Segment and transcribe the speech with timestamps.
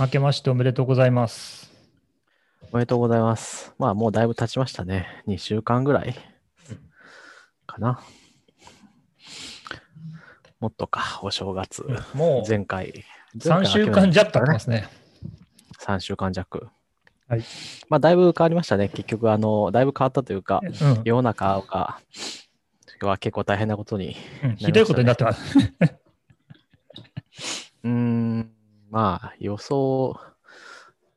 [0.00, 1.70] 明けましておめでとうございます。
[2.72, 3.74] おめでとうございます。
[3.78, 5.22] まあ、もうだいぶ経ちましたね。
[5.28, 6.14] 2週間ぐらい
[7.66, 8.00] かな。
[10.58, 11.84] もっとか、お正月。
[12.14, 13.04] もう前回。
[13.36, 14.88] 3週間弱経ってますね。
[15.80, 16.68] 3週間弱。
[17.28, 17.44] はい。
[17.90, 18.88] まあ、だいぶ変わりましたね。
[18.88, 20.70] 結局、あの、だいぶ変わったというか、うん
[21.04, 22.00] 世の中が、
[23.02, 24.16] は結構大変なことに。
[24.44, 25.58] うんひどいことになってます。
[27.84, 28.50] うーん、
[28.90, 30.18] まあ、予想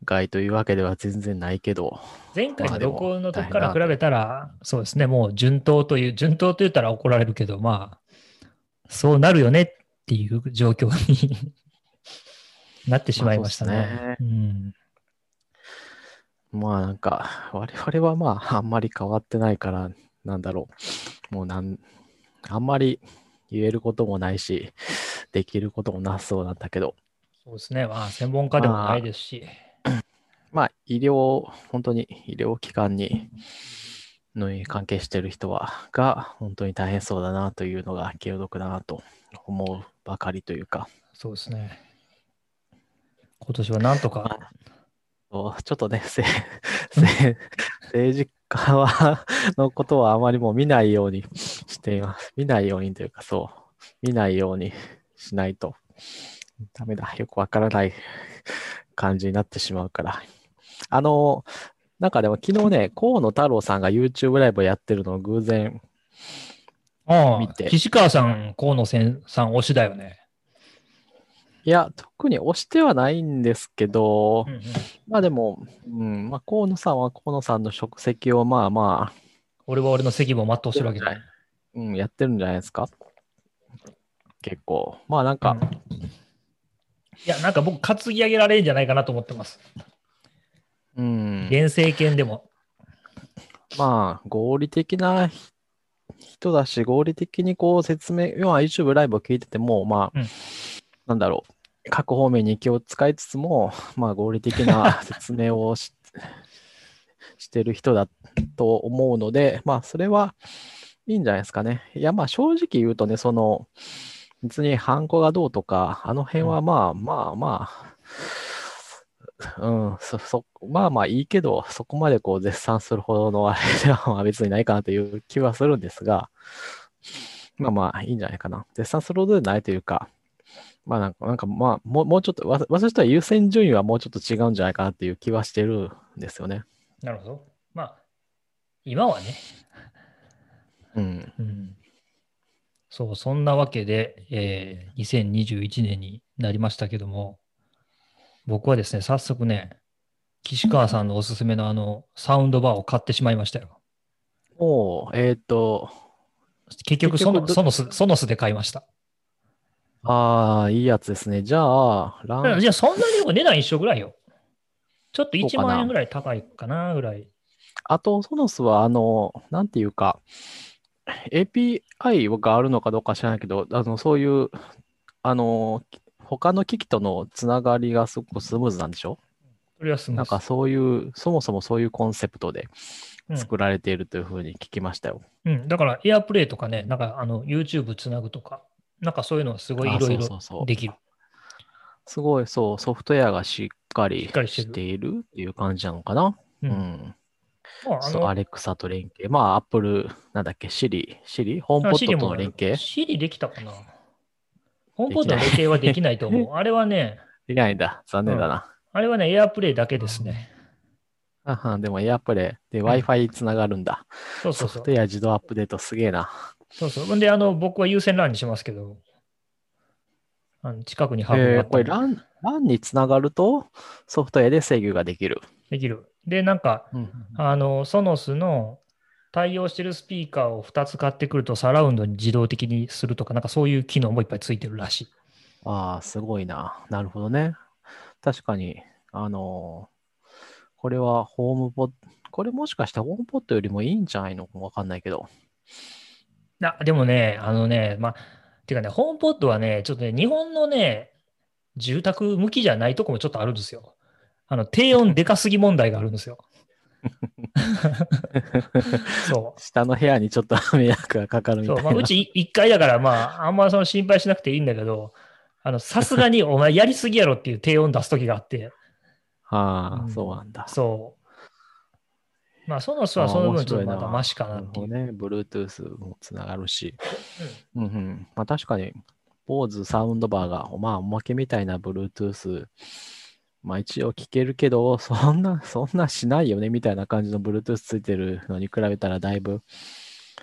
[0.05, 1.99] 外というわけでは全然ないけど、
[2.36, 7.99] 前回のまあでも録音の時から比べたら、そうですね、もう順当という、順当と言ったら怒られるけど、まあ、
[8.90, 9.68] そうなるよねっ
[10.05, 11.54] ていう状況に
[12.88, 13.72] なってしまいましたね。
[13.72, 14.74] まあん。
[16.52, 19.90] まあなんか、我々はまああんまり変わってないから、
[20.24, 20.70] なんだろ
[21.32, 21.35] う。
[21.35, 21.80] もうなん、
[22.48, 22.99] あんまり
[23.49, 24.74] 言えることもないし、
[25.32, 26.96] できることもなさそうなんだけど、
[27.46, 29.44] そうですね、まあ、専門家でもないですし、
[30.54, 33.30] まあ医療、本当に医療機関に、
[34.34, 39.04] のに関係している人は、が本当に大変そうだなというのが気の毒だなと
[39.46, 41.80] 思うばかりというか、そうですね。
[43.40, 44.52] 今年はなんとか、
[45.30, 47.38] そうちょっとね、政
[47.91, 49.26] 治家は
[49.57, 52.32] のことはあまりもう見ないようにしています。
[52.38, 54.72] 見ないようにというか、そう、見ないように
[55.18, 55.76] しないと
[56.73, 57.13] ダメだ。
[57.18, 57.93] よくわからない
[58.96, 60.21] 感じになってしまうから。
[60.90, 61.43] あの、
[61.99, 65.81] なんかでも昨日ね、河野太郎さんが YouTube ライブをやってるのを偶然、
[67.06, 70.19] ああ見て岸川さん、河野さん推しだよね。
[71.66, 74.62] いや、特に押してはないんですけど、うんうん
[75.07, 79.19] まあでも、うん、まあ河野さんは河野さんの職責をまあまあ、
[79.66, 81.17] 俺は俺の責務を全うしてるわけだ。
[81.75, 82.88] うん、やってるんじゃないですか
[84.41, 84.97] 結構。
[85.07, 85.57] まあなんか、
[85.90, 86.22] うん
[87.25, 89.59] いや、なんか僕、担ぎ上げられるんじゃないかなと思ってます。
[90.96, 92.50] うん、現政権でも。
[93.78, 95.52] まあ合理的なひ
[96.18, 100.28] 人だし、合理的にこう説明、要は YouTube ライブを聞いてても、まあ、うん
[101.06, 105.94] なんだろう、各方面に気を使いつつも、まあ合理的な 説明をし
[107.38, 108.07] してる人だ
[108.56, 110.34] と思うので、まあそれは
[111.07, 111.81] いいんじゃないですかね。
[111.96, 113.68] いや、まあ正直言うとね、その、
[114.43, 117.95] 別にハンコがどうとか、あの辺はまあまあまあ、
[119.57, 126.29] うん、そ、そ、まあまあいいけど、そこまでこう絶賛するほどのあれではまあ別にないかなという気はするんですが、
[127.57, 128.65] まあまあいいんじゃないかな。
[128.73, 130.09] 絶賛するほどでないというか、
[130.85, 136.63] まあなんか、なんかまあもう、もうちょっと、わ私とは優先順位はもうちょっと違うんじゃないかなっていう気はしてるんですよね。
[137.01, 137.45] なるほど。
[137.73, 137.95] まあ、
[138.83, 139.35] 今はね。
[140.95, 141.33] うん。
[141.39, 141.75] うん、
[142.95, 147.39] そう、そんなわけで、えー2021年になりましたけども、
[148.45, 149.71] 僕はですね、早速ね、
[150.43, 153.81] 岸川さんのおすすめのあの、サウンドバーを買ってしまいましたよ。
[154.57, 155.89] おー、えっ、と、
[156.85, 158.83] 結局ソノ、結局どソノス、ソノスで買いました。
[160.03, 161.41] ああ、いいやつですね。
[161.41, 164.15] じゃあ、ラン、じゃあ、そんなに値段一緒ぐらいよ。
[165.13, 167.27] ちょっと1そうかな万円ぐらい高いかなぐらい。
[167.85, 170.19] あと、ソノスは、あの、なんていうか、
[171.31, 174.50] API があるのかどうか知らないけど、あの、そういう、
[175.22, 175.84] あの、
[176.19, 179.19] 他の機器とのつながりがすごくスムーズなんでしょ？
[180.09, 182.68] なんかそういう、そもそもそういうコンセプトで
[183.30, 185.22] うん作られているというふうに聞きましたよ。
[185.44, 188.62] うん、だから、エアプレイとかね、なんかあの YouTube つなぐとか、
[189.02, 190.94] なんかそういうのすごいいろいろできる。
[192.06, 196.38] すごい、そう、ソフトウェアがしっかりしているっていう感じなのかな？
[196.64, 197.16] ううんん。
[197.89, 199.29] まあ、アレクサと連携。
[199.29, 201.59] まあ、アップル、なんだっけ、シリ、シリ？
[201.59, 202.77] ホームポットとの連携？
[202.77, 203.71] シリできたかな？
[204.95, 206.53] ホームポットの連携はできないと思う。
[206.55, 208.03] あれはね、できないんだ。
[208.05, 208.69] 残念だな。
[208.91, 210.49] あれはね、エアプレイだけですね。
[211.45, 214.05] あはんでも、エアプレイで Wi-Fi つながるんだ。
[214.41, 214.91] そうそうそうソフト。
[214.91, 216.29] ウェア自動アップデートすげえな。
[216.72, 217.05] そうそう。
[217.05, 218.97] ほんで、あの、僕は優先 LAN にしますけど、
[220.66, 222.17] あの近くにハブがあえー、これ LAN
[222.61, 223.67] につながると
[224.08, 225.41] ソフトウェアで制御ができる。
[225.69, 226.05] できる。
[226.28, 228.79] で、なんか、うんあの、ソノスの
[229.31, 235.08] 対応してるスピーカーを2つ買ってくるとサラウンドに自動的にするとか、なんかそういう機能もいっぱいついてるらしい。
[235.66, 236.85] ああ、すごいな。
[236.90, 237.55] なるほどね。
[238.22, 238.81] 確かに、
[239.11, 239.93] あのー
[240.84, 241.93] これはホームポット、
[242.29, 245.29] これもしかしてホームポットよりもいいんじゃないのかわかんないけど。
[246.61, 248.16] あでもね、あのね、まあ、
[248.66, 251.11] てかね、ホームポットはね、ちょっとね、日本のね、
[251.78, 253.96] 住宅向きじゃないとこもちょっとあるんですよ。
[254.53, 256.38] あの、低温でかすぎ問題があるんですよ。
[259.28, 261.66] そ下の部屋にちょっと迷惑がかかるう。
[261.66, 261.78] そう。
[261.78, 261.92] みたいな。
[261.92, 265.16] まあ、うち1階だから、まあ、あんまその心配しなくていいんだけど、
[265.64, 268.72] あの、さすがに お前やりすぎやろっていう低音出す時があって、
[269.50, 270.68] ああ、うんそうなんだ。
[270.68, 271.18] そ
[272.68, 272.70] う。
[272.70, 274.88] まあ、その人はその分ちょっとまだマシかなっていう。
[274.88, 275.10] ね。
[275.14, 276.94] Bluetooth もつながるし。
[277.76, 278.28] うんうん。
[278.36, 278.94] まあ確かに、
[279.48, 282.68] 坊主サウンドバーが、まあおまけみたいな Bluetooth、
[283.63, 289.62] まあ一応聞けるけど、そんな、そんなしないよねみたいな感じの Bluetooth ついてるのに比べたらだいぶ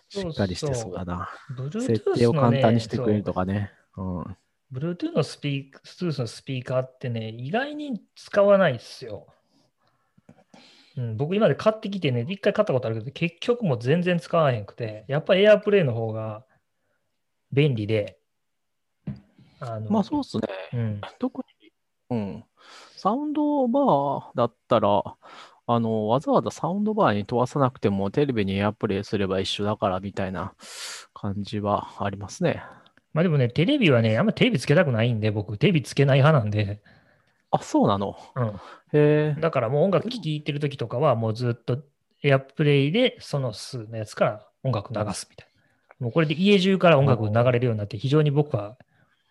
[0.08, 1.28] しっかりしてそうだな。
[1.72, 3.72] 設定を簡単にしてくれるとかね。
[3.96, 4.36] うん。
[4.72, 9.26] Bluetooth のスピーカー、のスピーカーってね、意外に使わないですよ。
[10.96, 16.44] うん、僕今まで買ってきてね、一回買ったことあるけど、結局もう全然使わへんくて、やっぱ AirPlay の方が
[17.52, 18.18] 便利で、
[19.60, 20.42] あのまあそうっすね。
[20.72, 21.72] うん、特に、
[22.10, 22.44] うん。
[23.02, 25.02] サウンドバーだったら、
[25.66, 30.52] あの、わざわざサウンドバーに飛ばさなくてもテレビにエアプレイすれば一緒だからみたいな
[31.14, 32.62] 感じはありますね。
[33.14, 36.82] まあでもね、テレビはね、あんまテレビつけたくないんで、僕、テレビつけない派なんで、
[37.50, 38.18] あ、そうなの？
[38.36, 38.52] うん、へ
[38.92, 39.36] え。
[39.40, 41.78] だからもう音楽聴いてる時とかは、もうずっと
[42.22, 45.48] AirPlay でその数のやつから音楽流すみたい
[46.00, 46.04] な。
[46.04, 48.76] もうこれで家中から音楽流れるようになって、非常に僕は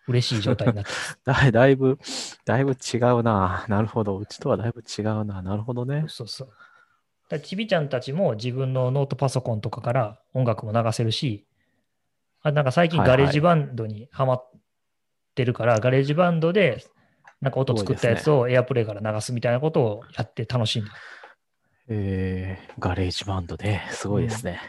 [0.08, 1.18] 嬉しい状態になってます。
[1.24, 1.98] だいだいぶ、
[2.44, 3.64] だいぶ違うな。
[3.68, 4.18] なるほど。
[4.18, 5.42] うちとはだいぶ違うな。
[5.42, 6.04] なるほどね。
[6.08, 6.52] そうそう。
[7.28, 11.46] だちびちゃんたちも自分のノートパソコンとかから音楽も流せるし、
[12.42, 14.50] あなんか最近はいはい GarageBand にハマっ
[15.34, 16.84] てるから、 GarageBand で
[17.40, 20.96] なんか音作ったやつを AirPlay から流すみたいなことをやって楽しんでる。
[21.92, 23.86] えー、 GarageBand ね。
[23.90, 24.60] すごいですね。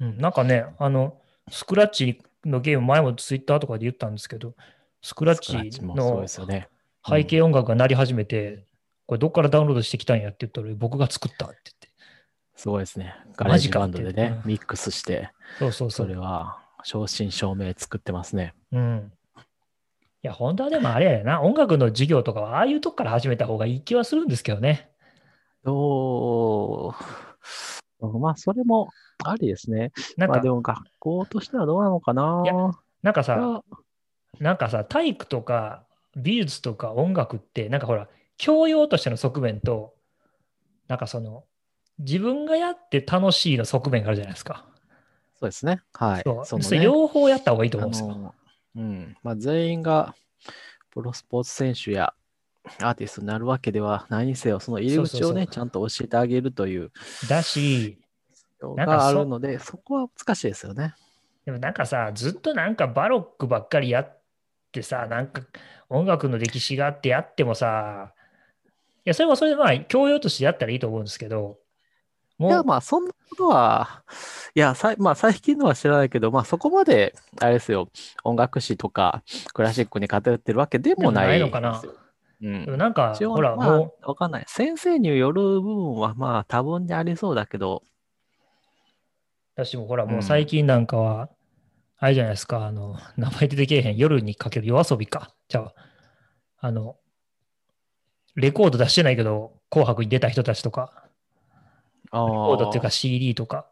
[0.00, 1.20] うん、なんかね、あの、
[1.50, 4.54] スクラッチのゲーム、前もツイッターとかで言ったんですけど、
[5.02, 6.68] スクラッチのですよね。
[7.06, 8.64] 背景音楽が鳴り始めて、
[9.06, 11.88] これどっからダウンロードしてきたんやって言ったら、僕が作ったって言って。
[12.56, 13.14] すごいですね。
[13.36, 15.98] GarageBand でねミックスして、そうそうそ。
[15.98, 18.54] それは正真正銘作ってますね。
[18.72, 19.12] うん。
[20.22, 24.88] いや、本当はでもあれやな、音楽の授業とかは、ああいうとこから始めた方がいい気はするんですけどね。
[25.64, 26.63] どう、
[28.24, 28.90] まあ、それも
[29.24, 29.92] ありですね。
[30.16, 32.54] なんかまあ、で、も学校としてはどうなのかないや
[33.02, 33.62] なんかさ、が
[34.40, 35.84] なんかさ、体育とか
[36.16, 39.94] 美術とか音楽って、なんかほら、教養としての側面と、
[40.88, 41.44] なんかその、
[41.98, 44.64] 自分がやって楽しいの側面があるじゃないですか。
[45.38, 45.80] そうですね。
[45.92, 46.22] はい。
[46.22, 48.08] そうね両方やった方がいいと思あうんですよ。
[48.08, 48.34] の、
[48.76, 49.16] うん。
[49.22, 50.14] まあ、全員が
[50.90, 52.14] プロスポーツ選手や
[52.80, 56.92] アーティストになるわけではないにせよ、その入り口をね、そうそうそうちゃんと教えてあげるという
[57.28, 57.98] だし、
[58.60, 60.94] のなんかそがあるので、そこは難しいですよね。
[61.44, 64.22] でもなんかさ、ずっとなんかバロックばっかりやっ
[64.72, 65.42] てさ、なんか
[65.88, 68.14] 音楽の歴史があってやってもさ、
[69.06, 71.58] いや、それもそれでまあ、教養としてやったらいいと思うんですけど、
[72.38, 74.04] もいや、う、まあ、そんなことは、
[74.54, 77.90] いや、さいまあ、最近のは知らないけど、まあ、そこまで、あれですよ、
[78.24, 79.22] 音楽史とか、
[79.52, 81.82] クラシックに偏ってるわけでもないでもないのかな。
[82.42, 84.44] うんでもなんか、ほら、まもあ、わかんない。
[84.48, 87.82] 先生による部分は、まあ、多分にありそうだけど、
[89.56, 91.28] う、私もほら、もううん最近なんかは、
[91.98, 95.34] あれじゃないですか、あの、名前出てけえへん、夜にかける夜遊びか。
[95.48, 95.74] じゃあ、
[96.58, 96.96] あの、
[98.34, 101.04] レコード出してないけど、紅白に出た人たちとか、
[102.10, 103.66] あレコードっていうか CD とか、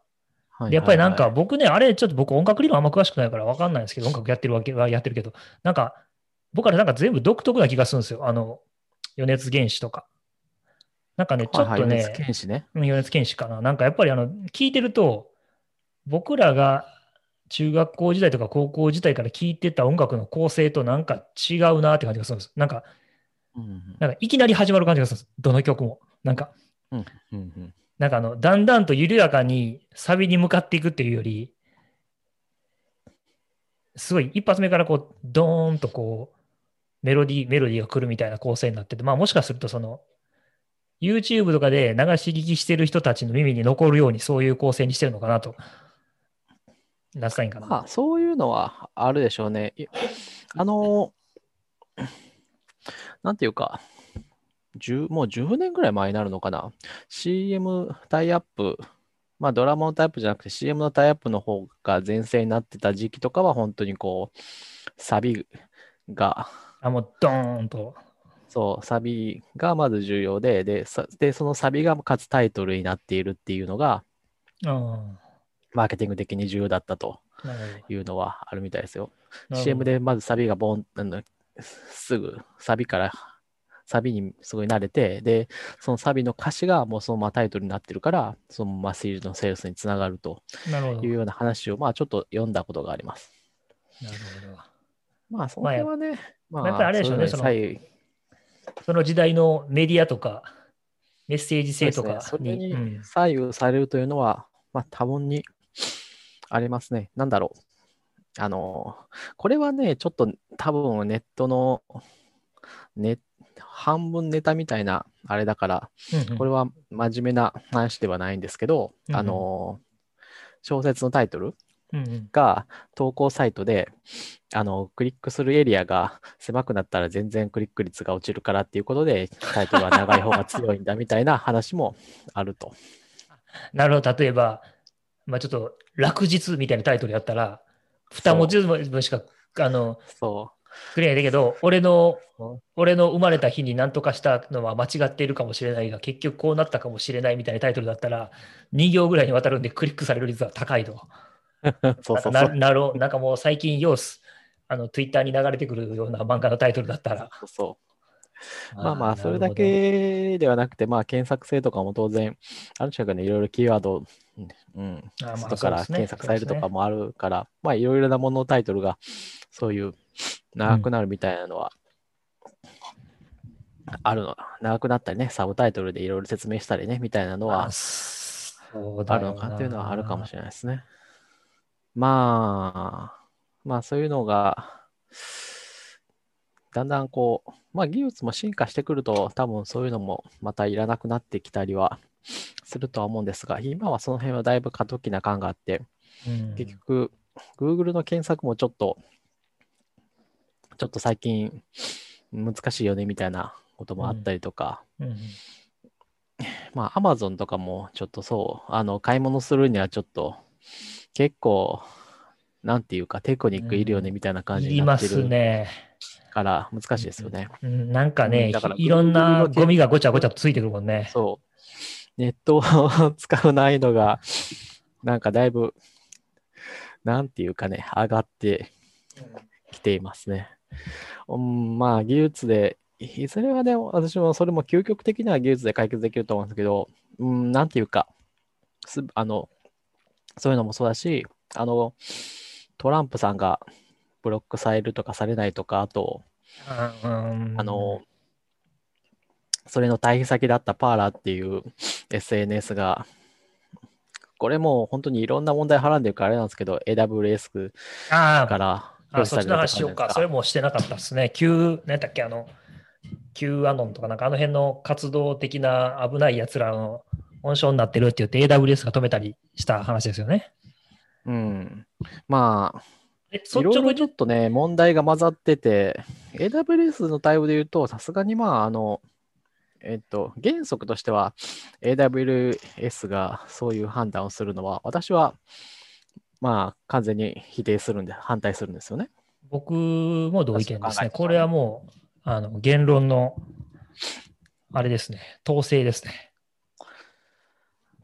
[0.69, 5.33] やっぱりなんか僕ね、あれちょっと僕音楽理論あんま詳しくないから分かんないんですけど、音楽やってるわけはやってるけど、
[5.63, 5.95] なんか
[6.53, 8.27] 僕はねなんか全部独特な気がするんですよ。
[8.27, 8.59] あの、
[9.17, 10.05] 余熱原子とか。
[11.17, 12.65] なんかね、ちょっとはいはいね、熱剣士ね。
[12.73, 13.61] うん余熱原子かな。
[13.61, 15.32] なんかやっぱりあの、聞いてると、
[16.05, 16.85] 僕らが
[17.49, 22.51] 中学校時代とか高校時代から聞いてた音楽の構成となんか違うなって感じがするんです。
[22.55, 22.83] なんか、
[23.55, 25.31] うんなんかいきなり始まる感じがするんです。
[25.39, 25.99] どの曲も。
[26.23, 26.51] なんか、
[26.91, 31.53] うんうんなんかあの、だんだんと緩やかにサビに向かっていくっていうより、
[33.95, 36.37] すごい一発目からこう、ドーンとこう、
[37.03, 40.01] メロディー、メロディーが来るみたいな構成になってて、まあもしかするとその、
[41.01, 45.55] YouTube とかで流し聞きしてる人たちの耳に残るようにそういう構成にしてるのかなと。
[47.15, 47.67] なったらいいんかな。
[47.67, 49.73] まあ、そういうのはあるでしょうね。
[49.77, 49.85] い
[50.55, 51.13] あの、
[53.21, 53.79] なんていうか、
[54.77, 56.71] 10もう10年ぐらい前になるのかな。
[57.09, 58.77] CM タイアップ、
[59.39, 64.39] まあドラマのタイプじゃなくて CM のタイアップの方が前世になってた時期とかは本当にこう、
[64.97, 65.47] サビ
[66.09, 66.47] が、
[66.81, 67.95] あ、もうドーンと。
[68.49, 74.03] そう、サビがまず重要で、で、さでそのサビがかつタイトルになっているっていうのが、
[74.65, 75.17] うん。
[75.73, 77.19] マーケティング的に重要だったと
[77.89, 79.11] いうのはあるみたいですよ。
[79.53, 81.21] CM でまずサビがボン、あの
[81.59, 83.11] すぐサビから、
[83.85, 85.49] サビにすごい慣れて、で、
[85.79, 90.41] そのサビの歌詞がもうそのままタイトルになってるから、そのままシールのセールスにつながると。
[91.01, 93.31] いうような話を、まあちょっと読んだことがあります。
[94.01, 94.73] なるほど。
[95.29, 97.81] まあ、その辺はね、まやっぱりあれでしょうねそれより
[98.85, 100.43] その時代のメディアとか、
[101.27, 102.57] メッセージ性とかに。
[102.57, 105.43] にうん左右されるというのは、まあ、多分に
[106.49, 107.09] ありますね。
[107.15, 107.59] なんだろう。
[108.39, 108.95] あの、
[109.37, 111.83] これはね、ちょっと多分ネットの、
[112.95, 113.19] ね、
[113.59, 119.79] 半分ネタみたいなあれだから、うんうんこれは真面目な話ではないんですけど、うんうんあの、
[120.61, 121.55] 小説のタイトル
[122.31, 122.65] が
[122.95, 123.89] 投稿サイトで、
[124.53, 131.95] あの、クリックするエリアが狭くなったら全然クリック率が落ちるからっていうことで、タイトルは長い方が強いんだみたいな話も
[132.33, 132.73] あると。
[133.73, 134.61] なるほど、例えば、
[135.25, 137.61] まあ、ちょっと落日みたいなタイトルやったら、
[138.11, 139.21] 二文字分しか
[139.59, 140.51] あのそ
[140.93, 142.61] くれないんだけど、俺のう。
[142.75, 148.31] 俺の生まれた日に何とかしたのは間違っているかもしれないが、結局こうなったかもしれないみたいなタイトルだったら、
[148.73, 151.07] 2行ぐらいにわたるんでクリックされる率は高いと。
[152.01, 152.31] そうそう。
[152.31, 154.21] ななるなんかもう最近、ヨース、
[154.67, 157.29] あの、ツイッターに流れてくるような漫画のタイトルだったら。
[157.39, 157.83] そうそう
[158.75, 159.49] まあまあ、ーそれだ。
[159.51, 162.37] けではなくて、まあ、検索性とかも当然、
[162.79, 164.03] ある種がね、いろいろキーワード、
[164.75, 168.97] うん、外から検索されるとかもあるから、まあ、いろいろなもののタイトルが、
[169.51, 169.93] そういう
[170.55, 171.71] 長くなるみたいなのは、
[174.01, 177.69] あるの、長くなったりね、サブタイトルでいろいろ説明したりね、みたいなのは
[178.73, 180.83] あるよのかなというのはあるかもれしれないですね。
[181.93, 183.23] まあ、
[183.63, 184.81] まあそういうのが、
[186.73, 191.99] だんだんこう、まあ技術も進化してくると、多分そういうのもまたいらなくなってきたりは
[192.73, 195.81] するとは思うんですが、今はその辺はだいぶ過渡期な感があって、
[196.25, 196.55] ない。
[196.57, 197.11] 結局、
[197.57, 198.97] Google の検索もちょっと、
[200.77, 201.61] ちょっと最近
[202.31, 205.17] 難しいよねみたいなこともあったりとか、うんうん
[206.73, 210.35] まあ、アマゾンとかもちょっとそう、あの、買い物するにはちょっと、
[211.13, 211.81] 結構、
[212.63, 215.67] なんていうか、テクニックいるよねみたいな感じになってるね。
[216.31, 217.47] から難しいですよね。
[217.61, 221.07] うんなんかうねいろんなのゴミがごちゃごちゃとついてくるもんね。
[221.13, 221.52] そう。
[222.17, 224.19] ネットを使う難易度が、
[225.03, 225.73] なんかだいぶ、
[227.03, 228.71] なんていうかね、上がって
[229.71, 230.49] きていますね。
[231.27, 236.87] うん、まあ、技術で、いずれはね、私もそれも究極的な技術で解決できると思うんですけど、
[237.19, 238.07] うん、なんていうか、
[238.85, 239.49] すあの、
[240.37, 241.93] そういうのもそうだし、あの、
[242.77, 243.59] トランプさんが
[244.21, 246.21] ブロックされるとかされないとか、あと、
[247.03, 248.01] うんあの、
[249.65, 251.63] それの対比先だったパーラーっていう
[252.11, 253.05] SNS が、
[254.37, 257.71] これもう本当にいろんな問題はらんでるからあれなんですけど、AWS
[258.09, 260.09] からあ、そっちの話しようか？
[260.11, 260.33] それも。
[260.33, 261.29] もしてなかったですね。
[261.33, 262.47] Q、何だっけ、あの、
[263.35, 267.03] Q アノンとかなんかあの辺の活動的な危ない奴らの
[267.43, 270.51] 温床になってるって言って AWS が止めたりした話ですよね。
[271.25, 271.85] うん。
[272.27, 272.83] まあ、
[273.31, 276.03] え、いろいろ率直にちょっとね、問題が混ざってて、
[276.33, 279.01] AWS の対応で言うと、さすがにまあ、あの、
[279.83, 281.33] えっと、原則としては
[281.81, 285.35] AWS がそういう判断をするのは、私は、
[286.41, 289.09] まあ、完全に否定するんで、反対するんですよね。
[289.49, 291.09] 僕も同意見ですね。
[291.09, 291.91] これはもう、
[292.23, 293.35] あの、言論の、
[294.73, 296.31] あれですね、統制ですね。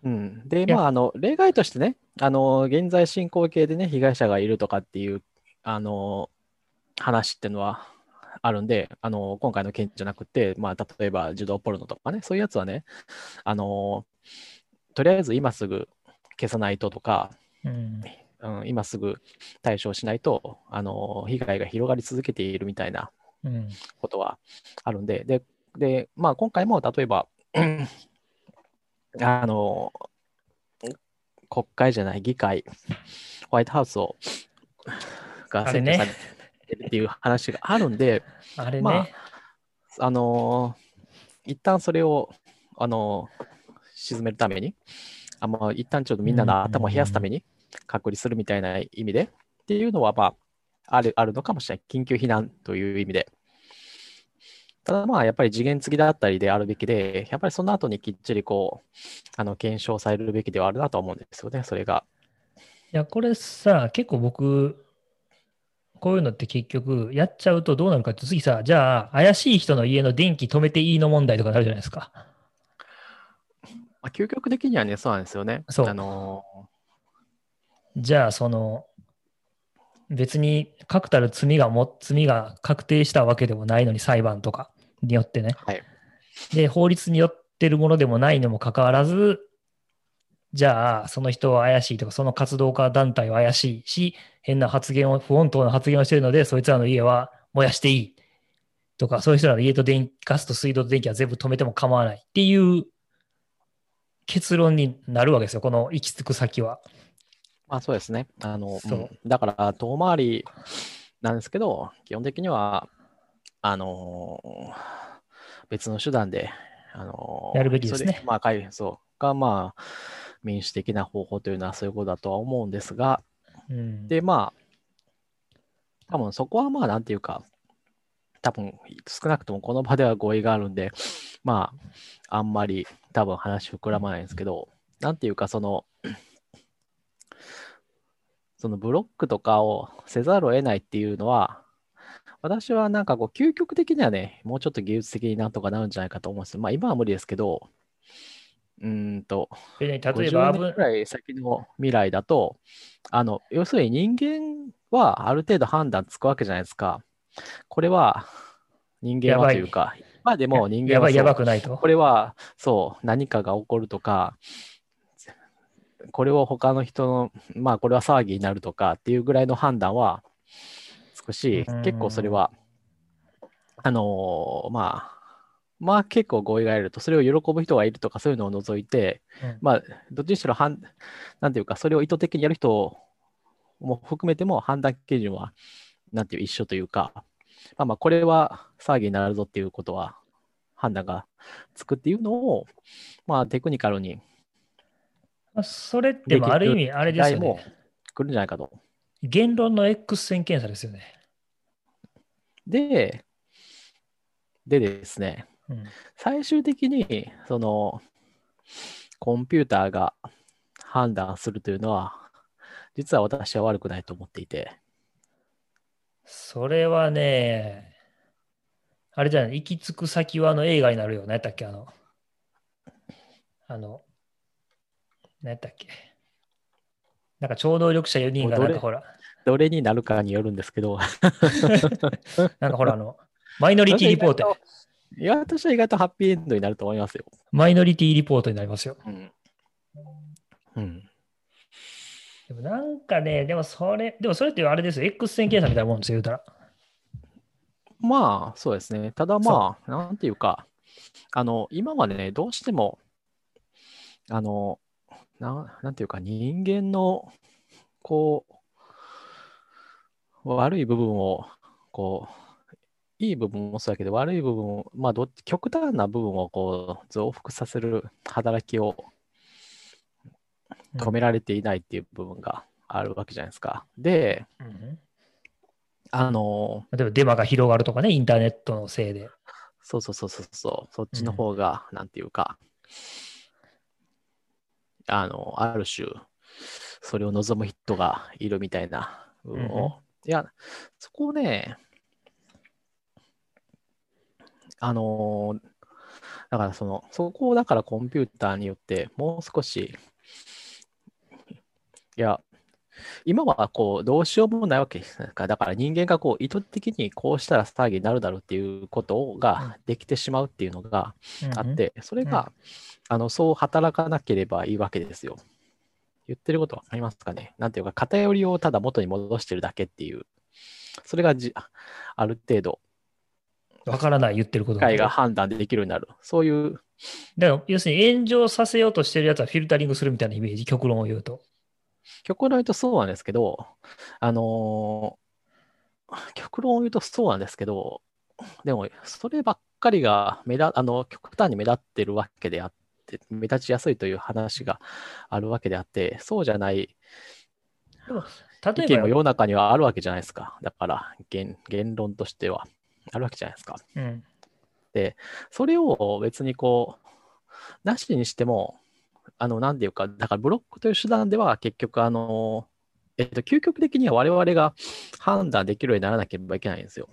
[0.03, 5.21] うん、で、やまあ、あの、例外としてね、あの、現在進行形でね、被害者がいるとかっていう、
[5.63, 6.29] あの、
[6.99, 7.87] 話っていうのは
[8.41, 12.83] あるんで、あの、今回の件じゃなくて、まあ、例えば、児童ポルノとかね、そういうやつはね、
[13.43, 14.05] あの、
[14.93, 15.87] とりあえず今すぐ
[16.39, 17.31] 消さないととか、
[17.63, 18.03] うん。
[18.41, 19.15] うん、今すぐ
[19.61, 23.11] 対処しないと、あの、被害が広がり続けているみたいな
[23.43, 23.69] うん。
[24.01, 24.37] ことは
[24.83, 25.43] あるんで、で、
[25.77, 27.27] でまあ、今回も例えば、
[29.21, 29.91] あの、
[31.49, 32.63] 国会じゃない、議会、
[33.49, 34.15] ホワイトハウスを、
[35.49, 36.38] が占拠されて
[36.75, 38.23] るっていう話があるんで、
[38.57, 39.07] あれね、ま
[39.99, 40.75] あの、
[41.45, 42.33] 一旦それを、
[42.77, 43.27] あの、
[43.95, 44.75] 沈めるために、
[45.39, 47.43] あまあ、一旦ちょっとみんなの頭を冷やすために
[47.87, 50.35] 隔離するみたいな意味で、っていうのは、まあ、
[50.87, 51.83] ある、あるのかもしれない。
[51.89, 53.31] 緊急避難という意味で。
[54.83, 58.87] ただまあ、やっぱり次元付きだったりであるべきで、やっぱりその後にきっちりこう、
[59.37, 62.03] あの、検証されるべきではあるなと思うんですよね、それが。
[62.91, 64.83] いや、これさ、結構僕、
[65.99, 72.11] こういうのって結局、やっちゃうとどうなるかって、次さ、じゃあ、怪しい人の家の電気止めていいの問題とかなるじゃないですか。
[74.01, 75.63] まあ、究極的にはね、そうなんですよね。
[75.69, 76.43] そうあの
[77.97, 78.85] じゃあ、その、
[80.09, 85.55] 別に確たる罪がも、罪が確定したわけでもないのに、裁判とかによってね。
[85.65, 85.83] はい。
[86.53, 89.39] で、法律によってるものでもないのもかかわらず、
[90.53, 98.15] じゃあ、その人は怪しいとか、その活動家団体は怪しいし、変な発言を、不穏当な発言をしているので、そいつらの家は燃やしていい。
[98.97, 102.83] とか、そういう人らの家と電ガスと水道と電気は全部止めても構わないっていう
[104.25, 106.79] 結論になるわけですよ、この行き着く先は。
[107.67, 108.27] まあそうですね。
[108.41, 108.99] あの、そう。
[108.99, 109.09] うん。
[109.25, 110.45] だから遠回り
[111.21, 112.89] なんですけど、基本的には、
[113.61, 114.99] あのー
[115.69, 116.49] 別の手段で、
[116.93, 118.23] あのーやるべきですね。
[118.25, 119.19] まあ、解そう。
[119.19, 119.81] が、まあ、
[120.43, 123.21] 民主的な方法というのはそういうことだとは思うんですが、
[124.07, 125.57] で、まあ、
[126.07, 127.43] 多分そこはまあ、なんていうか、
[128.41, 128.73] 多分
[129.07, 130.91] 少なくともこの場では合意があるんで、
[131.43, 131.73] ま
[132.29, 135.85] あ、あんまり多分話膨らまないんですけど、なんていうか、その、
[138.57, 141.63] そのブロックとかをせざるを得ないっていうのは、
[142.41, 146.61] 私はなんかこう、究極的にはね、もうちょっと技術的になんとかなるんじゃないかと思うんですよ。
[146.61, 147.69] まあ今は無理ですけど、
[148.81, 152.57] うーんと、でね例えば50危年くらい先の未来だと、
[153.11, 157.01] あの、要するに人間はある程度判断つくわけじゃないですか。
[157.67, 158.25] これは
[159.01, 159.93] 人間はというか、
[160.23, 161.87] 今でも人間やばい、やはそうばくないとこ。
[161.87, 164.37] れはそう、何かが起こるとか、
[166.11, 170.23] これを他の人の、まあこれは騒ぎになるとかっていうぐらいの判断は
[171.13, 172.51] つくしうん、結構それは、
[173.77, 175.18] あのーまあ、
[175.79, 180.81] まあ結構合意が得ると、それを喜ぶ人がいるとかそういうのを除いて、うんまあ、どっちにしろ判、
[181.41, 182.97] なんていうか、それを意図的にやる人
[183.79, 185.53] も含めても判断基準は、
[186.11, 187.11] なんていう一緒というか、
[187.77, 190.17] まあまあ、これは騒ぎになるぞっていうことは、
[190.75, 191.25] 判断が
[191.75, 192.65] つくっていうのを、
[193.27, 194.21] まあ、テクニカルに
[195.53, 197.65] まあそれってもある意味、あれですよね。
[198.13, 198.71] 来るんじゃないかと。
[199.21, 201.19] 言論の X 線検査ですよね。
[202.65, 203.25] で、
[204.65, 205.83] でですね、うん。
[206.15, 208.01] 最終的に、その、
[209.19, 210.13] コンピューターが
[210.83, 212.15] 判断するというのは、
[212.95, 214.71] 実は私は悪くないと思っていて、
[216.25, 217.95] それはね、
[219.13, 221.21] あれじゃない、行き着く先はあの映画になるよ。
[221.21, 221.65] 何やったっけ？
[221.65, 221.87] あの、
[223.67, 224.03] あの、
[225.41, 225.87] 何やったっけ？
[227.39, 229.03] なんか超能力者4人がなんかほら、
[229.45, 230.99] どれになるかによるんですけど、
[232.59, 233.17] なんかほらあの、
[233.59, 234.55] マイノリティリポートや、
[235.19, 237.25] いや、私は意外とハッピーエンドになると思いますよ。
[237.51, 238.95] マイノリティリポートになりますよ。
[239.05, 239.31] うん。
[240.77, 241.03] うん。
[242.47, 245.07] でもなんかね、でもそれ、でもそれってあれですよ。
[245.07, 246.43] X 線検査みたいなもんですよ、言うたら。
[247.99, 249.11] まあ、そうですね。
[249.11, 250.65] ただまあ、なんていうか、
[251.33, 252.97] あの、今はね、どうしても、
[254.31, 254.79] あの、
[255.39, 257.31] ななんていうか、人間の、
[258.01, 258.45] こ
[260.45, 261.45] う、悪い部分を、
[261.91, 262.48] こう、
[263.19, 268.95] いい部分もそうだけど、悪い部分を、まあど極端な部分をこう増幅させる働きを
[270.95, 273.85] 止められていないっていう部分があるわけじゃないですか。
[273.97, 274.99] で、うん
[276.11, 279.29] あの、例えばデマが広がるとかね、インターネットのせいで。
[279.81, 282.57] そうそうそうそうそう、そっちの方が、なんていうか、
[285.07, 286.07] あの、ある種、
[287.01, 290.29] それを望む人がいるみたいな部分を、うん。
[290.29, 290.45] いや、
[290.97, 291.77] そこをね、
[294.79, 295.59] あのー
[296.49, 299.95] だからその、そこをだからコンピューターによってもう少し、
[302.17, 302.41] いや、
[303.23, 305.43] 今はこう、どうしようもないわけですか。
[305.43, 311.13] ら、だから人間がこう、意図的にこうしたら騒ぎになるだろうっていうことができてしまうっていうのが
[311.55, 312.51] あって、それが、
[313.07, 315.37] あの、そう働かなければいいわけですよ。
[316.27, 317.53] 言ってることわかりますかね？
[317.59, 320.25] なんていうか、偏りをただ元に戻してるだけっていう、
[321.05, 321.53] それがじ
[322.15, 322.79] ある程度、
[323.89, 326.07] わからない、言ってること機械が判断できるようになる。
[326.21, 326.73] そういう、
[327.37, 331.41] だから要するに炎上させようとしてるやつはフィルタリングするみたいなイメージ、極論を言うと。
[332.23, 333.67] 極論を言うとそうなんですけど、
[334.19, 335.29] あのー
[336.33, 338.01] 極論を言うとそうなんですけど、
[338.63, 342.73] でも、そればっかりが目立、あの、極端に目立ってるわけであっ
[343.05, 344.79] て、目立ちやすいという話が
[345.29, 346.95] あるわけであって、そうじゃない
[348.07, 348.23] でも
[348.75, 350.57] 意例えばよ、見も世の中にはあるわけじゃないですか。
[350.61, 352.67] だから言、言論としては
[353.11, 353.75] あるわけじゃないですか。
[353.95, 354.23] うん、
[355.51, 357.07] それを別にこう、
[357.83, 358.79] なしにしても、
[359.37, 362.67] あの、なんていうか、だからブロックという手段では結局、あの、
[363.17, 364.73] えっと、究極的には我々が
[365.19, 367.09] 判断できるようにならなければいけないんですよ。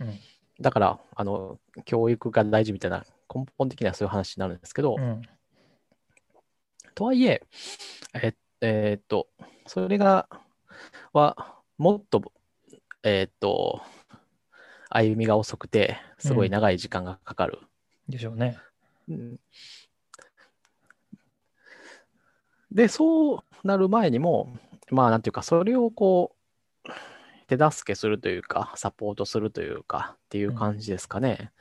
[0.00, 0.18] うん
[0.60, 3.04] だから、あの、教育が大事みたいな
[3.34, 5.22] 根本的にはそういう話になるんですけど、うん、
[6.94, 7.42] とはいえ、
[8.14, 9.28] ええーっと、
[9.66, 10.28] それが、
[11.12, 12.22] は、もっと、
[13.02, 13.82] えーっと、
[14.96, 17.58] 歩みが遅くて、すごい長い時間がかかる。
[18.08, 18.58] でしょうね。
[19.08, 19.36] うん
[22.72, 24.52] で、そうなる前にも、
[24.90, 26.36] まあ、なんていうか、それをこ
[26.84, 26.90] う、
[27.46, 31.52] 手助けするというか、サポートするというか、っていう感じですかね。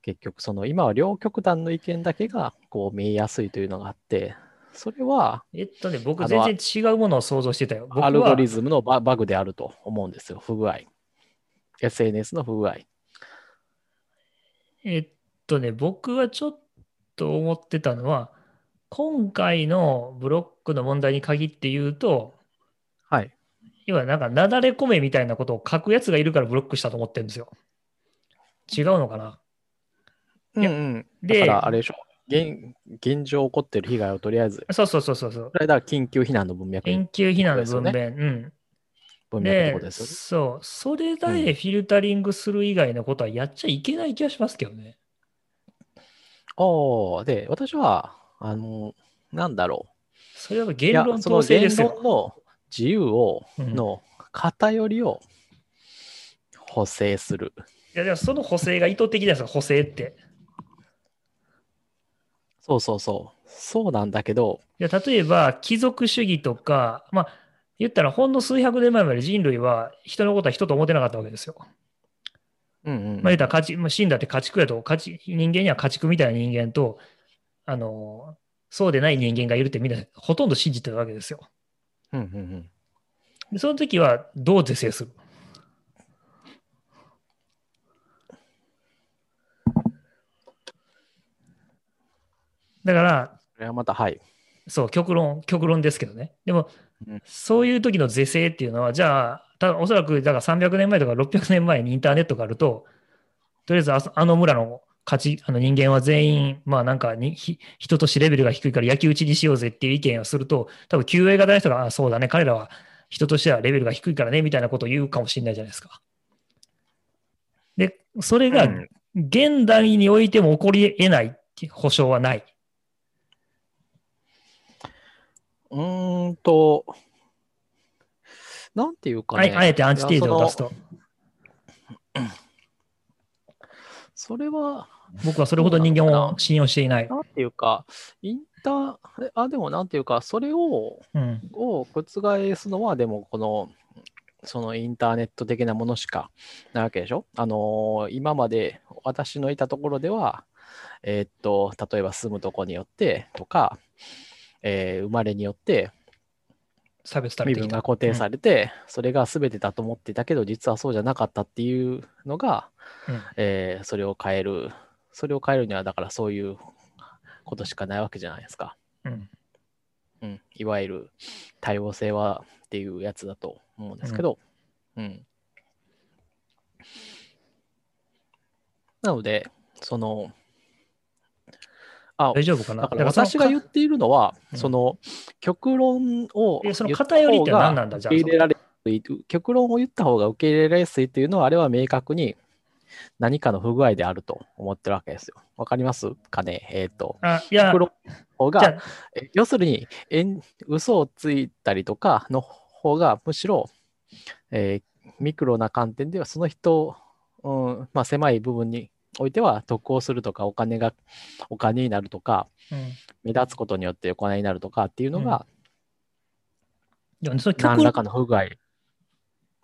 [0.00, 4.34] 結局、その、今は両極端の意見だけが、こう、見えやすいというのがあって、
[4.72, 7.88] それは、えっとね、僕全然違うものを想像してたよ。
[7.88, 10.78] 僕アルゴリズズムのババグであると思うんですよ、不具合。
[11.80, 12.76] SNS の不具合。
[14.84, 15.08] えっ
[15.46, 16.60] とね、僕はちょっ
[17.16, 18.32] と思ってたのは、
[18.88, 22.34] 今回のブロックの問題に限って言うと、
[23.08, 23.34] はい。
[23.86, 27.50] 要はなんか、なだれ込めみたいなことを書くやつがいるからブロックしたと思ってるんですよ。
[28.76, 29.40] 違うのかな？
[30.54, 31.06] うんうん。
[31.22, 31.94] だでから、あれでしょ。
[32.30, 35.50] 現現状起こってる被害をとりあえず、そうそうそうそうそう。
[35.50, 38.14] それだ緊急避難の文脈緊急避難の文面。
[38.14, 38.52] うん。
[39.30, 40.12] 文脈ってでことですよね。
[40.12, 44.98] そう、それだけフィルタリングする以外のことはやっちゃいけない気がしますけどね。
[46.56, 48.94] おーで、私は、あの、
[49.32, 49.86] なんだろ
[50.34, 51.88] それは言論統制ですよ。
[51.94, 52.34] 論の
[52.70, 55.20] 自由を、うんの偏りを
[56.58, 57.52] 補正する。
[57.94, 60.16] いや、でもその補正が意図的ですよ、補正って。
[62.60, 63.48] そうそうそう。
[63.48, 67.28] そうなんだけど、いや例えば、貴族主義とか、まあ、
[67.78, 71.56] 言ったらほんの数百年前まで人類は人のことは人と思ってなかったわけですよ。
[72.84, 73.14] うんうん。
[73.16, 76.98] まあ、言ったら家畜、まあ、死んだって家畜やと家畜、人間には家畜みたいな人間と、
[77.66, 78.36] あの、
[78.70, 81.40] そうでない人間がいるってみんなほとんど信じてたわけですよ。
[82.12, 82.70] うんうんうん。
[83.52, 85.10] でその時はどう是正する？
[92.84, 94.20] だから、これはまた、はい。
[94.66, 96.32] そう、極論、極論ですけどね。
[96.44, 96.70] でも
[97.06, 102.84] うん、そういう時の是正っていうのは、じゃあ、たおそらく、だから300年前とか600年前にインターネットがあると、
[103.66, 112.70] とりあえずあの村の価値、あの人間は全員、まあなんかにひ人としてレベルが低いから焼き討ちにしようぜっていう意見をすると、多分 QA 型の人が、あそうだね、彼らは
[113.08, 116.00] 人としてはレベルが低いからね、みたいなことを言うかもしれないじゃないですか。
[117.76, 121.36] で、それがうん現代においても起こり得ない
[121.70, 122.44] 保証はない。
[125.70, 126.84] うーんと、
[128.74, 129.54] なんていうかね。
[129.56, 130.72] あえてアンチテーゼを出すと。
[134.14, 134.88] それは、
[135.24, 137.08] 僕はそれほど人間を信用していない。
[137.08, 137.86] なんていうか、
[138.20, 141.40] インター、えあ、でもなんていうか、それを、うん。
[141.52, 142.04] を覆
[142.56, 143.70] すのは、でも、この、
[144.44, 146.30] そのインターネット的なものしか
[146.72, 147.26] ないわけでしょ？
[147.36, 150.44] あのー今まで私のいたところでは、
[151.02, 153.78] えーっと、例えば住むとこによってとか、
[154.62, 155.90] えー生まれによって
[157.04, 157.42] 差別。
[157.42, 162.68] 身分が固定されて、それが全てだと思っていたけど、実はそうじゃなかったっていうのが、
[163.08, 164.70] うんえーそれを変える、
[165.12, 166.58] それを変えるには、だからそういう
[167.44, 168.76] ことしかないわけじゃないですか。
[169.04, 169.30] うん
[170.20, 171.10] うん、いわゆる
[171.60, 174.38] 多様性はっていうやつだと思うんですけど、
[174.96, 175.26] うん。
[179.00, 179.48] なので、
[179.80, 180.32] その、
[182.18, 182.82] あ、大丈夫かな？
[182.82, 184.58] だから私が言っているのは、うん。
[184.58, 184.98] その
[185.40, 187.98] 極論をえその言った方が何なんだ？
[187.98, 192.36] じゃあ受け入れられやすい極論を言った方が受け入れられやすいというのは、あれは明確に
[193.18, 195.36] 何かの不具合であると思ってるわけですよ。
[195.56, 196.68] わかりますかね？
[196.72, 198.78] えっ、と、あ、いや極、論の方が、
[199.14, 203.70] え要するに、えん嘘をついたりとかの方が、むしろ、
[204.50, 204.82] えー
[205.20, 206.94] ミクロな観点では、その人、
[207.42, 210.94] うんまあ、狭い部分においては得をするとか、お金が、
[211.50, 212.92] お金になるとか、あ、うん
[213.24, 215.46] 目立つことによってお金になるとかっていうのが、
[217.20, 218.44] でもその何ら極かの不具合、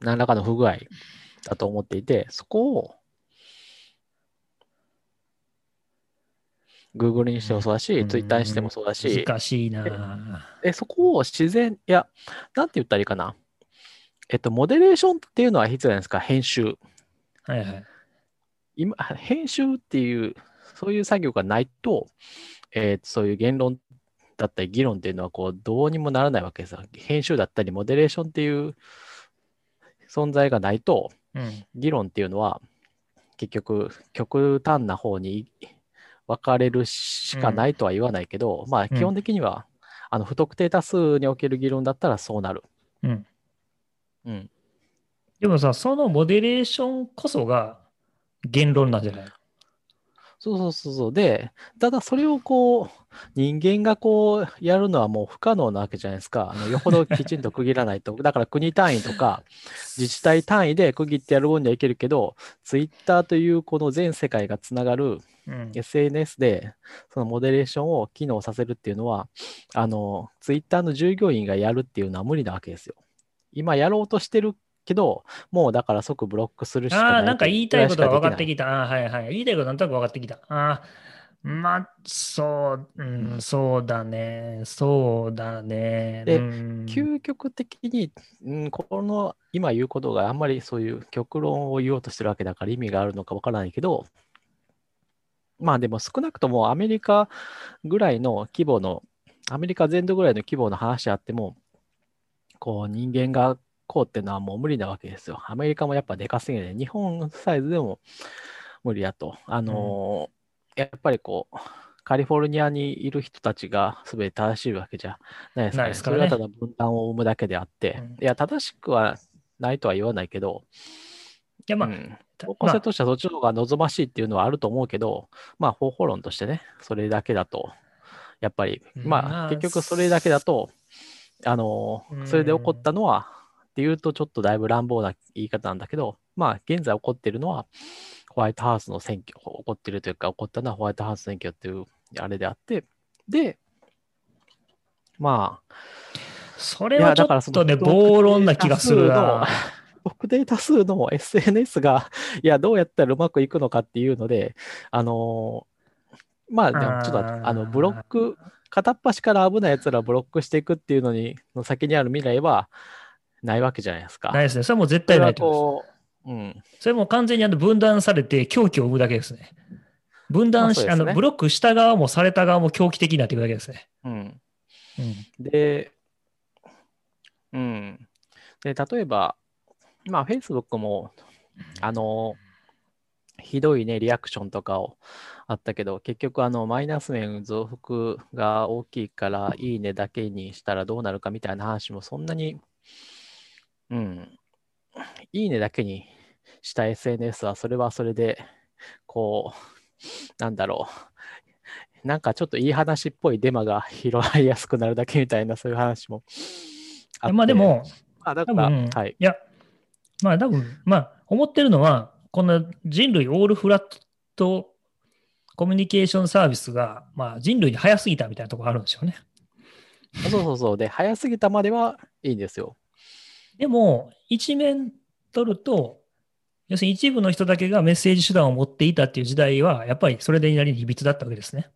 [0.00, 0.76] 何らかの不具合
[1.44, 2.94] だと思っていて、そこを
[6.96, 10.46] Google にしてもそうだし、うん Twitter にしてもそうだし、難しいな。
[10.62, 12.06] えそこを自然、いや、
[12.54, 13.36] なんて言ったらいいかな。
[14.28, 16.76] えっと、モデレーションっていうのは必要じゃないですか、編集。
[17.44, 17.84] はいはい。
[18.76, 20.34] 今、 編集っていう、
[20.74, 22.08] そういう作業がないと、
[22.72, 23.78] えーそういう言論
[24.36, 26.82] だったり議論っていうのは、こう、どうにもならないわけですよ。
[26.94, 28.74] 編集だったり、モデレーションっていう
[30.08, 31.64] 存在がないと、うん。
[31.74, 32.60] 議論っていうのは、
[33.36, 35.50] 結局、極端な方に
[36.26, 39.66] 分かれるしかないとは言わないけど、まあ、基本的には、
[40.10, 42.62] あの不特定多数における議論だったらそうなる。
[43.02, 43.26] うん。
[44.26, 44.50] うん。
[45.40, 47.78] でもさ、そのモデレーションこそが
[48.44, 49.24] 言論なんじゃない
[50.44, 51.12] そうそうそうそう。
[51.12, 52.88] で、ただそれをこう、
[53.34, 56.52] 人間がこう、やるのはもう不可能なわけじゃないですか。
[56.52, 58.14] あのよほどきちんと区切らないと。
[58.20, 59.42] だから国単位とか、
[59.96, 65.72] 自治体単位で区切ってやる分にはいけるけど、ツイッターというこの全世界がつながるうん。
[65.74, 66.74] SNS で、
[67.10, 69.28] そのモデレーションを機能させるっていうのは、
[69.74, 72.94] あの、ツイッターの従業員がやるっていうのは無理なわけですよ。
[73.52, 74.54] 今やろうとしてる
[74.84, 78.68] けど、もうだから即ブロックするしかないああ、なんか言いたいことが分かってききた。
[78.68, 79.30] ああ、はいはい。
[79.30, 80.34] 言いたいことなんとなく分かってきた。
[80.34, 80.82] ああ、
[81.42, 83.04] まあ、そう、う
[83.36, 84.62] ん、そうだね。
[84.64, 86.24] そうだね。
[86.24, 88.10] でうん、究極的に、
[88.44, 94.06] うん、この今言うことがあんまりそういう極論を言おうとしてるわけだから意味があるのかわからないけど、
[95.60, 97.28] まあでも少なくともアメリカ
[97.84, 99.02] ぐらいの規模の、
[99.50, 101.56] アメリカ全土ぐらいの規模の話あっても、
[102.58, 105.40] こう人間がこうっていうのはもう無理なわけですよ。
[105.46, 106.74] アメリカもやっぱでかすぎるね。
[106.74, 107.98] 日本サイズでも
[108.82, 109.36] 無理やと。
[109.46, 110.34] あのー
[110.76, 111.56] やっぱりこう、
[112.02, 115.18] カリフォルニアにいる人たちが全て正しいわけじゃ
[115.54, 115.94] ないですか、ね。
[115.94, 119.16] すからねそれはただ分断を生むだけであって、うんいや、正しくは
[119.58, 120.64] ないとは言わないけど、
[121.66, 127.70] いや、まあ、うんた方向性としてはそっちの方が望ましいっていうのはあると思うけど、まあ方法論としてね、それだけだと、
[128.40, 130.70] やっぱり、うんままああ結局それだけだと、
[131.46, 133.28] あのうん、それで起こったのは、
[133.74, 137.66] っていうとちょっとだいぶ乱暴な言い方なんだけど、まあ現在起こってるのは、
[138.30, 141.84] ホワイトハウスの選挙、起こってるというか、起こったのはホワイトハウス選挙っていう
[142.20, 142.84] あれであって、
[143.28, 143.58] で、
[145.18, 145.74] まあ、
[146.56, 149.48] それはちょっとね、暴論な気がするな。
[150.04, 152.10] 特定多数の SNS が、
[152.42, 154.54] いや、どうやったらうまくいくのかっていうので、
[154.92, 158.36] あのーまあ、ちょっと、あの、ブロック、
[158.70, 162.68] 片っ端から危ないやつらをブロックしていくっていうのに、の先にある未来は
[163.44, 164.32] ないわけじゃないですか。
[164.32, 164.64] ないですね。
[164.64, 165.88] それはもう絶対ないと思います。
[166.24, 166.62] こう、うん。
[166.80, 169.50] それも完全にあの分断されて狂気を生むだけですね。
[170.30, 173.88] 分断し、あまあのブロックした側もされた側も狂気的になっていくだけですね。
[174.04, 174.40] うん。
[174.98, 175.26] うん。
[175.38, 175.92] で、
[177.52, 178.08] うん。
[178.64, 179.36] で、例えば、
[180.06, 181.12] まあ、Facebook も、
[181.80, 182.34] あの、
[183.38, 184.96] ひどいね、リアクションとかを
[185.46, 192.58] あったけど、結局、あの、マイナス面増幅が大きいから、いいねだけにしたらどうなるかみたいな話もそんなに、
[193.94, 194.38] うん、
[195.32, 196.04] いいねだけに
[196.62, 198.44] した SNS は、それはそれで、
[199.06, 200.88] こう、なんだろ
[202.04, 202.06] う。
[202.06, 206.24] なんかちょっといい話っぽいデマが広がりやすくなるだけみたいな、そういう話も
[207.20, 207.32] あって。
[207.32, 207.84] まあでも、
[208.18, 209.16] まあだから、はい。
[209.16, 209.36] いや、
[210.22, 213.82] まあ多分、まあ思ってるのは、この人類オールフラッ
[214.34, 214.74] ト
[215.54, 219.14] コミュニケーションサービスが、まあ人類に早すぎたみたいなところあるんでしょうね。
[220.30, 220.76] そうそうそう。
[220.76, 222.76] で、早すぎたまではいいんですよ。
[223.58, 224.92] でも、一面
[225.32, 226.00] 取ると、
[226.68, 231.70] 要するに一部の人だけがメッセージ手段を持っていたっていう時代は、やっぱりそれでなりに秘密だったわけですね。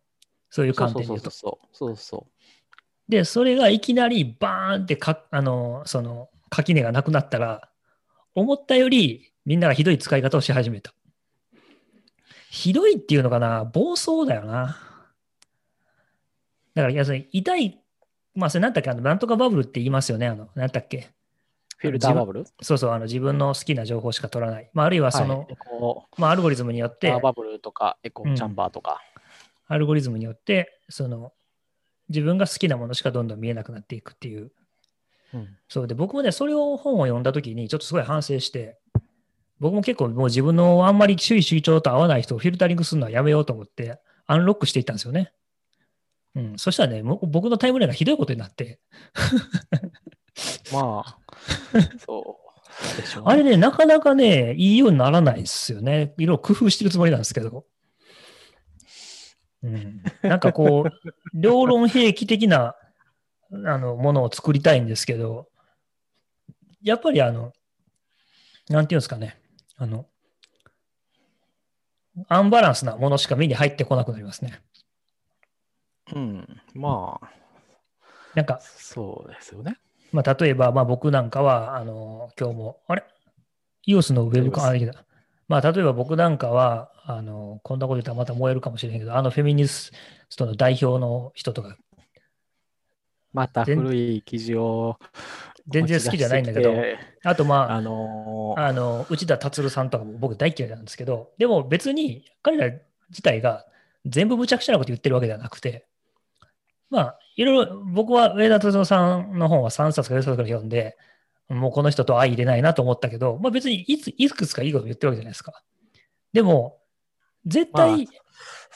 [0.49, 1.29] そういう観点で言うと。
[1.29, 3.11] そうそうそう。
[3.11, 7.69] で、それがいきなりバーンってか、あの、その、垣根がなくなったら、
[8.35, 10.93] 思ったよりみんながひどい使い方をし始めた。
[12.49, 14.77] ひどいっていうのかな、暴走だよな。
[16.73, 17.79] だから、要するに痛い、
[18.35, 21.09] まあ、それなんだっけ、あの、なんとかバブルって言いますよね、あの、なんだっけ？
[21.79, 22.45] フィルターバブル？
[22.61, 24.69] そうそう、あの、自分の好きな情報しか取らない。
[24.73, 25.47] まあ、あるいはその、はい、
[26.17, 29.01] まあ、アルゴリズムによってーバ、ブルとか、エコーチャンバーとか。
[29.67, 31.31] アルゴリズムによって、その、
[32.09, 34.51] 自分が好きなものしかどんどん見えなくなっていくっていう。
[35.33, 38.77] うんそうで、僕もね、それを本を読んだときに、ちょっとすごい反省して、
[39.59, 45.31] 僕も結構もう自分のあんまり周囲主義調と合わない人をフィルタリングするのはやめようと思って、アンロックしていったんですよね。
[46.35, 48.79] うん、そしたらね、僕のタイムラインがひどいことになって、
[50.71, 51.18] まあ、
[51.99, 52.49] そう
[53.25, 56.13] あれね、なかなかね、いいようにならないですよね。
[56.17, 57.65] いろいろ工夫してるつもりなんですけど。
[59.61, 60.91] うん、なんかこう、
[61.33, 62.75] 両論兵器的な
[63.51, 65.49] あのものを作りたいんですけど、
[66.81, 67.51] やっぱりあの、
[68.69, 69.41] なんていうんですかね、
[69.75, 70.07] あの、
[72.27, 74.61] アンバランスなものしか目に入ってこなくなりますね。
[76.13, 76.61] うん。
[76.73, 77.29] まあ、
[78.35, 79.77] なんか、そうですよね。
[80.11, 83.03] まあ、例えば、まあ、僕なんかは、あの、今日も、あれ
[83.87, 85.05] ?EOS のウェブか、あ、できた。
[85.47, 89.91] まあ、例えば僕なんかは、あの、こんなこと言ったらまた燃えるかもしれへんけど、あのフェミニス
[90.37, 91.75] トの代表の人とか、
[93.33, 94.97] また古い記事を
[95.67, 96.73] 全然好きじゃないんだけど
[97.23, 102.71] あとまあ、あのーあの、内田達さんとかも僕大嫌いなんですけど、でも別に彼ら
[103.09, 103.65] 自体が
[104.05, 105.87] 全部無茶苦茶なこと言ってるわけではなくて、
[106.89, 110.97] まあ、いろいろ僕は上田達郎さんの本は3冊か4冊から読んで、
[111.47, 115.63] もうこの人と相入れないなと思ったけど、まあ別にいついくつかいいこと言ってるわけじゃないですか。
[116.33, 116.79] でも、
[117.45, 118.09] 絶対、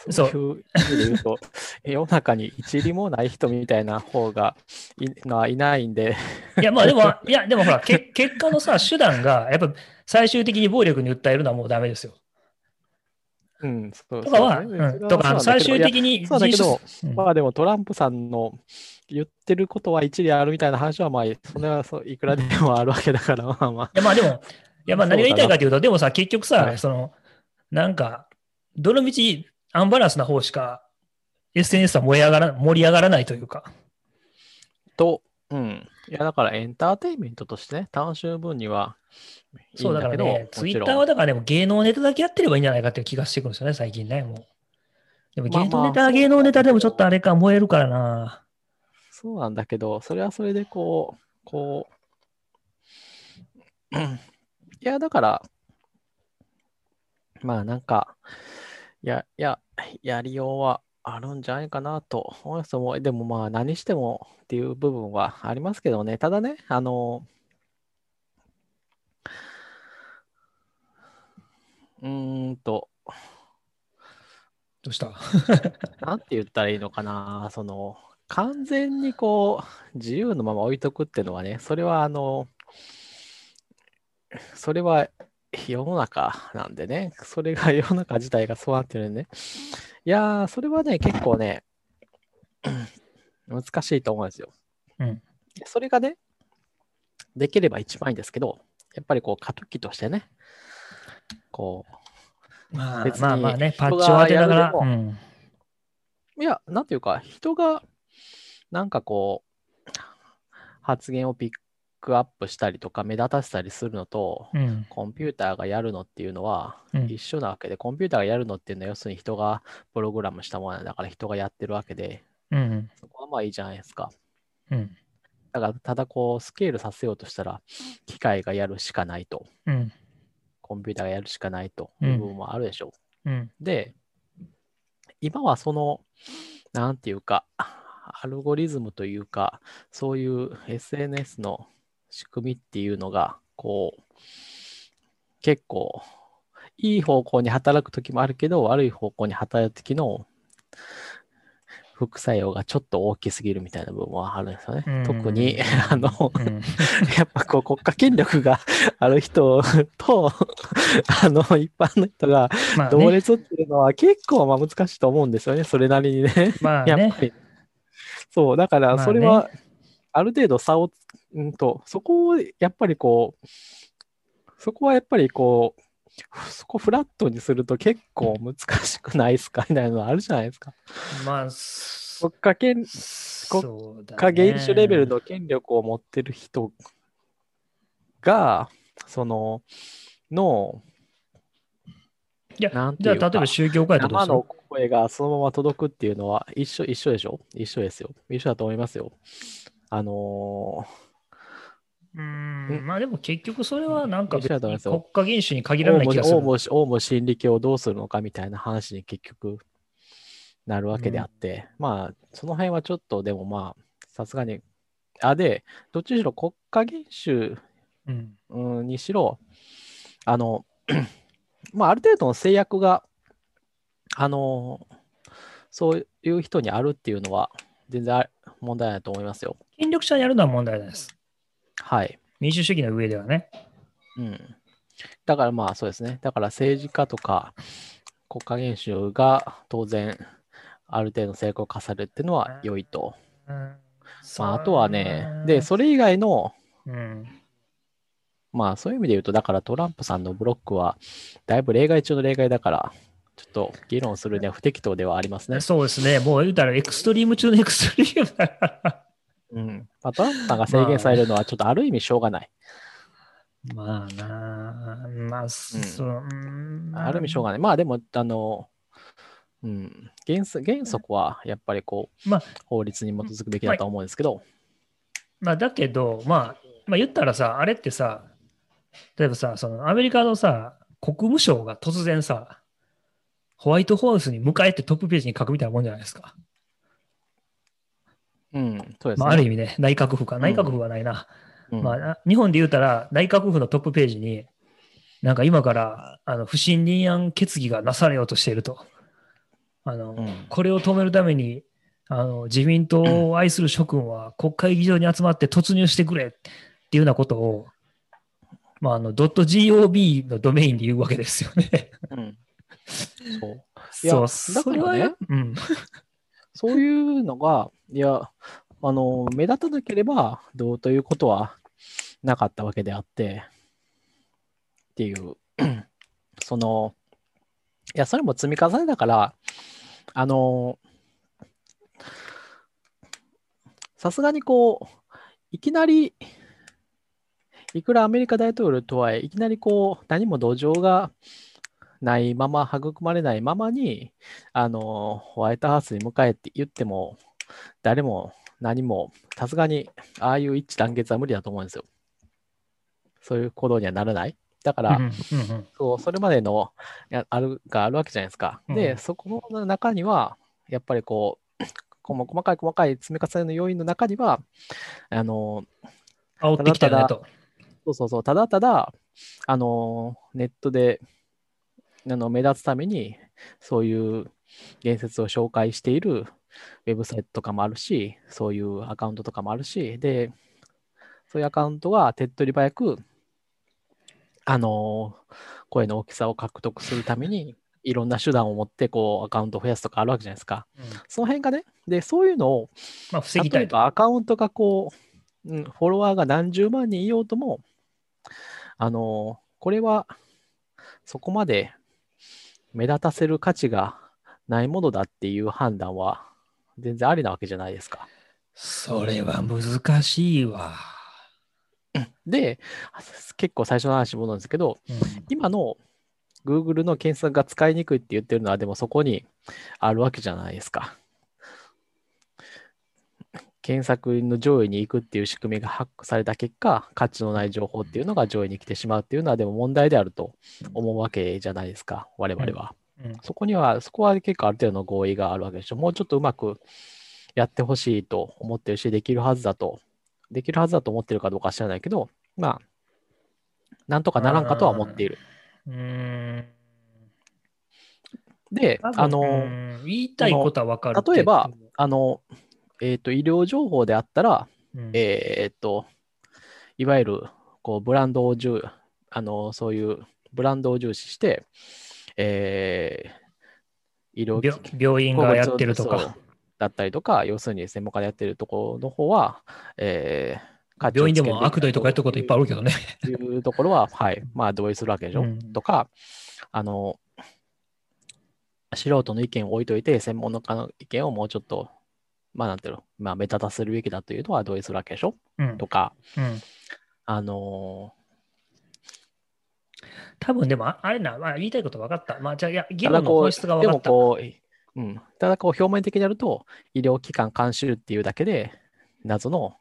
[0.09, 0.63] そういう
[0.97, 1.37] 言うと、
[1.83, 4.55] 世の中に一理もない人みたいな方が
[4.97, 6.15] いいないんで、
[6.61, 9.73] いや、まあでも、いや、でもほら、け結果のさ、手段が、やっぱ
[10.05, 12.13] 最終的に暴力に訴えるのはもうダメですよ。
[13.63, 18.59] うん、そうとかは、ねうん、とか、最終的にそうだけど、うんまあでもトランプさんの
[19.07, 23.91] 言ってることは一理あるみたいな話は、まあ、それはそういくらでもあるわけだから、 まあまあ。
[23.93, 27.13] いや、まあでも、いや、まあ何が言いたいかというと、でもさ、結局さ、はいその、
[27.71, 28.27] なんか、
[28.75, 30.83] どのみちアンバランスな方しか
[31.55, 33.63] SNS は燃え上がら盛り上がらないというか。
[34.97, 35.87] と、うん。
[36.13, 38.95] いや、だからエンターテインメントとしてね、楽しむ分には
[39.73, 44.45] いいそうんだかだけど、らね、ツイッターはだからでも芸能ネタだけやってればいいんじゃないかっていう気がしてくるんですよね、最近ね、もう。
[45.35, 48.43] でもまあ芸能ネタはまあ芸能ネタでもちょっとあれか、燃えるからな。
[49.09, 51.87] そうなんだけど、それはそれでこう、こ
[53.91, 54.19] う、うん
[54.81, 55.41] いや、だから、
[57.41, 58.15] まあなんか、
[59.01, 59.59] いや、いや、
[60.03, 62.75] やりようはあるんじゃないかなと思います。
[62.77, 67.25] もでもまあ何してもっていう部分はありますけどね、ただね、あの、
[72.01, 72.89] うーんと、
[74.83, 75.11] どうした？
[76.05, 79.63] なんて言ったらいいのかな、その、完全にこ
[79.93, 82.47] う、自由のまま置いとくっていうのはね、それはあの、
[84.55, 85.07] それは
[85.67, 89.27] 世の中なんでね、それが世の中自体がそうなってるんでね。
[90.05, 91.63] いやー、それはね、結構ね、
[93.47, 94.49] 難しいと思うんですよ。
[94.99, 95.21] うん
[95.65, 96.17] それがね、
[97.35, 98.59] できれば一番いいんですけど、
[98.95, 100.27] やっぱりこう、過渡期としてね、
[101.51, 101.85] こ
[102.71, 104.73] まあ別にまあまあね、パッチを当てながら。
[104.73, 107.83] うんう、いや、なんていうか、人が、
[108.71, 109.91] なんかこう、
[110.81, 111.51] 発言をピッ
[112.03, 114.85] クアップしたりとか、目立たせたりするのと、うん。
[114.89, 117.09] コンピューターがやるのっていうのはうん。
[117.09, 119.63] 一緒なわけで、コンピューターがやるのっていうのは要するに人が
[119.93, 122.89] プログラムしたものだから人がやってるわけで、うん。
[122.99, 124.11] そこはまあいいじゃないですか。
[124.69, 124.97] うん。
[125.53, 127.61] だから、ただこう、スケールさせようとしたら、
[128.05, 129.91] 機械がやるしかないと、うん。
[130.59, 132.09] コンピューターがやるしかないとうん。
[132.09, 132.91] いう部分もあるでしょ
[133.23, 133.29] う。
[133.29, 133.51] うん。
[133.61, 133.95] で、
[135.21, 136.01] 今はその、
[136.73, 141.67] なんていうか、アルゴリズムというか、そういう SNS の
[142.13, 144.03] 仕組みっていうのが、こう、
[145.41, 146.03] 結構、
[146.77, 150.27] いい方向に働くときもあるけど、悪い方向に働くときの
[151.95, 154.83] 副作用がちょっと大きすぎるみたいな部分はあるんですよね。
[154.85, 155.03] うん。
[155.05, 155.57] 特に、
[155.89, 156.61] あの、うん。
[157.17, 158.59] やっぱこう国家権力が
[158.99, 159.63] ある人
[159.97, 160.29] と、
[161.23, 162.47] あの、一般の人が
[162.91, 166.53] 同列っていうのは結構まあ難しいと思うんですよね、それなりにね。
[166.61, 166.91] まあね。
[166.91, 167.33] やっぱ、り。
[168.29, 169.49] そう、だからまあそれは、
[170.11, 170.91] ある程度差を、
[171.33, 173.47] うんと、そこをやっぱりこう、
[174.57, 175.81] そこはやっぱりこう、
[176.49, 179.65] そこフラットにすると結構難しくないですか？
[179.69, 180.73] みたいなのあるじゃないですか。
[181.25, 182.75] まあ、そ国家権、
[183.49, 186.71] 国家元首レベルの権力を持ってる人
[188.21, 188.69] が、
[189.07, 189.61] その、
[190.31, 190.81] の、
[192.59, 192.69] いや
[192.99, 197.39] じゃあ、例えば宗教家やったら生の声がそのまま届くっていうのは一緒、一緒でしょ？
[197.55, 198.11] 一緒ですよ。
[198.29, 199.11] 一緒だと思いますよ。
[199.89, 200.85] あの
[202.15, 202.21] うー
[202.81, 206.43] ん、まあでも結局それはなんか国家元首に限ー、らない気がするオウ。
[206.43, 209.57] ムオウム真理教をどうするのかみたいな話に結局
[210.65, 214.61] なるわけであって、まあ、その辺はちょっとでもまあ、さすがに、
[215.21, 217.57] あ、で、どっちにしろ国家元首
[218.07, 218.33] うん。
[218.49, 219.39] うんにしろ、
[220.25, 220.65] あの、
[221.73, 223.03] まあ、ある程度の制約が、
[224.15, 224.79] あの、
[225.71, 227.49] そういう人にあるっていうのは、
[227.89, 229.57] 全然あ問題ないと思いますよ。
[229.77, 231.15] 権力者にやるのは問題ないです。
[231.81, 232.19] はい。
[232.39, 233.49] 民主主義の上ではね。
[234.17, 234.55] うん。
[235.25, 236.19] だからまあそうですね。
[236.21, 237.53] だから政治家とか
[238.29, 240.17] 国家元首が当然
[240.87, 243.15] ある程度成功化されるっていうのは良いと。
[243.47, 243.75] うん
[244.39, 246.53] まああとはね、で、それ以外の、
[246.85, 247.27] うん。
[248.51, 250.97] まあそういう意味で言うと、だからトランプさんのブロックは
[251.47, 252.93] だいぶ例外中の例外だから、
[253.35, 255.59] ちょっと議論するには不適当ではありますね。
[255.59, 256.19] そうですね。
[256.19, 259.02] もう言うたらエクストリーム中のエクストリームだから。
[259.53, 259.87] うん。
[260.01, 262.49] まあ、トランプさんが制限されるのはちょっとある意味しょうがない。
[263.73, 267.59] まあなあ、まあ、そう、うんある意味しょうがない。
[267.59, 268.67] まあでも、あの、
[269.63, 274.41] うん、原則原則はやっぱりこう、まあ法律に基づくべきだと思うんですけど、
[275.39, 276.55] まあ、だけど、まあ、
[276.87, 278.23] まあ、言ったらさ、あれってさ、
[279.17, 282.59] 例えばさ、そのアメリカのさ、国務省が突然さ、
[283.57, 286.35] ホワイトハウスに迎えてトップページに書くみたいなもんじゃないですか。
[288.53, 289.25] うん、そうですね。
[289.25, 290.37] まあ、ある意味ね、内閣府か。
[290.37, 291.27] ん内閣府はないな。
[291.71, 294.45] うんまあ、日本で言うたら、内閣府のトップページに、
[295.23, 298.85] なんか今からあの不信任案決議がなされようとしていると。
[299.85, 301.63] あのうんこれを止めるために
[302.07, 306.51] あの自民党を愛する諸君は国会議場に集まって突入してくれってい
[306.93, 307.67] うようなことを、
[308.81, 311.89] まあ、あの .gov のドメインで言うわけですよね。
[312.11, 312.37] うん。
[313.39, 313.63] そう。
[314.03, 315.55] いやそう、それはうん。
[316.53, 318.29] そういうのが、いや、
[318.81, 321.57] あの、目立たなければどうということは
[322.21, 323.43] なかったわけであって、
[324.91, 325.35] っていう、
[326.43, 326.93] その、
[327.95, 329.33] いや、それも積み重ねだから、
[330.13, 330.77] あの、
[333.97, 335.15] さすがにこう、
[335.51, 336.13] いきなり、
[337.73, 341.11] いくらアメリカ大統領とはいえ、いきなりこう、何も土壌が
[342.03, 344.11] ないまま、育まれないままに、
[344.51, 347.17] あの、ホワイトハウスに迎えって言っても、
[347.81, 349.89] 誰も何も、さすがに、
[350.19, 351.85] ああいう一致団結は無理だと思うんですよ。
[353.21, 354.35] そういう行動にはならない。
[354.63, 355.09] だから、うんうんう
[355.59, 356.71] んそう、それまでの
[357.09, 358.61] やあるがあるわけじゃないですか。
[358.67, 360.37] うんで、そこの中には、
[360.67, 361.63] やっぱりこう、
[362.03, 364.41] 細かい細かい積み重ねの要因の中には、
[365.09, 365.63] あの、
[366.41, 367.23] 煽ってきたよねと。
[367.85, 368.93] そうそうそう、ただただ、
[369.47, 371.01] あの、ネットで、
[372.09, 373.17] あの、目立つために、
[373.59, 374.31] そういう
[374.81, 376.25] 言説を紹介している
[376.85, 380.31] ウェブサイトとかもあるし、そういうアカウントとかもあるし、で、
[381.27, 382.97] そういうアカウントが手っ取り早く、
[384.45, 385.15] あの、
[385.69, 390.67] 声の大きさを獲得するために、いろんな手段を持って、こう、アカウントを増やすとかあるわけじゃないですか。
[390.77, 392.69] うんその辺がね、で、そういうのを、
[393.11, 393.75] まあ、防ぎたいと。
[393.75, 394.89] 例えばアカウントがこ
[395.45, 397.59] う、うん、フォロワーが何十万人いようとも、
[398.77, 400.07] あの、これは
[401.05, 401.73] そこまで
[402.73, 403.97] 目立たせる価値が
[404.47, 406.25] ないものだっていう判断は
[406.79, 408.07] 全然ありなわけじゃないですか。
[408.55, 410.73] それは難しいわ。
[412.25, 412.59] で、
[413.37, 414.95] 結構最初の話に戻るんですけど、うん
[415.29, 415.77] 今の
[416.45, 419.25] Google の検索が使いにくいって言ってるのは、でもそこに
[419.79, 420.97] あるわけじゃないですか。
[423.63, 430.35] 検索の上位に行くっていう仕組みがハックされた結果、価値のない情報っていうのが上位に来てしまうっていうのは、でも問題であると
[430.73, 432.75] 思うわけじゃないですか、我々は。
[433.03, 435.75] うんそこには、そこは結構ある程度の合意があるわけでしょ。
[435.75, 436.59] もうちょっとうまく
[437.35, 439.79] やってほしいと思ってるし、できるはずだと、
[440.29, 442.61] できるはずだと思ってるかどうか知らないけど、まあ、
[443.87, 445.17] なんとかならんかとは思っている。
[448.51, 449.21] で、あの、
[449.85, 452.21] 言いたいことは分かる例えば、あの、
[452.83, 455.85] えっ、と、医療情報であったら、うんえっ、と、
[456.77, 457.23] いわゆる、
[457.61, 458.61] こう、ブランドを重、
[459.09, 459.99] あの、そういう
[460.33, 461.45] ブランドを重視して、
[462.17, 463.23] えー
[464.15, 466.15] 医療病病院がやってるとか、
[466.59, 469.41] だったりとか、要するに専門家でやってるところの方は、
[469.77, 470.53] えー
[470.93, 472.71] 病院でも悪どいとかやってることいっぱいあるけどね。
[472.71, 475.21] っていうところは、はい、まあ同意するわけでしょ。
[475.21, 475.87] うんとか、
[476.51, 476.99] あの、
[478.75, 481.69] 素人の意見を置いといて、専門家の意見をもうちょっと、
[482.33, 485.15] まあなんていうの、まあ目立たせるべきだというのは同意するわけでしょ？
[485.37, 486.41] うんとか、うん
[487.05, 487.93] あの
[490.19, 492.17] 多分でも、ああれな、まあ、言いたいこと分かった。
[492.21, 493.89] まあ、じゃあ、いや、議論の本質がで分かった。
[493.89, 494.19] もこ
[494.75, 498.53] う、うん、ただこう表面的にやると、医療機関監修っていうだけで、
[499.03, 499.57] 謎の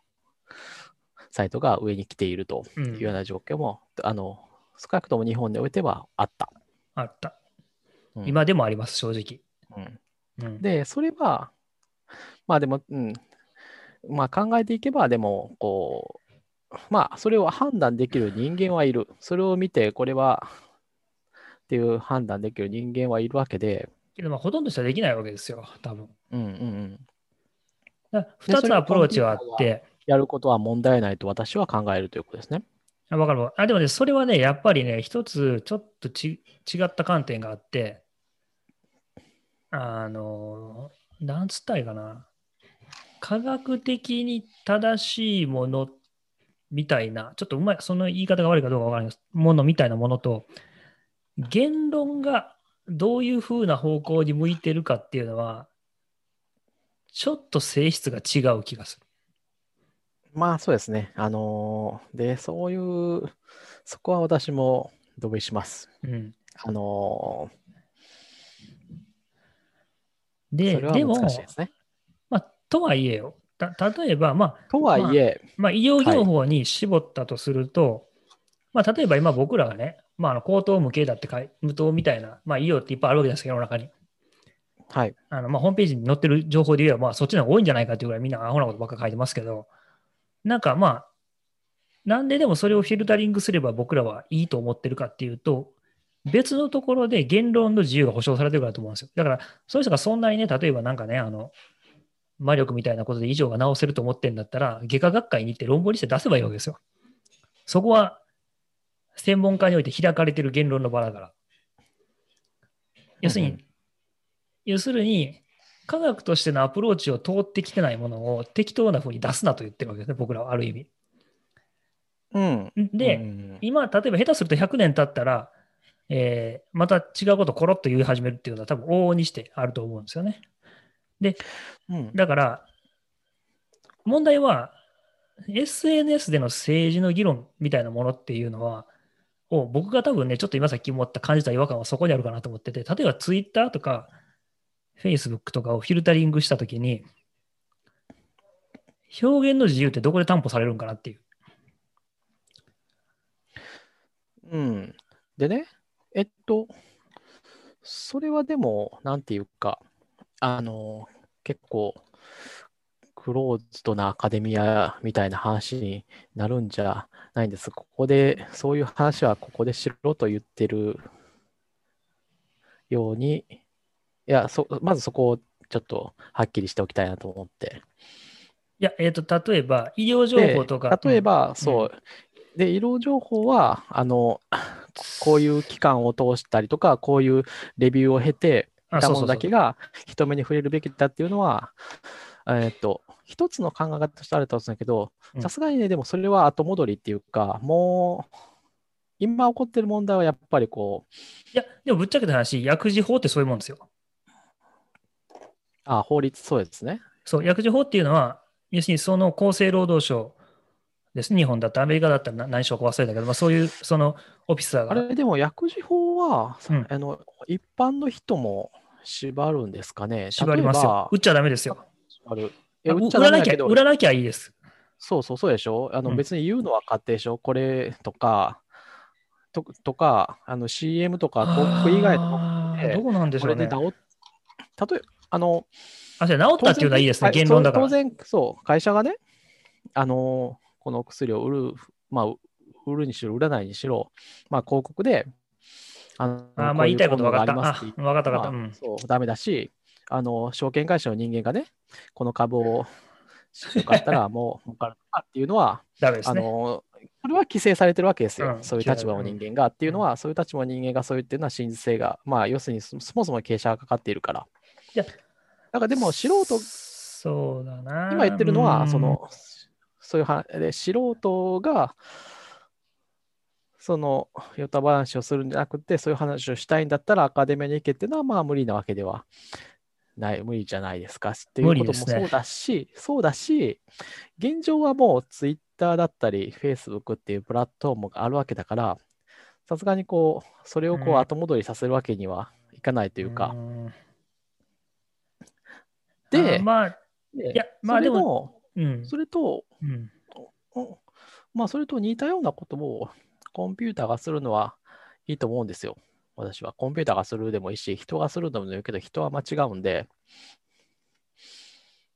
[1.30, 4.38] サイトが上に来ているとうんいうような状況も、あの、
[4.78, 6.48] 少なくとも日本においてはあった。
[6.94, 7.36] あった。
[8.14, 9.40] うん今でもあります、正直。
[9.76, 11.50] うんうん、で、それは、
[12.46, 13.12] まあでも、うん、
[14.08, 16.20] まあ考えていけば、でも、こ
[16.70, 19.08] う、まあ、それを判断できる人間はいる。
[19.20, 20.48] それを見て、これは、
[21.64, 26.08] っていう判断できる人間はいるわけで、けど、まあ、ほとんどしたらできないわけですよ、多分。
[26.32, 26.98] うんうんうん。
[28.10, 32.62] だ2つアプローチはあって、やることは問題ないと私は考えるということですね。
[33.08, 33.54] あ分かるわ。
[33.56, 36.42] あ、でもね、それはね、やっぱりね、一つちょっとち
[36.72, 38.02] 違った観点があって、
[39.70, 40.90] あの、
[41.22, 42.26] なんつったらいいかな。
[43.20, 45.88] 科学的に正しいもの
[46.70, 49.16] みたいな、ちょっとうまい、その言い方が悪いかどうかわからない。
[49.32, 50.46] ものみたいなものと、
[51.38, 52.56] 言論が
[52.88, 55.68] どういうふうな方向に向いてるかっていうのは、
[57.12, 59.06] ちょっと性質が違う気がする。
[60.34, 61.12] まあそうですね。
[61.14, 63.30] あのーで、そういう、
[63.84, 65.90] そこは私も同意します。
[66.02, 67.61] うん、あのー
[70.52, 71.16] で、でも。
[72.30, 78.06] まあ、とはいえよ、た例えば、まあ、とはいえ、まあ、医療業法に絞ったとすると、
[78.72, 83.88] まあ、例えば今僕らがね、まあ、あの口頭無形だって書い無糖みたいな、まあ、医療っていっぱいあるわけですけど、世の中に。
[84.88, 85.14] はい。
[85.30, 89.66] あのまあ、ホームページに載ってる情報で言えば、まあ、そっちの方が多いんじゃないかっていうぐらいみんなアホなことばっか書いてますけど、
[90.44, 91.06] なんかまあ、
[92.04, 95.71] なんででもそれをフィルタリングすれば僕らはいいと思ってるかっていうと、
[96.24, 99.10] 別のところで言論の自由が保障されてるからと思うんですよ。
[99.14, 101.50] だから、そういう人がそんなにね、例えばなんかね、あの、
[102.38, 106.78] 魔力みたいなことで異常が治せると思ってんだったら、外科学会に行って論文にして出せばいいわけですよ。
[107.66, 108.20] そこは、
[109.16, 111.32] 専門家において開かれてる言論の場だから。
[113.20, 113.64] 要するに、うん
[114.64, 115.40] 要するに、
[115.86, 120.86] 科学としてのアプローチを通ってきてないものを適当な風に出すなと言ってるわけですね、僕らはある意味。
[122.34, 122.72] うん。
[122.92, 125.50] で、うん今、例えば下手すると100年経ったら、
[126.14, 130.42] えーまた違うことをコロッと言い始めるっていうのは多分往々にしてあると思うんですよね。
[131.88, 132.14] うん。
[132.14, 132.66] だから、
[134.04, 134.74] 問題は、
[135.48, 138.86] SNS での政治の議論みたいなものっていうのは、
[139.48, 144.08] を僕が多分ね、ちょっと今さっき思った感じた違和感はそこにあるかなと思ってて、例えば Twitter とか
[145.02, 147.04] Facebook とかをフィルタリングしたときに、
[149.22, 151.20] 表現の自由ってどこで担保されるんかなっていう。
[154.50, 154.94] うん。
[155.38, 155.66] でね、
[156.14, 156.68] えっと、
[157.82, 159.78] それはでも、なんていうか、
[160.40, 161.08] あの、
[161.42, 161.94] 結構、
[163.14, 166.04] クローズドなアカデミアみたいな話に
[166.34, 167.70] なるんじゃないんです。
[167.70, 170.98] ここで、そういう話はここでしろと言ってる
[172.90, 173.56] ように、い
[174.26, 177.82] や、そまずそこをちょっとはっきりしておきたいなと思って。
[178.78, 180.96] いや、えっ、と、例えば、医療情報とか。
[180.96, 181.90] で例えば、そう、
[182.56, 184.40] で、医療情報は、あの、
[185.20, 187.44] こういう機関を通したりとか、こういう
[187.78, 189.76] レビューを経て、あ、たものだけが
[190.06, 191.72] 人目に触れるべきだっていうのは、
[192.46, 198.36] えっと、一つの考え方としてあると思うんだけどう、んさすがにね、でもそれは後戻りっていうか、もう、
[199.18, 203.78] 今起こってる問題はやっぱりこう、いや、でもぶっちゃけた話、薬事法ってそういうもんですよ。
[205.84, 207.00] あ、法律、そうですね。
[207.24, 210.34] そう、薬事法っていうのは、要するにその厚生労働省
[211.14, 214.16] ですね、日本だったら、アメリカだったらな何省か忘れたけど、まあ、そういうその
[214.48, 214.92] オフィサーが。
[214.92, 218.72] あれ、でも薬事法は、うんあの、一般の人も
[219.04, 220.30] 縛るんですかね？
[220.30, 221.08] 縛りますよ。
[221.12, 221.84] 売っちゃダメですよ。
[222.08, 222.52] 縛る。
[222.84, 224.52] 売らなきゃ、売らなきゃいいです。
[224.98, 225.90] そうそう、そうでしょ？
[225.92, 227.36] あの、うん別に言うのは勝手でしょ？
[227.36, 228.60] これとか、
[229.52, 233.66] ととか、あの CM とか広告以外のどうなんでしょうね。
[233.68, 235.66] これで治っ、例えあの、
[236.20, 237.84] あ、じゃあ治ったっていうのはいいですね、言論だから。
[237.84, 239.16] 当然、そう、会社がね、
[239.94, 241.74] あの、この薬を売る、
[242.10, 242.38] まあ、う
[242.86, 244.10] 売るにしろ、売らないにしろ、
[244.50, 245.26] まあ、広告で、
[246.18, 247.54] あのあーまあ言いたいこと分かった。
[247.54, 248.30] 分かった分かった。
[248.30, 248.72] まあうん。
[248.72, 249.70] そう、ダメだし、
[250.10, 251.66] あの、証券会社の人間がね、
[252.14, 252.86] この株をよ
[253.84, 256.40] かったら もう儲かるとかっていうのは、あダメですね。
[256.40, 256.84] の、
[257.22, 258.56] それは規制されてるわけですよ。
[258.56, 264.46] うんそういう立場の人間がっていうのは、そういう立場の人間がそう言ってるのは真実性が、まあ、要するにそそもそも傾斜がかかっているから。
[264.94, 268.10] いやだからでも、素人、そうだな。
[268.12, 269.28] 今言ってるのは、うんその、
[270.12, 271.96] そういう話で、素人が、
[273.78, 279.24] その、ヨタ話をするんじゃなくて、そういう話をしたいんだったら、アカデミアに行けっていうのは、まあ、無理なわけでは
[280.18, 281.30] ない、無理じゃないですか。
[281.30, 283.80] っていうこともそうだし、そうだし、
[284.36, 288.98] 現状はもう、ツイッターだったり、フェイスブックっていうプラットフォームがあるわけだから、
[289.66, 293.92] さすがにこう、それをこう後戻りさせるわけにはいかないというか、ん
[296.28, 296.98] であまあ、
[297.32, 299.04] でいやまあそれでももうん。
[299.04, 300.10] それと、うん
[300.74, 300.98] お
[301.54, 303.10] まあ、それと似たようなことを
[303.52, 304.74] コンピューターがするのは
[305.26, 305.96] いいと思うんですよ。
[306.34, 306.72] 私は。
[306.72, 310.08] コンピューターがするでもいいし、人がするでもいいけど、人は間違うんで、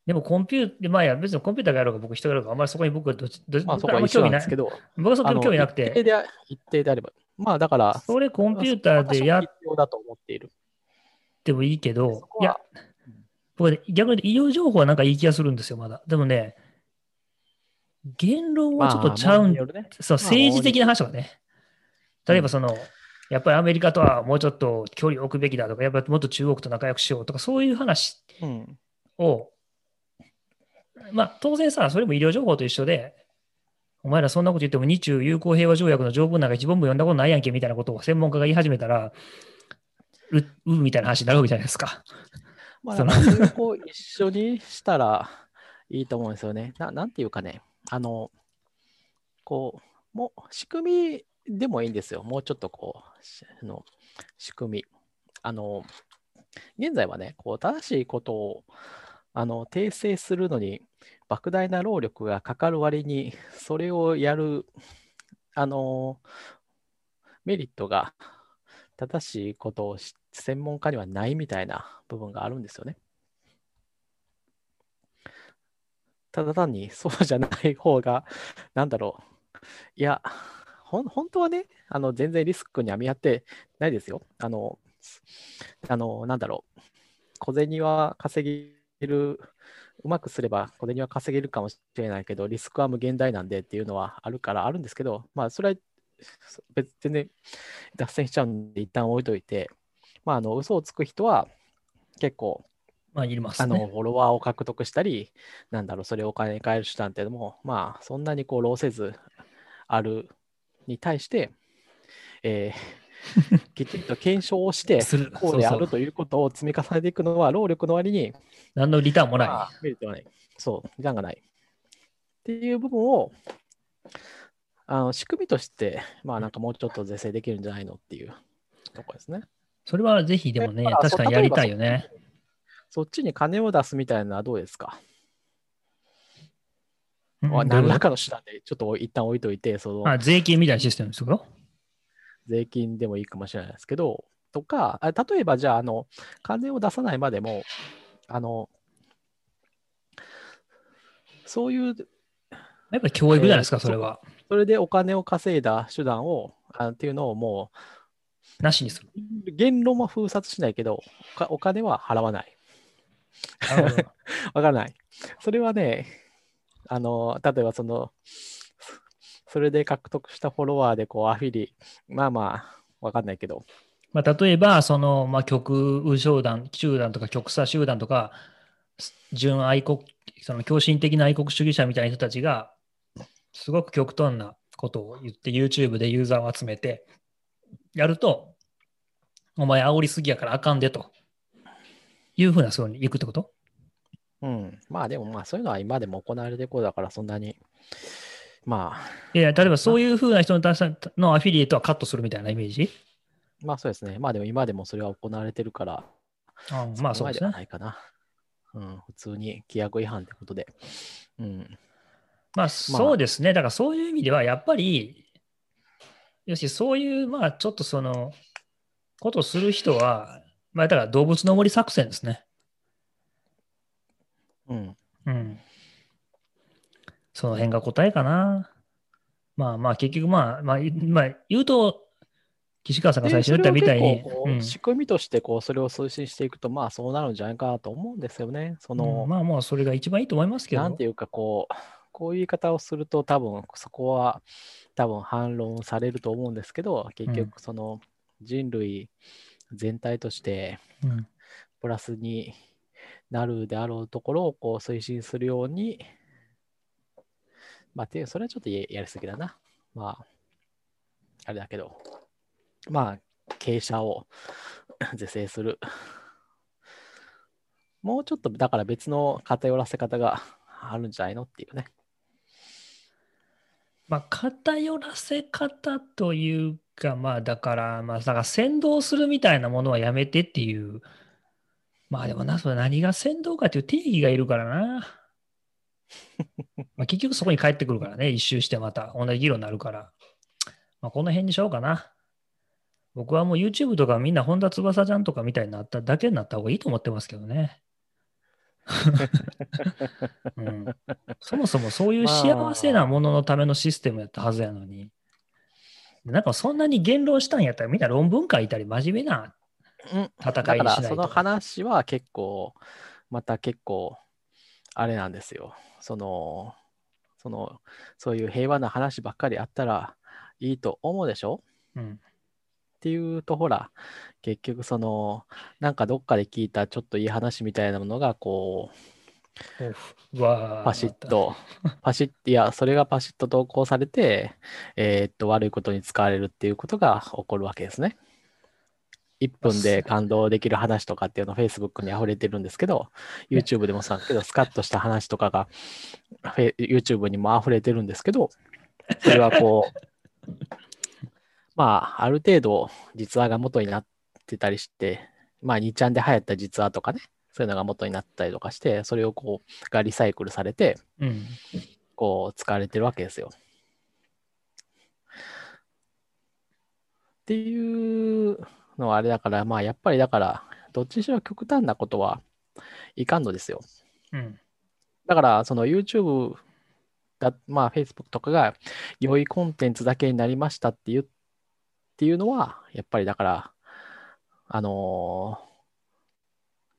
[0.07, 4.41] でもコンピューター、まあいや、別にコンピューターがやろうが僕人がやろうが、あんまりそこに僕はどっち、どっちまあそこは興味ない。
[4.41, 9.43] ですけど、僕はそこに興味なくて、一定であ一定であれば、まあだから、それコンピューターでやっ
[9.77, 10.53] だと思っている。
[11.45, 12.61] てもいいけどいやは、
[13.57, 16.03] 僕ね、逆に医療情報はなんかいい気がするんですよ、まだ。
[16.07, 16.57] でもね、
[18.19, 21.31] 言論はちょっとちゃうんよるねそう、まあ政治的な話とかね。
[22.27, 22.77] 例えうんばその、
[23.31, 28.79] やっぱりアメリカとはもうちょっと距離を置くべきだとか、やっぱりもっと中国と仲良くしようとか、そういう話うん。
[29.19, 29.51] を、
[31.13, 33.15] まあ当然さ、それも医療情報と一緒で、
[34.03, 39.13] お前らそんなこと言っても日中友好平和条約の条文なんか一本も読んだことないやんけみたいなことを専門家が言い始めたら、
[40.31, 42.05] う、うみたいな話になるわけじゃないですか。
[42.85, 43.13] まあ、その
[43.85, 45.29] 一緒にしたら
[45.91, 46.73] いいと思うんですよね。
[46.79, 48.31] ななんていうかね、あの、
[49.45, 49.81] こ
[50.15, 52.23] う、もう仕組みでもいいんですよ。
[52.23, 53.09] もうちょっとこう、
[53.63, 53.85] あの
[54.39, 54.85] 仕組み。
[55.43, 55.85] あの、
[56.79, 58.65] 現在はね、こう正しいことを
[59.35, 60.83] あの訂正するのに
[61.29, 64.67] 莫大な労力がかかる割に、それをやる、
[65.55, 66.21] あの、
[67.45, 68.15] メリットが
[68.97, 69.97] 正しいことを
[70.33, 72.97] 専門家にはないみたいな部分があるんですよね。
[76.37, 78.27] ただ単にそうじゃない方が、
[78.75, 79.23] なんだろ
[79.55, 79.65] う、
[79.97, 80.21] いや、
[80.85, 83.45] ほ本当はね、あの全然リスクには見合って
[83.79, 84.21] ないですよ。
[84.39, 84.79] あの、
[85.89, 86.81] あのなんだろう。
[87.39, 89.41] 小銭は稼げる、
[90.05, 95.77] うまくすれば小銭は稼げるかもしれないけど、リスクは無限大なんでっていうのはあるからあるんですけど、まあ、それは
[96.75, 97.31] 別全然
[97.97, 99.71] 脱線しちゃうんで、一旦置いといて、
[100.27, 101.49] まあ、あの嘘をつく人は
[102.21, 102.67] 結構、
[103.17, 103.79] まあ、いります、あね。
[103.79, 105.33] のフォロワーを獲得したり、
[105.71, 109.15] なんだろう、それをお金に変える手段っていうのも、まあ、そんなにこう労せず
[109.89, 110.29] ある
[110.87, 111.51] に対して、
[112.43, 113.07] えー
[113.75, 118.33] きちんと検証をして、するこうであるということを積み重ねていくのは、労力の割に、
[118.75, 119.49] 何のリターンもない。
[119.49, 120.27] まあ、メリットはない。
[120.59, 121.43] そう、時間がない。
[121.43, 123.33] っていう部分を、
[124.87, 128.33] あの仕組みとして、まあなんかもうちょっと是正できるんじゃないのっていう
[128.93, 129.41] ところですね。
[129.85, 132.09] それはぜひでもねえま、あ確かにやりたいよね。
[132.91, 134.99] そっちに金を出すみたいなのはどうですか、
[137.43, 141.47] うんまあ何らかの手段でちょっと一旦置いといて、そのあ税金みたいなシステムですよ。
[142.49, 146.07] 税金でもいいかもしれないですけど、とか、あ例えばじゃあ、あの、
[146.43, 147.63] 金を出さないまでも、
[148.29, 148.71] あの、
[151.45, 151.95] そういう、
[152.91, 154.21] やっぱり教育じゃないですか、えーそれは。
[154.49, 157.71] それでお金を稼いだ手段を、あっていうのをも
[158.61, 159.09] なしにする。
[159.15, 161.03] う、言論は封殺しないけど、
[161.49, 162.56] お金は払わない。
[164.55, 164.95] わからない。
[165.41, 166.07] それはね、
[166.89, 168.13] あの、例えばその、
[169.49, 171.75] それで獲得したフォロワーでこうアフィリ、
[172.09, 173.65] まあまあ、わかんないけど、
[174.13, 178.33] まあ、例えば、その、まあ、極右集団、集団とか極左集団とか、
[179.33, 180.01] 純愛国、
[180.41, 182.73] その狂信的な愛国主義者みたいな人たちが、
[183.53, 187.07] すごく極端なことを言って、YouTube でユーザーを集めて、
[187.95, 188.55] やると、
[189.59, 191.11] お前煽りすぎやからあかんでと。
[192.37, 193.51] いうふうなそうに行くってこと？
[194.43, 194.79] うん。
[194.89, 197.57] まあでもまあそういうのは今でも行われてることだからそんなに、
[198.65, 202.91] まあ、いや、例えばそういうふうな人のアフィリエイトはカットするみたいなイメージ？
[203.63, 204.19] まあそうですね。
[204.19, 206.05] まあでも今でもそれは行われてるから、
[206.71, 207.63] あまあそうですねな。
[207.63, 207.99] いかな。
[208.75, 210.67] うん、普通に規約違反ってことで。
[211.39, 211.79] うん。
[212.55, 213.53] まあそうですね。
[213.53, 215.25] だからそういう意味ではやっぱり、
[216.45, 218.33] よし、そういう、まあちょっとその、
[219.21, 220.43] ことをする人は、
[220.77, 222.45] まあだから動物の森作戦ですね。
[224.69, 224.97] うん。
[225.25, 225.59] うん。
[227.33, 228.71] その辺が答えかな。
[229.57, 232.03] まあまあ結局まあ、まあ、まあ、言うと、
[232.85, 238.77] 岸川さんが最初に言ったみたいにううん仕組みとしてこうそれを推進していくと、まあそうなるんじゃないかなと思うんですよね。
[238.81, 240.83] その、うんまあまあそれが一番いいと思いますけど。
[240.83, 241.75] なんていうかこう、
[242.13, 244.43] こういう言い方をすると多分そこは
[244.95, 248.01] 多分反論されると思うんですけど、結局その
[248.43, 249.09] 人類
[249.73, 251.27] 全体としてうん
[251.81, 252.55] プラスに
[253.31, 256.05] なるであろうところをこう推進するように、
[257.95, 259.57] まあ、っていうそれはちょっとややりすぎだな。
[259.95, 260.27] まあ、
[261.47, 261.97] あれだけど、
[262.91, 264.27] まあ、傾斜を
[265.15, 265.79] 是正する。
[268.03, 270.43] もうちょっと、だから別の偏らせ方が
[270.81, 271.87] あるんじゃないのっていうね。
[274.07, 281.03] まあ、偏らせ方というか、まあ、だから、まあ、だから先導するみたいなものはやめてっていう。
[282.09, 285.07] まあでもな、それ何が先導かっていう定義がいるからな。
[286.97, 290.13] まあ結局そこに帰ってくるからね、一周してまた同じ議論になるから。
[291.01, 292.13] まあこの辺にしようかな。
[293.15, 297.83] 僕はもう YouTube とかみんな本田翼ちゃんとかみたいになっただけになった方がいいと思ってますけどね。
[300.57, 300.87] うん、
[301.41, 305.11] そもそもそういう幸せなもののためのシステムやったはずやのに。
[306.33, 309.55] なんかそんなに言論したんやったらみんな論文書いたり真面目な
[310.13, 311.03] うん、戦だいにしないと。
[311.03, 312.75] からその話は結構、
[313.31, 314.17] また結構、
[314.95, 315.75] あれなんですよ。
[316.01, 316.75] その、
[317.39, 317.81] その、
[318.19, 320.15] そういう平和な話ばっかりあったら
[320.61, 321.61] いいと思うでしょ？
[321.97, 322.21] うん
[322.97, 323.91] っていうと、ほら、
[324.43, 325.45] 結局その、
[325.81, 328.97] なんかどっかで聞いたちょっといい話みたいなものが、こう、
[330.85, 331.57] パシッと、
[332.03, 334.55] パシッ、いや、それがパシッと投稿されて、
[334.97, 338.17] えーっと、悪いことに使われるっていうことが起こるわけですね。
[339.41, 343.09] 1分で感動できる話とかっていうの Facebook に溢れてるんですけど、
[343.51, 345.69] ね YouTube でもそうなんですけど、スカッとした話とかが
[346.43, 348.51] フェ YouTube にも溢れてるんですけど、
[349.21, 350.53] それはこう、
[351.77, 354.07] まあ、ある程度実話が元になっ
[354.47, 355.21] てたりして、
[355.63, 357.21] まあ、2ちゃんで流行った実話とかね、
[357.57, 361.47] そういうのが元になったりとかして、それをこう、がリサイクルされて、うん。
[362.15, 363.49] こう、使われてるわけですよ。
[363.51, 363.59] っ
[367.47, 368.59] ていう
[368.99, 372.43] のはあれだから、まあ、やっぱりだから、どっちにしろ極端なことは
[373.15, 373.81] いかんのですよ。
[374.33, 374.61] うん。
[375.27, 376.57] だから、その YouTube
[377.39, 378.75] だ、まあ、Facebook とかが
[379.19, 381.27] 良いコンテンツだけになりましたっていうっ
[382.19, 383.73] ていうのは、やっぱりだから、
[384.69, 385.66] あのー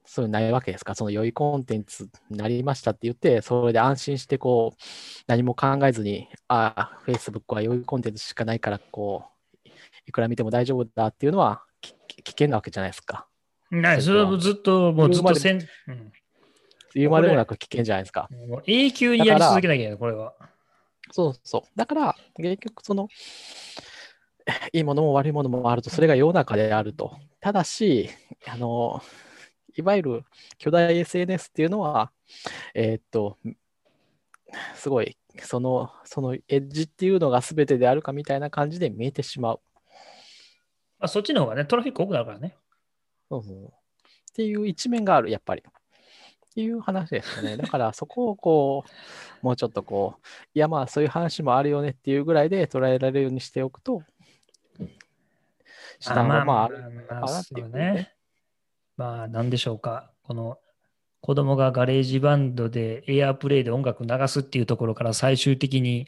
[0.08, 4.84] そういうのないわけですか、その良いコンテンツになりましたって言って、それで安心してこう、
[5.28, 9.26] 何も考えずに、ああ、Facebook は良いコンテンツしかないから、こ
[9.66, 9.70] う、
[10.08, 11.94] いくら見ても大丈夫だっていうのは、き
[12.24, 13.28] 危険なわけじゃないですか。
[13.70, 16.12] ない、そそれはずっと、もうずっとせん、うん
[16.96, 18.28] 言うまでもなく危険じゃないですか。
[18.32, 20.34] もう永久にやり続けなきゃいけない、これは。
[21.12, 21.62] そうそう。
[21.76, 23.08] だから、結局、その、
[24.72, 27.18] いいものも悪いものもあると、それが世の中であると。
[27.40, 28.10] ただし、
[28.48, 29.02] あの、
[29.78, 30.26] いわゆる
[30.58, 32.12] 巨大 SNS っていうのは、
[32.74, 33.38] えーっと、
[34.76, 39.62] すごい、その、そのエッジっていうのが全てであるかみたいな感じで見えてしまう。
[41.00, 42.56] まあ、そっちの方がね、トラフィック多くなるからね。
[43.30, 43.70] そうそうっ
[44.34, 45.64] ていう一面がある、やっぱり。
[45.64, 47.58] っていう話ですよね。
[47.58, 48.84] だからそこをこ
[49.44, 54.02] う、もうちょっとこう、いやまあそういう話もあるよねっていうぐらいで捉えられるようにしておくと、
[56.00, 58.17] 下のまああるまあかなってそいうね。
[58.98, 60.12] まあ、何でしょうか。
[60.24, 60.60] この
[61.22, 66.08] 子供が GarageBand で AirPlay で音楽流すっていうところから最終的に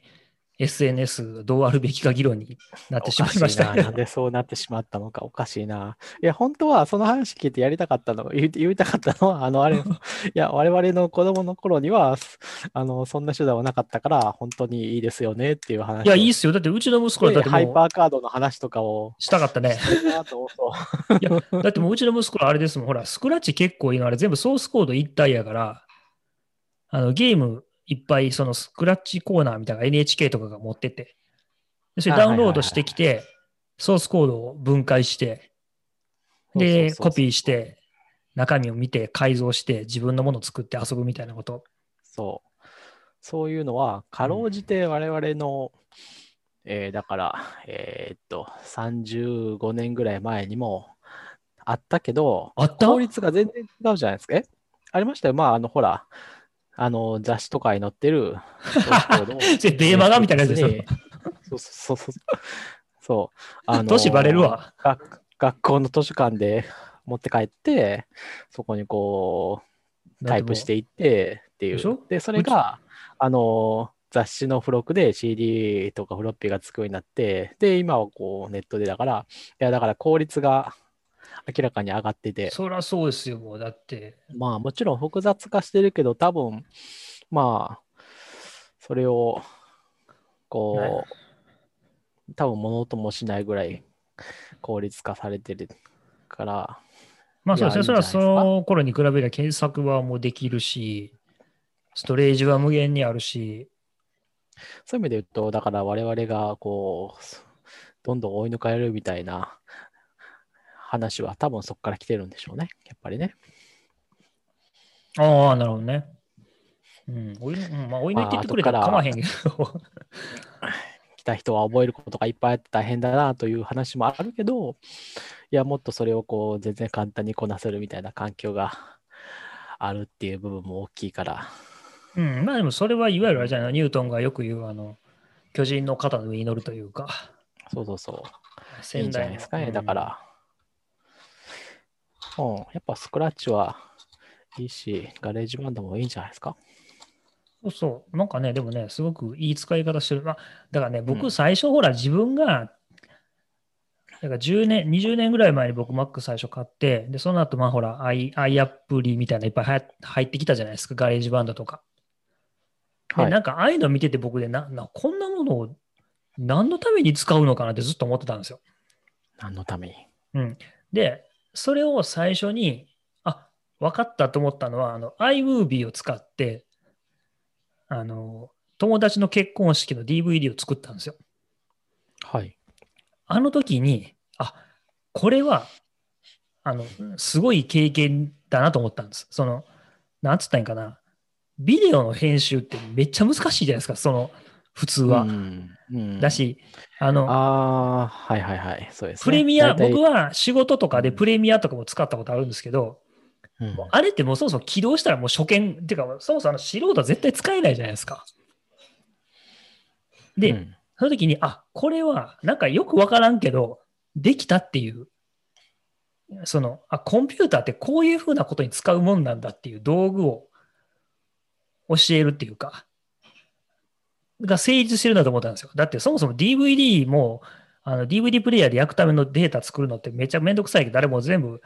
[0.59, 2.57] SNS どうあるべきか議論に
[2.89, 3.83] なってしまいましたおかしいな。
[3.83, 5.97] なんでそうなってしまったのかおかしいな。
[6.21, 9.81] いや、本当はその話聞いてやりたかったの、 言い言いたかったのは、あの、あれ、 い
[10.33, 12.17] や、我々の子供の頃には、
[12.73, 16.03] あの、そんな手段はなかったから、本当にいいですよねっていう話を。
[16.03, 16.51] いや、いいっすよ。
[16.51, 19.77] だってうちの息子はだってもうハイパーカードの話とかをしたかったね。
[21.21, 21.29] いや、
[21.63, 22.87] だってもううちの息子はあれですもん。
[22.87, 25.83] ほら、スクラッチ結構いいのあれ全部ソースコード一体やから、
[26.91, 31.15] あのゲームいっぱいそのスクラッチコーナーみたいな NHK とかが持ってて、
[31.95, 33.23] でそれあダウンロードしてきて、
[33.79, 35.51] ソースコードを分解して、
[36.55, 37.77] で、コピーして、
[38.35, 41.63] 中身を見て改造して自分のものを作って遊ぶみたいなこと。
[42.03, 42.67] そう。
[43.21, 45.71] そういうのは、かろうじて我々の、
[46.65, 47.35] えーだから、
[47.65, 50.87] えーっと、35年ぐらい前にも
[51.65, 52.87] あったけど、あった？
[52.87, 54.35] 効率が全然違うじゃないですか。
[54.35, 54.45] え？
[54.91, 55.33] ありましたよ。
[55.33, 56.05] まあ、あの、ほら、
[56.81, 58.37] あの、雑誌とかに載ってる
[58.73, 60.85] ソーマガみたいなやつですよに
[61.49, 62.13] そうそうそうそう。
[63.01, 63.37] そう。
[63.65, 64.73] あのー年バレるわ。
[64.77, 66.63] 学学校の図書館で
[67.05, 68.07] 持って帰って、
[68.49, 69.61] そこにこ
[70.21, 71.99] う、タイプしていってっていう。
[72.07, 72.79] で、それが、
[73.17, 80.73] あの、雑誌の付録で CD とかフロッピーがつくようになって、で、今はこうネットでだから、いや、だから効率が
[81.47, 84.17] 明らかに上がってて、そりゃそうですよ、もうだって。
[84.35, 86.65] まあもちろん複雑化してるけど、多分、
[87.31, 87.99] まあ、
[88.79, 89.41] それを、
[90.47, 91.05] こ
[92.29, 93.83] う、多分物ともしないぐらい
[94.61, 95.69] 効率化されてる
[96.27, 96.79] から、
[97.43, 97.83] まあそうですね。
[97.83, 101.13] それはその頃に比べれば検索はもうできるし、
[101.95, 103.69] ストレージは無限にあるし、
[104.85, 107.23] そういう意味で言うと、だから我々がこう、
[108.03, 109.57] どんどん追い抜かれるみたいな
[110.89, 112.69] 話は多分そこから来てるんでしょうね。
[112.85, 113.35] やっぱりね。
[115.19, 116.05] ああ、なるほどね。
[117.07, 117.55] うん、追い
[117.89, 119.27] まあ、追い抜いていってくれたらまあかまへんけど。
[121.17, 124.77] 来た人は覚えることがいっぱいあって大変だなという話もあるけど、
[125.51, 128.71] いや、もっとそれをこう、全然簡単にこなせるみたいな環境が
[129.77, 131.47] あるっていう部分も大きいから。
[132.15, 134.97] うん、まあでもそれはいわゆるあれじゃないニュートンがよく言うあの
[135.53, 137.07] 巨人の肩の上に乗るというか、
[137.71, 138.15] そうそうそう。
[138.77, 139.65] いい先んじゃない代のですかね。
[139.65, 140.19] うんだから、
[142.39, 143.77] うん、やっぱスクラッチは
[144.57, 146.55] いいし、 GarageBand もいいんじゃないですか？
[147.61, 150.21] そうそう、なんかね、でもね、すごくいい使い方してる。
[150.21, 150.37] まあ、
[150.71, 152.71] だからね、うん僕最初ほら自分が、
[154.21, 161.81] だから10年、20年ぐらい前に僕 Mac 最初買って、で、その後まあほら、i、i アプリみたいなのいっぱい入入ってきたじゃないですか、 GarageBand とか。
[163.15, 165.75] で、はいなんかああいうの見てて僕でな、な、こんなものを
[166.37, 168.59] 何のために使うのかなってずっと思ってたんですよ。
[169.39, 169.93] 何のために？
[170.33, 170.57] うん。
[170.93, 172.87] で、それを最初に、
[173.23, 176.65] あ、分かったと思ったのは、あの、iMovie を使って、
[177.87, 181.15] あの、友達の結婚式の DVD を作ったんですよ。
[182.23, 182.57] はい。
[183.25, 184.53] あの時に、あ、
[185.11, 185.67] これは、
[186.63, 186.85] あの、
[187.17, 189.27] すごい経験だなと思ったんです。
[189.31, 189.65] その、
[190.21, 190.99] なんつったんかな。
[191.57, 194.31] ビデオの編集ってめっちゃ難しいじゃないですか、その、
[194.73, 195.21] 普通は。
[195.21, 196.59] うんうんだし、
[196.99, 198.89] あの、ああ、はいはいはい。
[198.91, 199.23] そうです、ね。
[199.23, 202.99] プレミア、僕は仕事とかでプレミアとかも使ったことあるんですけど、
[203.59, 208.25] うんあれってもうそもそも起動したらもう初見、っていうか、そもそもあの素人は絶対使えないじゃないですか。
[210.37, 213.79] で、うんその時に、あ、これはなんかよくわからんけど、
[214.17, 215.07] できたっていう、
[216.43, 220.49] その、あ、コンピューターってこういうふうなことに使うもんなんだっていう道具を
[221.87, 222.85] 教えるっていうか、
[224.41, 225.71] が成立してるんだと思ったんですよ。
[225.75, 227.41] だってそもそも DVD も、
[227.83, 231.61] あの DVD プレイヤーで焼くためのデータ作るのってめちゃめんどくさいけど、誰も全部、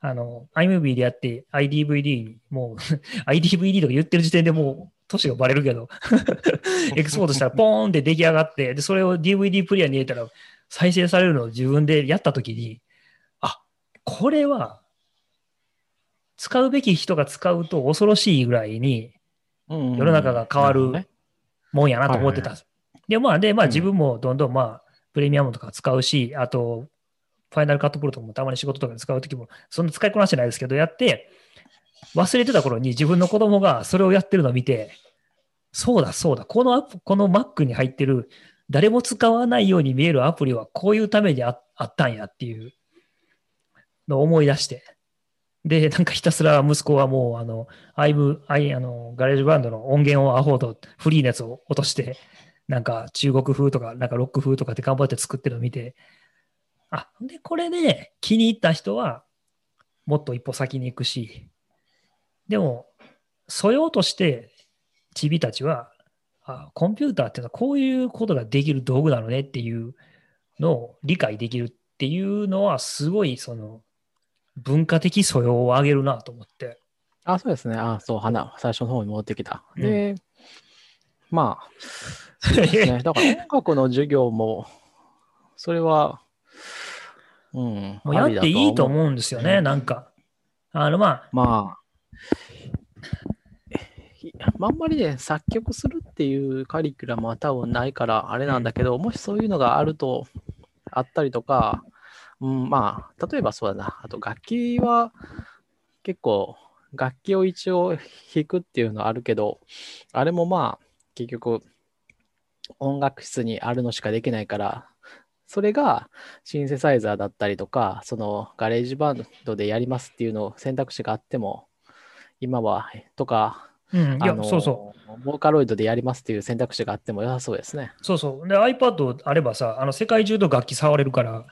[0.00, 2.76] あの、iMovie でやって iDVD に、もう
[3.30, 5.88] iDVD とか言ってる時点でもう、年がバレるけど、
[6.96, 10.28] エクスポートしたらポーンって出来上がって、で、それを DVD プレイヤーに入れたら
[10.68, 12.80] 再生されるのを自分でやったときに、
[13.40, 13.60] あ、
[14.04, 14.80] これは、
[16.36, 19.12] 使うべき人が使うと恐ろしいぐらいに、
[19.68, 21.06] 世の中が変わる
[21.72, 22.66] もんやなと思ってたんです。
[23.08, 26.86] で、まあ、で、まあ自分もどんどんまあ、プレミアムとか使うし、あと、
[27.50, 31.28] ファイナルカットプロとかもたまに仕事とかで使うときも、そんな使いこなしてないですけど、やって、
[32.14, 34.90] 忘れてた頃に自分の子供がそれをやってるのを見て、
[35.72, 38.28] そうだそうだ、このアプこの Mac に入ってる
[38.70, 42.72] 誰も使わないように見えるアプリはこういうためにあったんやっていう
[44.08, 44.82] のを思い出して。
[45.64, 52.16] で、なんかひたすら息子はもう、あの、アイブ、アイ、あの、 GarageBand の音源をアホード、フリーのやつを落として、
[52.66, 55.94] なんか中国風とか、なんかロック風とかで頑張って作ってるのを見て、
[56.90, 59.24] あ、で、これで気に入った人は、
[60.04, 61.48] もっと一歩先に行くし、
[62.48, 62.86] でも、
[63.48, 64.50] 素養として、
[65.14, 65.92] チビたちは、
[66.44, 69.94] あコンピューターっていうのはこういうことができる道具なのねっていう
[70.58, 73.82] のを理解できるっていうのは、すごい、その、
[74.56, 76.78] 文化的素養を上げるなと思って。
[77.24, 77.76] あ、そうですね。
[77.76, 79.64] あ、そう、花、最初の方に戻ってきた。
[79.76, 80.16] で、うん、
[81.30, 83.00] まあ、ね。
[83.02, 84.66] だから音楽の授業も、
[85.56, 86.20] それは、
[87.54, 88.00] うん。
[88.04, 90.08] もうやっていいと思うんですよね、なんか。
[90.72, 91.28] あの、まあ。
[91.32, 91.78] ま
[94.58, 100.26] あ、あんまりね、作曲するっていうカリキュラムは多分ないからあれなんだけど、もしそういうのがあると、
[100.90, 101.84] あったりとか、
[102.42, 104.00] うん、まあ、例えばそうだな。
[104.02, 105.12] あと楽器は
[106.02, 106.56] 結構、
[106.92, 107.96] 楽器を一応
[108.34, 109.60] 弾くっていうのはあるけど、
[110.12, 111.62] あれもまあ、結局、
[112.80, 114.88] 音楽室にあるのしかできないから、
[115.46, 116.08] それが
[116.42, 121.68] シンセサイザーだったりとか、その GarageBand でやりますっていうのを選択肢があっても、
[122.40, 125.20] 今は、とか、うん、いや、そうそう。
[125.24, 127.92] ボーカロイドでやりますっていう選択肢があっても良さそうですね。
[128.02, 128.48] そうそう。
[128.48, 131.44] で、iPad あればさ、あの世界中の楽器触れるから。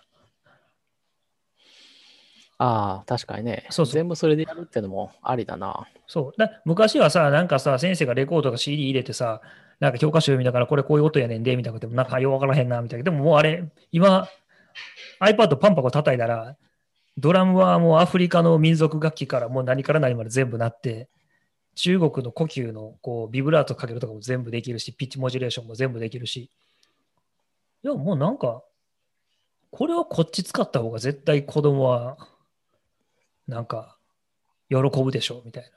[2.63, 3.67] ああ、確かにね。
[3.71, 5.89] そうそう全部それでやるってのもありだな。
[6.07, 9.41] そうだ昔はさ、なんかさ、先生がレコードとか CD 入れてさ、
[9.81, 13.05] なんか教科書読みながら、これこういう音やねんで、みたいなことでも、なんかようわからへんな、みたいな。
[13.05, 14.29] でももうあれ、今、
[15.23, 16.55] iPad パンパコ叩いたら、
[17.17, 21.09] ドラムはもうアフリカの民族楽器からもう何から何まで全部なって、
[21.77, 26.51] 中国の呼吸のこうビブラートかけるとかも全部できるし、ピッチモジュレーションも全部できるし。
[27.83, 28.63] いや、もうなんか、
[29.71, 32.19] これはこっち使った方が絶対子供は、
[33.51, 33.99] なんか、
[34.69, 35.71] 喜ぶでしょう、みたい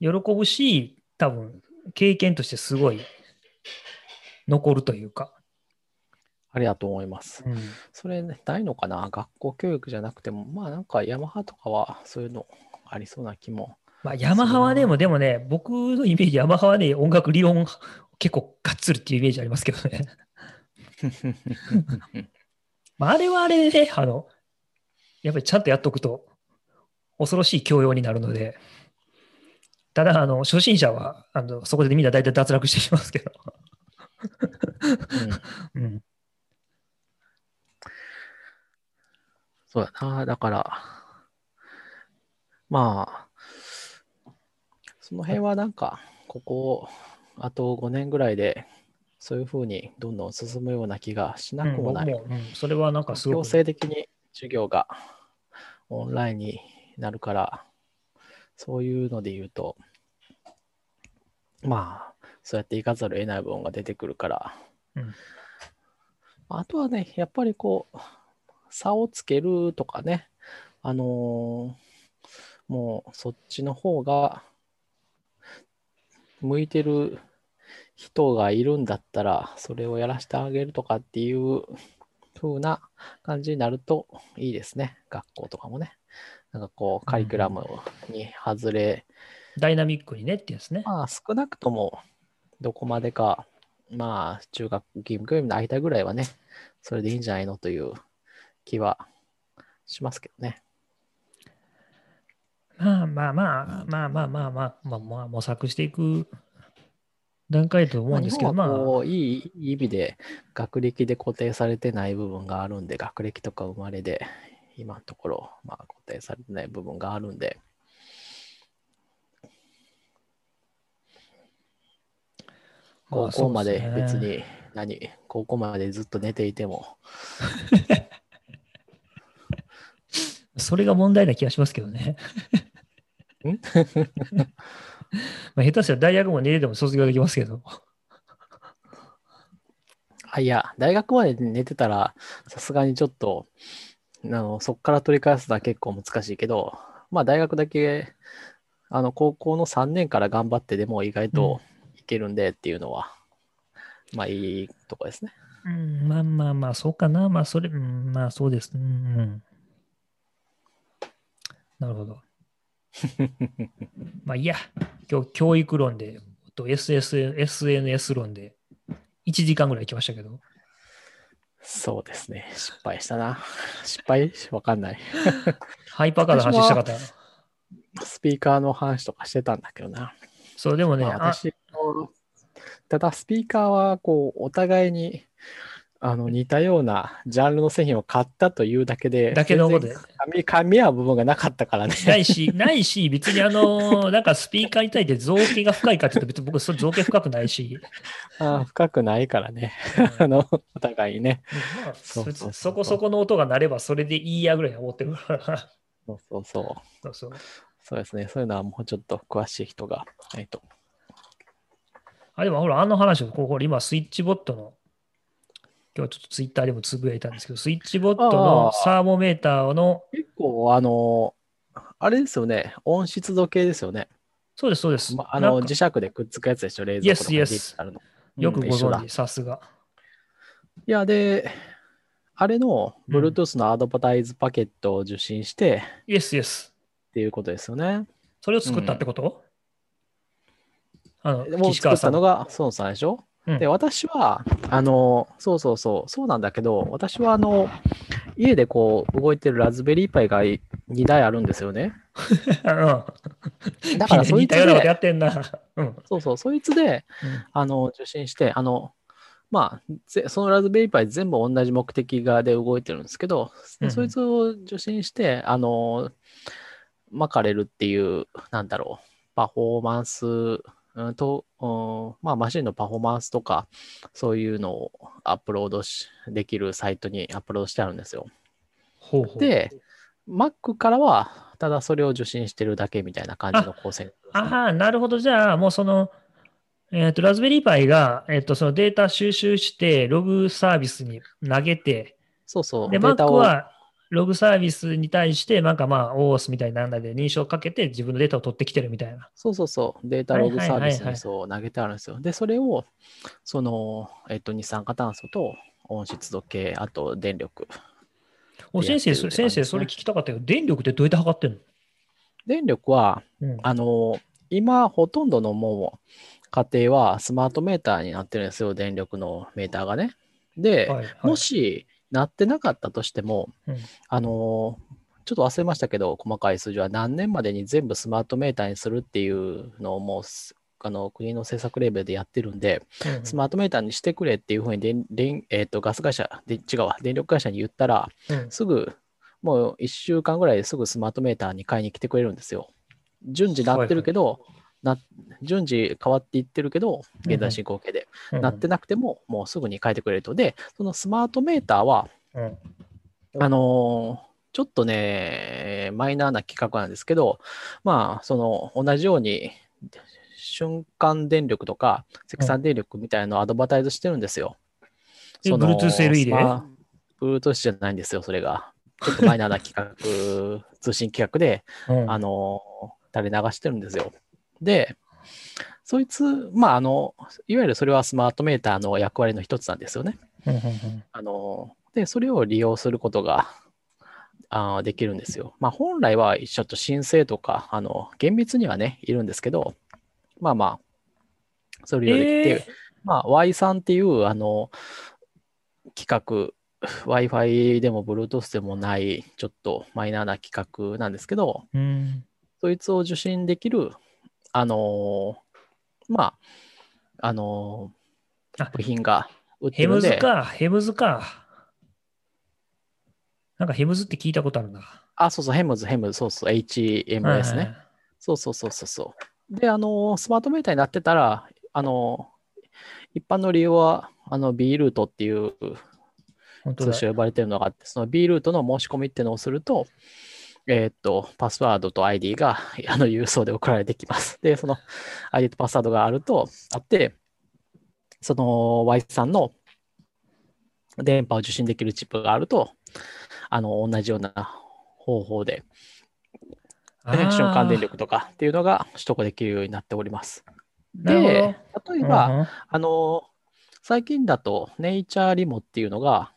[0.00, 0.12] な。
[0.12, 1.62] 喜ぶし、多分、
[1.94, 3.00] 経験としてすごい
[4.48, 5.32] 残るというか。
[6.54, 7.42] ありがとう思います。
[7.46, 7.56] うん、
[7.92, 9.08] それ、ね、ないのかな？
[9.10, 12.46] 学校教育じゃなくても、まあなんかヤマハとかはそういうの
[12.84, 13.78] ありそうな気も。
[14.02, 17.64] まあヤマハはでも、でもね、僕のイメージ、ヤマハはね、音楽理論
[18.18, 20.02] 結構がっつりっていうイメージありますけどね。
[22.98, 24.28] まああれはあれでね、あの、
[25.22, 26.26] やっぱりちゃんとやっとくと
[27.18, 28.58] 恐ろしい教養になるので、
[29.94, 33.32] ただ、あの、初心者は、あの、そこでみんな大体脱落してしますけど。
[35.74, 36.02] うん、うん
[39.72, 40.26] そうだな。
[40.26, 40.82] だから、
[42.68, 43.28] まあ、
[45.00, 45.98] その辺はなんか、
[46.28, 46.88] ここ、
[47.38, 48.66] あと5年ぐらいで、
[49.18, 52.12] そういうふうにどんどん進むような気がしなくもない。
[52.12, 53.44] うんうん、それはなんかすごく。
[53.44, 54.86] 強制的に授業が
[55.88, 56.60] オンラインに
[56.98, 57.64] なるから、
[58.56, 59.76] そういうので言うと、
[61.62, 64.54] まあ、そうやっていかざるを得ない部分が出てくるから、
[64.96, 65.14] うん、
[66.48, 67.98] あとはね、やっぱりこう、
[68.70, 70.28] 差をつけるとかね、
[70.82, 74.42] あのー、もうそっちの方が
[76.40, 77.18] 向いてる
[77.94, 81.62] 人がいるんだったら、それをやらせてあげるとかっていう
[82.42, 82.80] 風な
[83.22, 84.98] 感じになるといいですね。
[85.08, 85.92] 学校とかもね。
[86.52, 87.64] なんかこう、カリキュラム
[88.10, 89.06] に外れ、
[89.56, 90.82] うん、ダイナミックにねってやつね。
[90.84, 92.00] まあ、少なくとも、
[92.60, 93.46] どこまでか、
[93.90, 96.26] まあ、中学、義務教育の間ぐらいはね、
[96.82, 97.92] それでいいんじゃないのという
[98.64, 98.98] 気は
[99.86, 100.62] しますけどね。
[102.78, 106.26] まあまあまあ、まあまあまあまあ、まあまあ、模索していく
[107.52, 109.04] 段階と思うんですけど、まあ。
[109.04, 110.18] いい意味で
[110.54, 114.26] 学歴で固定されてない部分があるんで、学歴とか生まれで、
[114.76, 117.60] 今のところ、まあ、固定されてない部分があるんで。
[123.08, 124.42] 高校まで別に、
[124.74, 126.96] 何、高校までずっと寝ていても、
[130.56, 132.16] それが問題な気がしますけどね。
[135.16, 135.18] ん
[135.54, 137.62] まあ下手したら大学も寝てでも卒業できますけど。
[140.30, 142.14] あ、いや、大学まで寝てたら、
[142.48, 143.46] さすがにちょっと、
[144.24, 146.72] あの、そこから取り返すのは結構難しいけど、
[147.10, 148.14] まあ大学だけ、
[148.88, 151.60] あの、高校の3年から頑張ってでも意外と
[151.96, 153.12] いけるんでっていうのは、
[154.14, 155.32] まあいいとこですね。
[155.64, 157.28] うん、まあまあまあ、そうかな。
[157.28, 158.72] まあ、それ、うん、まあそうです。
[158.74, 158.84] うん、う
[159.22, 159.42] ん。
[161.78, 162.20] なるほど。
[164.24, 164.56] まあいいや、
[165.10, 166.20] 今日教育論で、
[166.54, 168.54] と SS SNS 論で
[169.26, 170.40] 1時間ぐらい行きましたけど、
[171.62, 172.50] そうですね。
[172.54, 173.38] 失敗したな。
[173.84, 174.32] 失敗？
[174.50, 174.98] わかんない。
[175.90, 176.98] ハイパーカード話したかった。
[178.04, 180.14] スピーカーの話とかしてたんだけどな。
[180.56, 182.10] そう、でもね、あまあ私の
[182.88, 185.24] ただスピーカーはこうお互いに
[186.04, 191.94] あの似たようなジャンルの製品を買ったというだけで、だけのことで全然噛み噛み合う部分がなかったからね。
[192.04, 197.78] ないし、 ないし、別にあの、なんかスピーカーに対して造形が深いかって言うと、別に僕、それ造形深くないし、
[198.40, 199.74] あー深くないからね。
[199.96, 201.42] うんあのお互いにね。
[201.84, 205.70] まあ、そこそこの音が鳴ればそれでいいやぐらいに思ってるから。
[206.04, 206.64] そうそうそう。
[207.00, 207.30] そうそう。
[207.80, 208.26] そうですね。
[208.28, 210.62] そういうのはもうちょっと詳しい人がないと。
[212.34, 214.74] あ、でもほら、あの話を、こうほら今、スイッチボットの、
[215.96, 221.34] 今日ちょっとツイッターでもつぶやいたんですけど、スイッチボットのああサーモメーターの、結構、あの、
[221.98, 222.74] あれですよね。
[222.84, 224.08] 温湿度計ですよね。
[224.56, 225.14] そうです、そうです。
[225.14, 226.84] まあ、あの磁石でくっつくやつでしょ？
[226.84, 228.00] 冷蔵庫とか Yes, yes ディジタルの。
[228.38, 229.60] よくご存知、さすが。
[230.86, 231.50] いや、で、
[232.34, 236.74] あれのうん Bluetooth のアドバタイズパケットを受信してイエス、イエス。
[237.10, 238.06] っていうことですよね。
[238.40, 239.44] それを作ったってこと、
[241.22, 242.20] あの、もう岸川さん作ったの。
[242.22, 247.68] が孫さんでしょ、うんで、私は、あの、そうそうそう、そうなんだけど、私はあの、
[248.36, 250.60] 家でこう動いてるラズベリーパイが2
[251.06, 251.92] 台あるんですよね。
[252.64, 253.98] うん。
[253.98, 255.42] だからそいつで、ってんな。
[255.76, 255.96] うん。
[256.04, 257.04] そうそう、そいつで、
[257.52, 258.92] あの、受信して、あの、
[259.50, 266.10] まあ、ぜそのラズベリーパイ全部同じ目的側で動いてるんですけど、うんうんそいつを受信して、あの、
[267.10, 270.24] 巻かれるっていう、なんだろう、パフォーマンス、
[270.94, 273.66] うんと、うんまあ、マシンのパフォーマンスとか、
[274.12, 274.92] そういうのを
[275.24, 278.26] アップロードしできるサイトにアップロードしてあるんですよ。
[278.98, 279.38] ほうほう。
[279.38, 279.70] で、
[280.28, 285.18] Mac からは、ただそれを受信してるだけみたいな感じの構成、ああ、なるほど。
[285.18, 286.10] じゃあ、もうその、
[286.90, 292.16] えっ、と、ラズベリーパイが、えっ、と、そのデータ収集して、ログサービスに投げて、
[292.46, 293.71] そうそう、で、Mac をは、
[294.14, 299.30] ログサービスに対して、なんかまあ、OOS みたいななんで認証かけて自分のデータを取ってきてるみたいな。
[299.34, 302.20] そうそうそう、データログサービスにそう投げてあるんですよ。
[302.20, 302.84] で、それを、
[303.42, 305.54] その、えっと、二酸化炭素と
[305.88, 307.66] 温湿度計、あと電力。
[308.74, 311.56] お先生、先生、それ聞きたかったけど、電力ってどうやって測ってんの？
[312.46, 314.18] 電力は、うんあの、
[314.50, 320.14] 今、ほとんどのもう、家庭はスマートメーターになってるんですよ、電力のメーターがね。
[320.58, 323.76] で、はいはいもし、なってなかったとしても、うん。
[324.08, 324.78] あの、
[325.24, 330.54] ちょっと忘れましたけど、細かい数字は何年までに全部スマートメーターにするっていうのをもうす、
[330.84, 338.50] あの国の政策レベルでやってるんで、うんスマートメーターにしてくれっていうふうに電電、えー、とガス会社で、違うわ、電力会社に言ったら、うん。
[338.50, 338.92] すぐ、
[339.42, 342.70] もう1週間ぐらいですぐスマートメーターに買いに来てくれるんですよ。
[343.24, 344.40] 順次なってるけど、
[344.82, 344.98] な
[345.42, 350.34] 順次変わっていってるけど、現在進行形で、うんなってなくても、もうすぐに変えてくれると。
[350.34, 352.58] で、そのスマートメーターは、うん
[353.40, 357.40] あのーちょっとね、マイナーな企画なんですけど、
[357.84, 359.50] まあ、その同じように
[360.36, 364.56] 瞬間電力とか積算電力みたいなのをアドバタイズしてるんですよ。
[365.46, 366.32] えその Bluetooth LE で
[367.18, 368.72] ？Bluetooth じゃないんですよ、それが。
[369.02, 369.96] ちょっとマイナーな企画、
[370.80, 374.10] 通信企画で、うんあのー垂れ流してるんですよ。
[374.62, 374.96] で、
[375.84, 376.22] そいつ、
[376.54, 377.14] まあ、あの、
[377.48, 380.18] いわゆるそれはスマートメーターの役割の一つなんですよね。
[381.12, 383.48] あの、で、それを利用することが
[384.48, 385.54] あーできるんですよ。
[385.60, 389.74] まあ、本来はちょっと申請とか、あの、厳密にはね、いるんですけど、
[390.40, 390.80] まあまあ、
[391.84, 392.72] それをできて、えー
[393.04, 394.70] まあ、Y さんっていう、あの、
[395.94, 396.52] 企画、
[397.06, 400.52] Wi-Fi でも Bluetooth でもない、ちょっとマイナーな企
[400.92, 402.24] 画なんですけど、うん
[402.60, 403.90] そいつを受信できる、
[404.52, 405.36] あの
[406.08, 406.34] ま
[407.20, 407.90] あ、あの
[408.58, 409.28] あ部品が
[409.60, 411.44] 売ってヘムるんで、ズか、ヘムズか。
[413.58, 414.80] なんかヘムズって聞いたことあるな。
[415.16, 417.62] あ、そうそう、ヘムズ、ヘムズ、そうそう、HM ですね。
[417.62, 417.82] はい
[418.24, 419.14] そうそうそうそうそ
[419.50, 419.60] う。
[419.60, 422.28] で、あの、スマートメーターになってたら、あの、
[423.14, 425.54] 一般の利用は、あの B ルートっていう
[426.78, 429.88] 通称呼ばれてるのがあって、その B ルートの申し込みっていうのをすると、
[430.66, 432.58] えーっと、パスワードと ID が
[432.88, 434.38] あの郵送で送られてきます。
[434.42, 434.76] で、その
[435.32, 437.16] ID とパスワードがあると、あって、
[438.20, 439.52] その Y さんの
[440.96, 442.70] 電波を受信できるチップがあると、
[443.50, 444.32] あの、同じような
[444.96, 445.64] 方法で、
[447.04, 450.44] あー瞬間電力とかっていうのが取得できるようになっております。
[450.94, 453.24] で、例えば、うんうんあの、
[453.82, 456.32] 最近だと、ネイチャーリモっていうのが、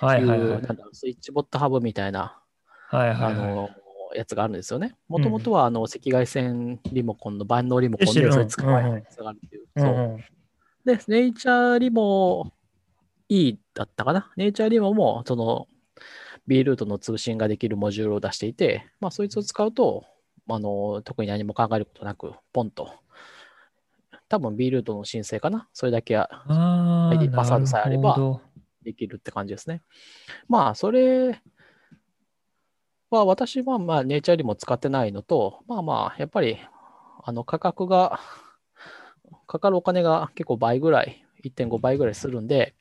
[0.00, 0.62] はいはいいうはい。
[0.62, 2.40] なんだろうスイッチボットハブみたいな、
[2.88, 3.32] はいはいはい。
[3.32, 3.70] あの、
[4.14, 4.96] やつがあるんですよね。
[5.08, 9.66] もともとは、あの、赤外線リモコンの万能リモコンで、それ使わやつがあるっていう。
[9.76, 10.24] うんそううん
[10.86, 12.52] で、ネイチャーリモ
[13.28, 14.32] E だったかな。
[14.36, 15.66] ネイチャーリモも、その、
[16.46, 20.04] B ルートの通信ができるモジュールを出していて、まあ、そいつを使うと、
[20.48, 22.92] あの、特に何も考えることなく、ポンと。
[24.28, 25.68] 多分 B ルートの申請かな。
[25.72, 26.14] それだけ
[27.30, 28.40] パスワードさえあれば
[28.82, 29.82] できるって感じですね。
[30.48, 31.42] まあ、それ
[33.10, 36.58] は私はまあネイチャーよりも使ってないのと、まあまあ、やっぱり
[37.22, 38.20] あの価格が、
[39.46, 42.74] かかるお金が結構倍ぐらい、1.5倍ぐらいするんで、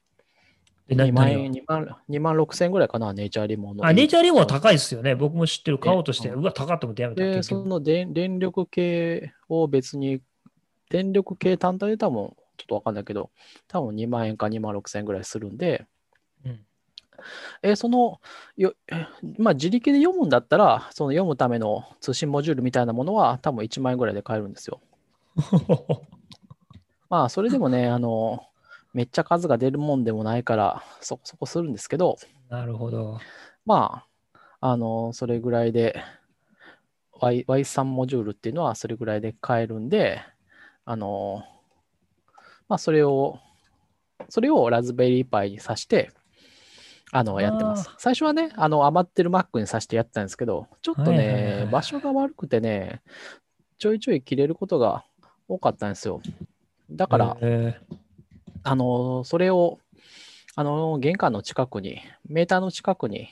[0.88, 3.86] えな2万円、何が2万、2万6千円ぐらいかな、ネイチャーリモの。
[3.86, 5.15] あ、ネイチャーリモは高いですよね。
[5.15, 5.80] 僕も知ってる。
[5.80, 7.21] 買おうとして、ねうわ、高っと思ってやめた。
[7.23, 10.21] で、その電電力系を別に、
[10.89, 13.32] 電力系単体で多分、ちょっとわかんないけど、
[13.67, 15.86] 多分2万円か2万6千円ぐらいするんで、
[16.45, 16.65] うん
[17.61, 18.19] えーその
[18.57, 19.07] よ、え
[19.38, 24.82] まあ、自力で読むんだったら、その読むための通信モジュールみたいなものは多分1万円ぐらいで買えるんですよ。
[27.09, 28.45] まあ、それでもね、あの、
[28.93, 32.17] めっちゃ数が出るもんでもないから、そこそこするんですけど、
[32.49, 33.19] なるほど。
[33.65, 36.01] まあ、あの、それぐらいで、
[37.19, 40.21] Y、Y3 モジュールっていうのはそれぐらいで買えるんで、
[40.86, 41.43] あの、
[42.67, 43.39] まあ、それを、
[44.30, 46.11] それをラズベリーパイに挿して、
[47.11, 47.89] あの、やってます。
[47.97, 53.01] 最初はね、あの、余ってる Mac に挿してやってたんですけど、ちょっとはいはいはいはい、ね場所が悪くてね、
[53.77, 55.05] ちょいちょい切れることが
[55.47, 56.21] 多かったんですよ。
[56.91, 57.79] だから、え
[58.63, 59.79] あの、それを、
[60.55, 63.29] あの、玄関の近くに、メーターの近くに、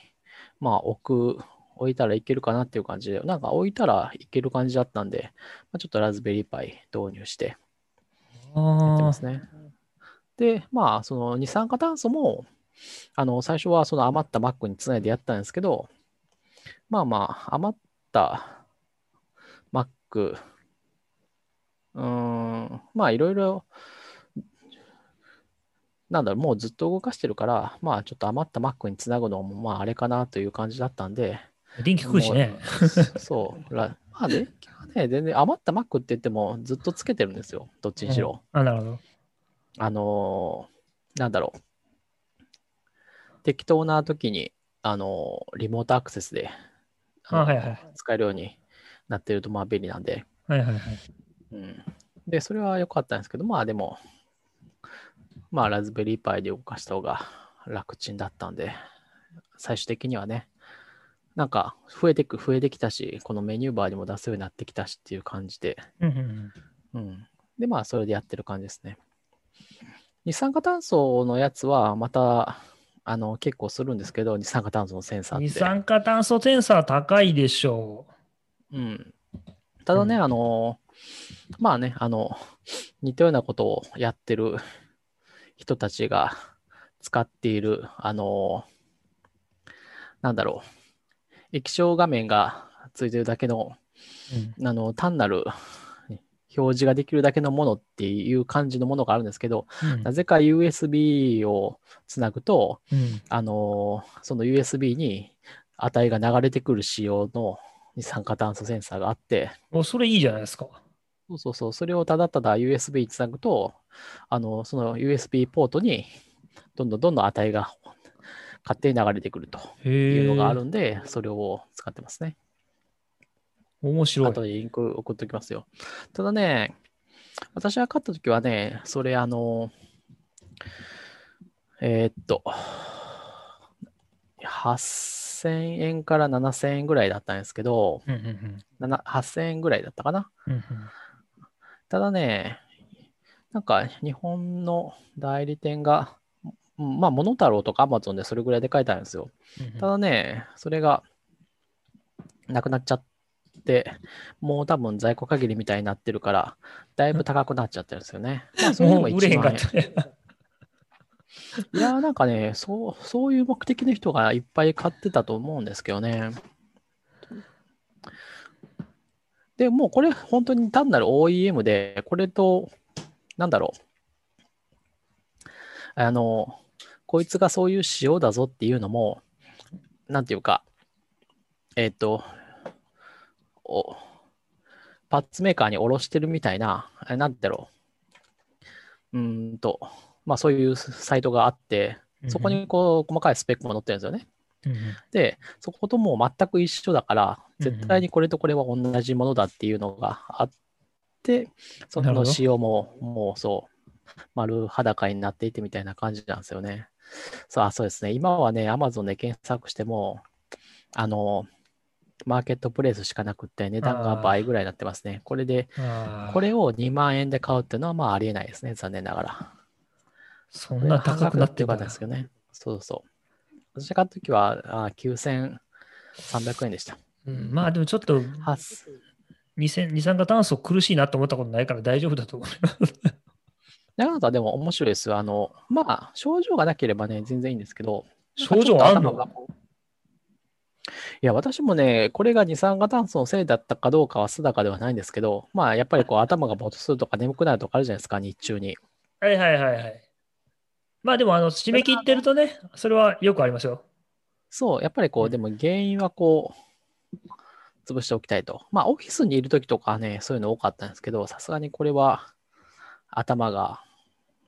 [0.60, 1.44] まあ、置く、
[1.76, 5.32] 置いたらいけるかなっていう感じで、なんか置いたらいける感じだったんで、
[5.72, 9.42] まあ、ちょっとラズベリーパイ導入してー、やってあますね。
[10.36, 12.44] で、まあ、その二酸化炭素も、
[13.14, 15.88] あの、最初はその余った Mac につないでやったんですけど、
[16.88, 17.78] まあまあ、余っ
[18.12, 18.66] た
[19.72, 23.64] Mac、うーん、まあ、いろいろ、
[26.10, 32.54] なんだろう、もうずっと動かしてるから、まあ、ちょっと余った Mac につなぐのも、まあ、あれかなという感じだったんで、ー電気食うしね。
[33.16, 38.42] そう、らまあ、電気はね、全然余った Mac って言ってもずっとつけてるんですよ、どっちにしろ。
[38.52, 38.98] あ、なるほど。
[39.78, 40.74] あのー
[41.16, 41.58] なんだろう。
[43.44, 46.50] 適当な時に、あのーリモートアクセスで、
[47.28, 48.58] あはいはい使えるように
[49.08, 50.82] なってると、まあ便利なんで、はいはいはい。
[51.52, 51.84] うん。
[52.26, 53.98] で、それは良かったんですけど、まあでも、
[55.50, 57.20] まあラズベリーパイで動かした方が
[57.66, 58.72] 楽ちんだったんで、
[59.58, 60.48] 最終的にはね、
[61.36, 66.52] なんか増えてく、増えてきたし、このメニューバーにも出すようになってきたしっていう感じで、うんうん
[66.94, 67.26] うんうん。
[67.58, 68.96] で、まあ、それでやってる感じですね。
[70.24, 72.58] 二酸化炭素のやつは、また、
[73.04, 75.44] あの、結構するんですけど、二酸化炭素のセンサーって。
[75.44, 78.06] 二酸化炭素センサー高いでしょ
[78.72, 79.14] うん。
[79.84, 80.78] ただね、うんあの、
[81.58, 82.36] まあね、あの、
[83.02, 84.56] 似たようなことをやってる
[85.56, 86.32] 人たちが
[87.00, 88.64] 使っている、あの、
[90.22, 90.62] なんだろ
[91.32, 93.76] う、液晶画面がついてるだけの、
[94.32, 94.60] う。
[94.60, 95.44] うんあの、単なる
[96.56, 105.32] 表示ができるだけのものっていう感じのものがあるんですけど、うんなぜか USB をつなぐと、うんあのーその USB に
[105.76, 107.58] 値が流れてくる仕様の
[107.96, 110.66] 二酸化炭素センサーがあって、お、それいいじゃないですか。
[111.28, 113.72] そうそうそう、それをただただ USB につなぐと、
[114.28, 116.06] あの、その USB ポートに
[116.76, 117.74] どんどんどんどん値が
[118.64, 120.54] 勝手に流れてくるとへいうのがあえ。
[120.54, 122.36] るんで、それを使ってますね。
[123.90, 124.28] 面白い。
[124.28, 125.66] 後でリンク送っておきますよ。
[126.12, 126.74] ただね、
[127.54, 129.70] 私が買ったときはね、それあの、
[131.80, 132.42] えーっと、
[134.42, 140.30] 8000円から7000円ぐらいだったんですけど、うんうんなな8000円ぐらいだったかな。
[140.46, 140.62] うんうん
[141.90, 142.58] ただね、
[143.52, 146.16] なんか日本の代理店が、
[146.78, 149.30] うんまあ、モノタロウとかアマゾンでそれぐらいで書いてあるんですよ。
[149.60, 151.04] うんうんただね、それが
[152.48, 153.13] なくなっちゃっで、
[154.40, 156.56] もう多分在庫限りみたいになってるから、
[156.96, 158.44] だいぶ高くなっちゃってるんですよね。
[158.60, 159.90] まあ、それでももう売れへん1か万円。
[159.90, 160.08] った。
[161.72, 166.30] いやー、なんかね、そう、そういう目的の人がいっぱい買ってたと思うんですけどね。
[169.56, 172.70] で、もうこれ本当に単なる OEM で、これと、
[173.36, 173.80] なんだろう。
[175.94, 176.58] あの、
[177.06, 179.22] こいつがそういう仕様だぞっていうのも、
[180.08, 180.64] なんていうか、
[181.76, 182.24] えっ、と、
[183.64, 183.96] お、
[185.08, 187.68] パッツメーカーに卸してるみたいな、えなんだろ
[189.12, 189.18] う。
[189.18, 189.80] うーんと、
[190.26, 194.26] まあそういうサイトがあって、そこにこう細かいスペックも載ってるんですよね。
[195.10, 200.50] で、そこともう全く一緒だから、絶対にこれとこれは同じものだっていうのがあっ
[201.22, 201.48] て、
[201.88, 206.88] その仕様ももうそう、丸裸になっていてみたいな感じなんですよね。
[207.48, 208.12] そう、あそうですね。
[208.12, 210.22] 今はね、Amazon で検索しても、
[210.94, 211.46] あの、
[212.24, 215.20] マーケットプレイスしかなくって値段が倍ぐらいになってますね。
[215.24, 215.68] これで、
[216.32, 218.74] これを2万円で買うっていうのはまあありえないですね。
[218.74, 219.52] 残念ながら。
[220.50, 222.28] そんな高くなってよかったですけどね。
[222.52, 223.50] そうそう。
[223.74, 225.58] 私が買った時はあ9300
[226.66, 226.96] 円でした。
[227.26, 228.22] うんまあでもちょっと
[229.56, 232.78] 二酸二酸化炭素苦しいなと思ったことないから大丈夫だと思います。
[233.96, 235.16] なかなかでも面白いですよ。
[235.16, 238.04] あの、まあ、症状がなければね、全然いいんですけど。
[238.34, 239.52] 症状あんのなんかちょっと頭がこう
[241.24, 248.76] いや、私もね、これが二酸化炭素のせいだったかどうかは定かではないんですけど、まあ、やっぱりこう頭がぼーっとするとか眠くなるとかあるじゃないですか、日中に。
[249.20, 250.04] はいはいはいはい。
[251.02, 253.80] まあでもあの締め切ってるとね、それはよくありますよ。
[254.50, 256.52] そう、やっぱりこう、うんでも原因はこ
[257.14, 257.16] う、
[257.90, 258.60] 潰しておきたいと。
[258.70, 262.34] まあ、オフィスにいるときとかはね、そういうの多かったんですけど、さすがにこれは
[263.08, 263.82] 頭が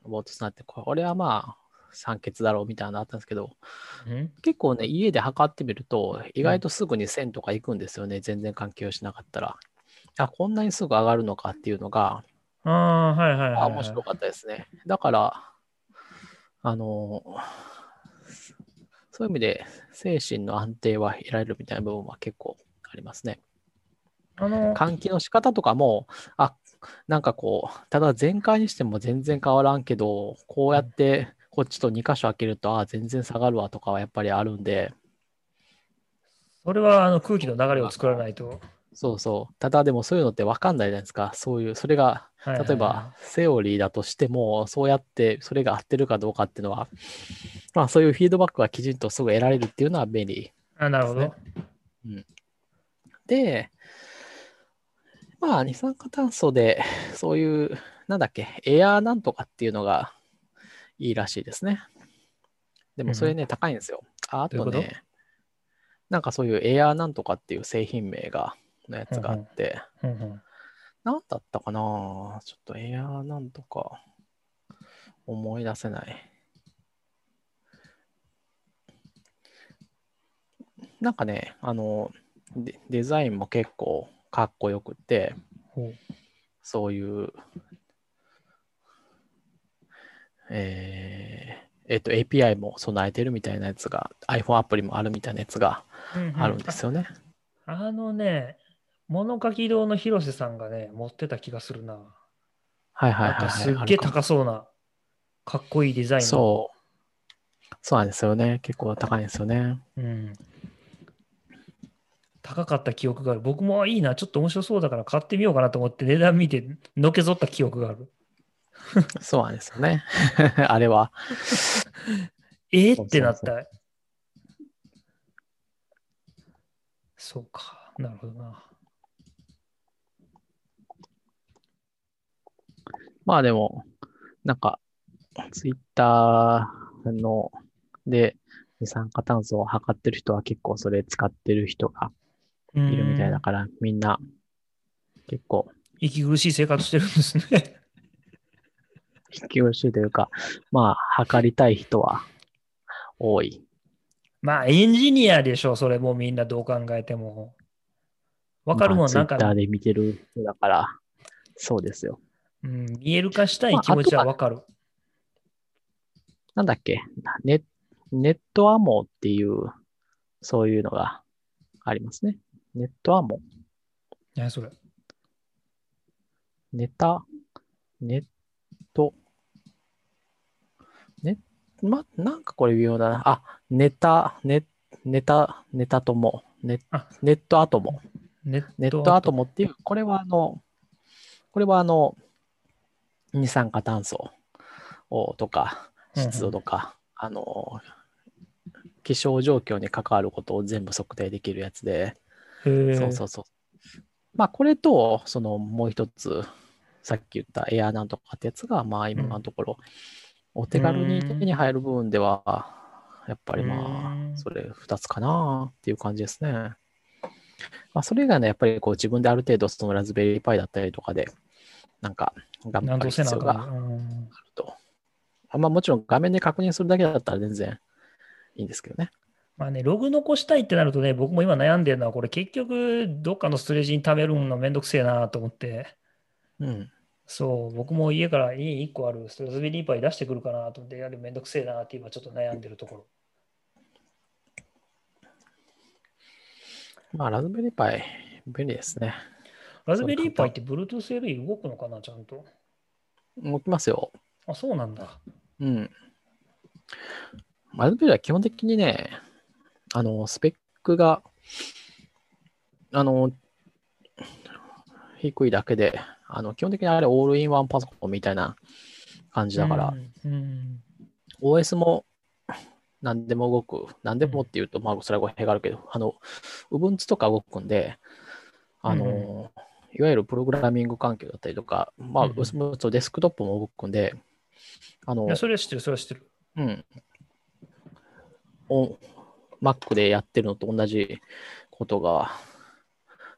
[0.03, 1.66] ぼーっとなって、これはまあ、
[1.97, 3.51] 酸欠だろうみたいなのあったんですけど、
[4.07, 4.31] うん？
[4.41, 9.55] 結構ね、家で測ってみると、意外とすぐに1000とか行くんですよね、全然関係をしなかったら。
[10.17, 12.23] あ、こんなにすぐ上がるのかっていうのが、
[12.63, 13.61] ああ、はいはいはい、はい。
[13.61, 14.67] あ面白かったですね。
[14.85, 15.43] だから、
[16.61, 17.23] あの、
[19.11, 23.39] そういう意味で精神の安定は得られるみたいな部分は結構ありますね。
[24.35, 26.55] あの、換気の仕方とかも、あ、
[27.07, 34.93] なんかこう、ただ全開にしても全然変わらんけど、こうやってこっちと2箇所開けると、あ、全然下がるわとかはやっぱりあるんで、
[36.63, 38.61] それはあの空気の流れを作らないと。
[38.93, 39.55] そうそう。
[39.57, 41.31] ただでもそういうのって分かんないじゃないですか。
[41.33, 46.87] そういう、それが、例えば、セオリーだとしても、そうやってそれが合ってるかどうかっていうのは、
[47.73, 50.51] まあそういうフィードバックがきちんとすぐ得られるっていうのは便利。
[50.77, 51.33] あ、なるほど。
[53.25, 53.71] で、
[55.39, 56.83] まあ二酸化炭素で、
[57.15, 60.13] そういう、なんだっけ、エアーなんとかっていうのが
[60.99, 61.81] いいらしいですね。
[62.95, 64.01] でもそれね、高いんですよ。
[64.29, 64.71] ああとと？
[64.71, 65.03] ね、
[66.09, 68.55] なんかそういうエアーなんとかっていう製品名が、
[68.89, 70.41] のやつがあって、うんうん。
[71.03, 71.79] なんだったかな？
[72.43, 74.01] ちょっとエアーなんとか
[75.25, 76.31] 思い出せない。
[80.99, 82.11] なんかね、あの、
[82.55, 85.35] デデザインも結構かっこよくて、
[86.63, 87.31] そういう、
[90.49, 95.83] えーえっと、API も備えてるみたいなやつが、iPhone アプリもあるみたいなやつが
[96.15, 97.07] うんうんあるんですよね。
[97.65, 98.57] ああのね、
[99.07, 101.97] 物書き堂の広瀬さんがね、持ってた気がするな。
[102.93, 103.49] はいはいはい、はい。
[103.49, 104.65] すっげえ高そうな、
[105.45, 106.27] かっこいいデザインの。
[106.27, 106.77] そう。
[107.81, 108.59] そうなんですよね。
[108.63, 109.79] 結構高いんですよね。
[109.95, 110.33] うん。
[112.41, 113.41] 高かった記憶がある。
[113.41, 116.65] 僕もいいな、ちょっと面白そうだから買ってみようかなと思って値段見て
[116.97, 118.11] のけぞった記憶がある。
[119.21, 120.03] そうなんですよね。
[120.67, 121.11] あれは。
[122.71, 123.67] えーってなった。
[127.15, 127.93] そうか。
[127.97, 128.63] なるほどな。
[133.25, 133.83] まあでも、
[134.45, 134.79] なんか、
[135.51, 137.51] ツイッターの
[138.07, 138.37] で
[138.79, 142.11] 二酸化炭素を測ってる人は結構それ使ってる人が
[142.75, 144.19] いいるみたいだから、みんな
[145.27, 147.79] 結構息苦しい生活してるんですね。
[149.31, 150.29] 引き苦しいというか、
[150.71, 152.23] まあ、測りたい人は
[153.19, 153.63] 多い。
[154.41, 157.55] まあ、エンジニアでしょ、それもうみんなどう考えても。
[158.65, 160.87] わかるもん、なんかツイッター、で見てる人だから、
[161.55, 162.19] そうですよ。
[162.63, 164.61] うん、見える化したい気持ちはわかる。
[166.55, 166.99] なんだっけ？
[167.43, 167.63] ネ
[168.11, 169.71] ネットアモっていう、
[170.41, 171.21] そういうのが
[171.83, 172.37] ありますね。
[172.75, 173.39] ネットアモ。
[174.35, 174.69] 何それ。
[176.73, 177.25] ネタ、
[178.01, 178.23] ネッ
[178.97, 179.13] ト、
[181.21, 181.37] ネ
[181.83, 183.21] ま、なんかこれ微妙だな。
[183.25, 184.63] あ、ネタ、ネ
[185.05, 187.07] ネタ、ネタとも、ネあ。
[187.21, 188.01] ネットアトモ。
[188.43, 190.63] ネネットアトモっていう、これはあの、
[191.51, 192.17] これはあの、
[193.33, 194.31] 二酸化炭素
[195.11, 197.79] をとか、湿度とか、あの、
[199.03, 202.17] 気象状況に関わることを全部測定できるやつで、
[202.63, 203.43] そうそうそう。
[204.33, 206.43] まあ、これと、そのもう一つ、
[207.07, 209.77] さっき言ったエアなんとかってやつが、まあ、今のところ、
[210.53, 212.43] お手軽に手に入る部分では、
[213.29, 216.51] やっぱりまうあ、んそれ二つかなっていう感じですね。
[216.51, 221.29] まあ、それ以外のやっぱりこう自分である程度、そのラズベリーパイだったりとかで、
[222.01, 222.33] なんか、
[222.65, 223.71] 頑張る必要がある
[224.53, 224.73] と。
[225.47, 227.79] あまあ、もちろん画面で確認するだけだったら全然
[228.57, 229.11] いいんですけどね。
[229.55, 235.95] まあね、ログ残したいってなるとね、僕も今悩んでるのは、これ結局、どっかのストレージに貯めるのめんどくせえなと思って、
[236.59, 236.91] うん。
[237.27, 243.05] そう、僕も家から家に1個あるストラズベリーパイ出してくるかなと思って、やるめんどくせえなって今ちょっと悩んでるところ。
[247.13, 248.03] まあ、ラズベリーパイ、
[248.47, 249.13] 便利ですね。
[249.85, 252.45] ラズベリーパイって Bluetooth LE 動くのかな、ちゃんと。
[253.43, 254.11] 動きますよ。
[254.45, 255.19] あ、そうなんだ。
[255.59, 255.89] うん。
[257.77, 259.09] ラズベリーは基本的にね、
[259.93, 261.21] あの、スペックが、
[262.93, 263.31] あの、
[265.19, 268.55] 低いだけで、あの、基本的にあれオールインワンパソコンみたいな
[269.31, 269.93] 感じだから、
[270.23, 270.33] うん。
[270.33, 270.83] うん。
[271.41, 272.05] OS も
[273.01, 273.87] 何でも動く。
[274.03, 276.15] 何でもっていうと、まあ、それは語弊があるけど、あの、
[276.71, 277.97] Ubuntu とか動くんで、
[278.81, 279.51] あの、
[279.93, 284.15] いわゆるプログラミング環境だったりとか、まあ、うんデスクトップも動くんで、
[285.05, 286.29] あのいや、、それは知ってる、それは知ってる。
[286.57, 286.85] うん。
[288.69, 288.97] お
[289.61, 291.19] Mac でやってるのと同じ
[291.71, 292.31] ことが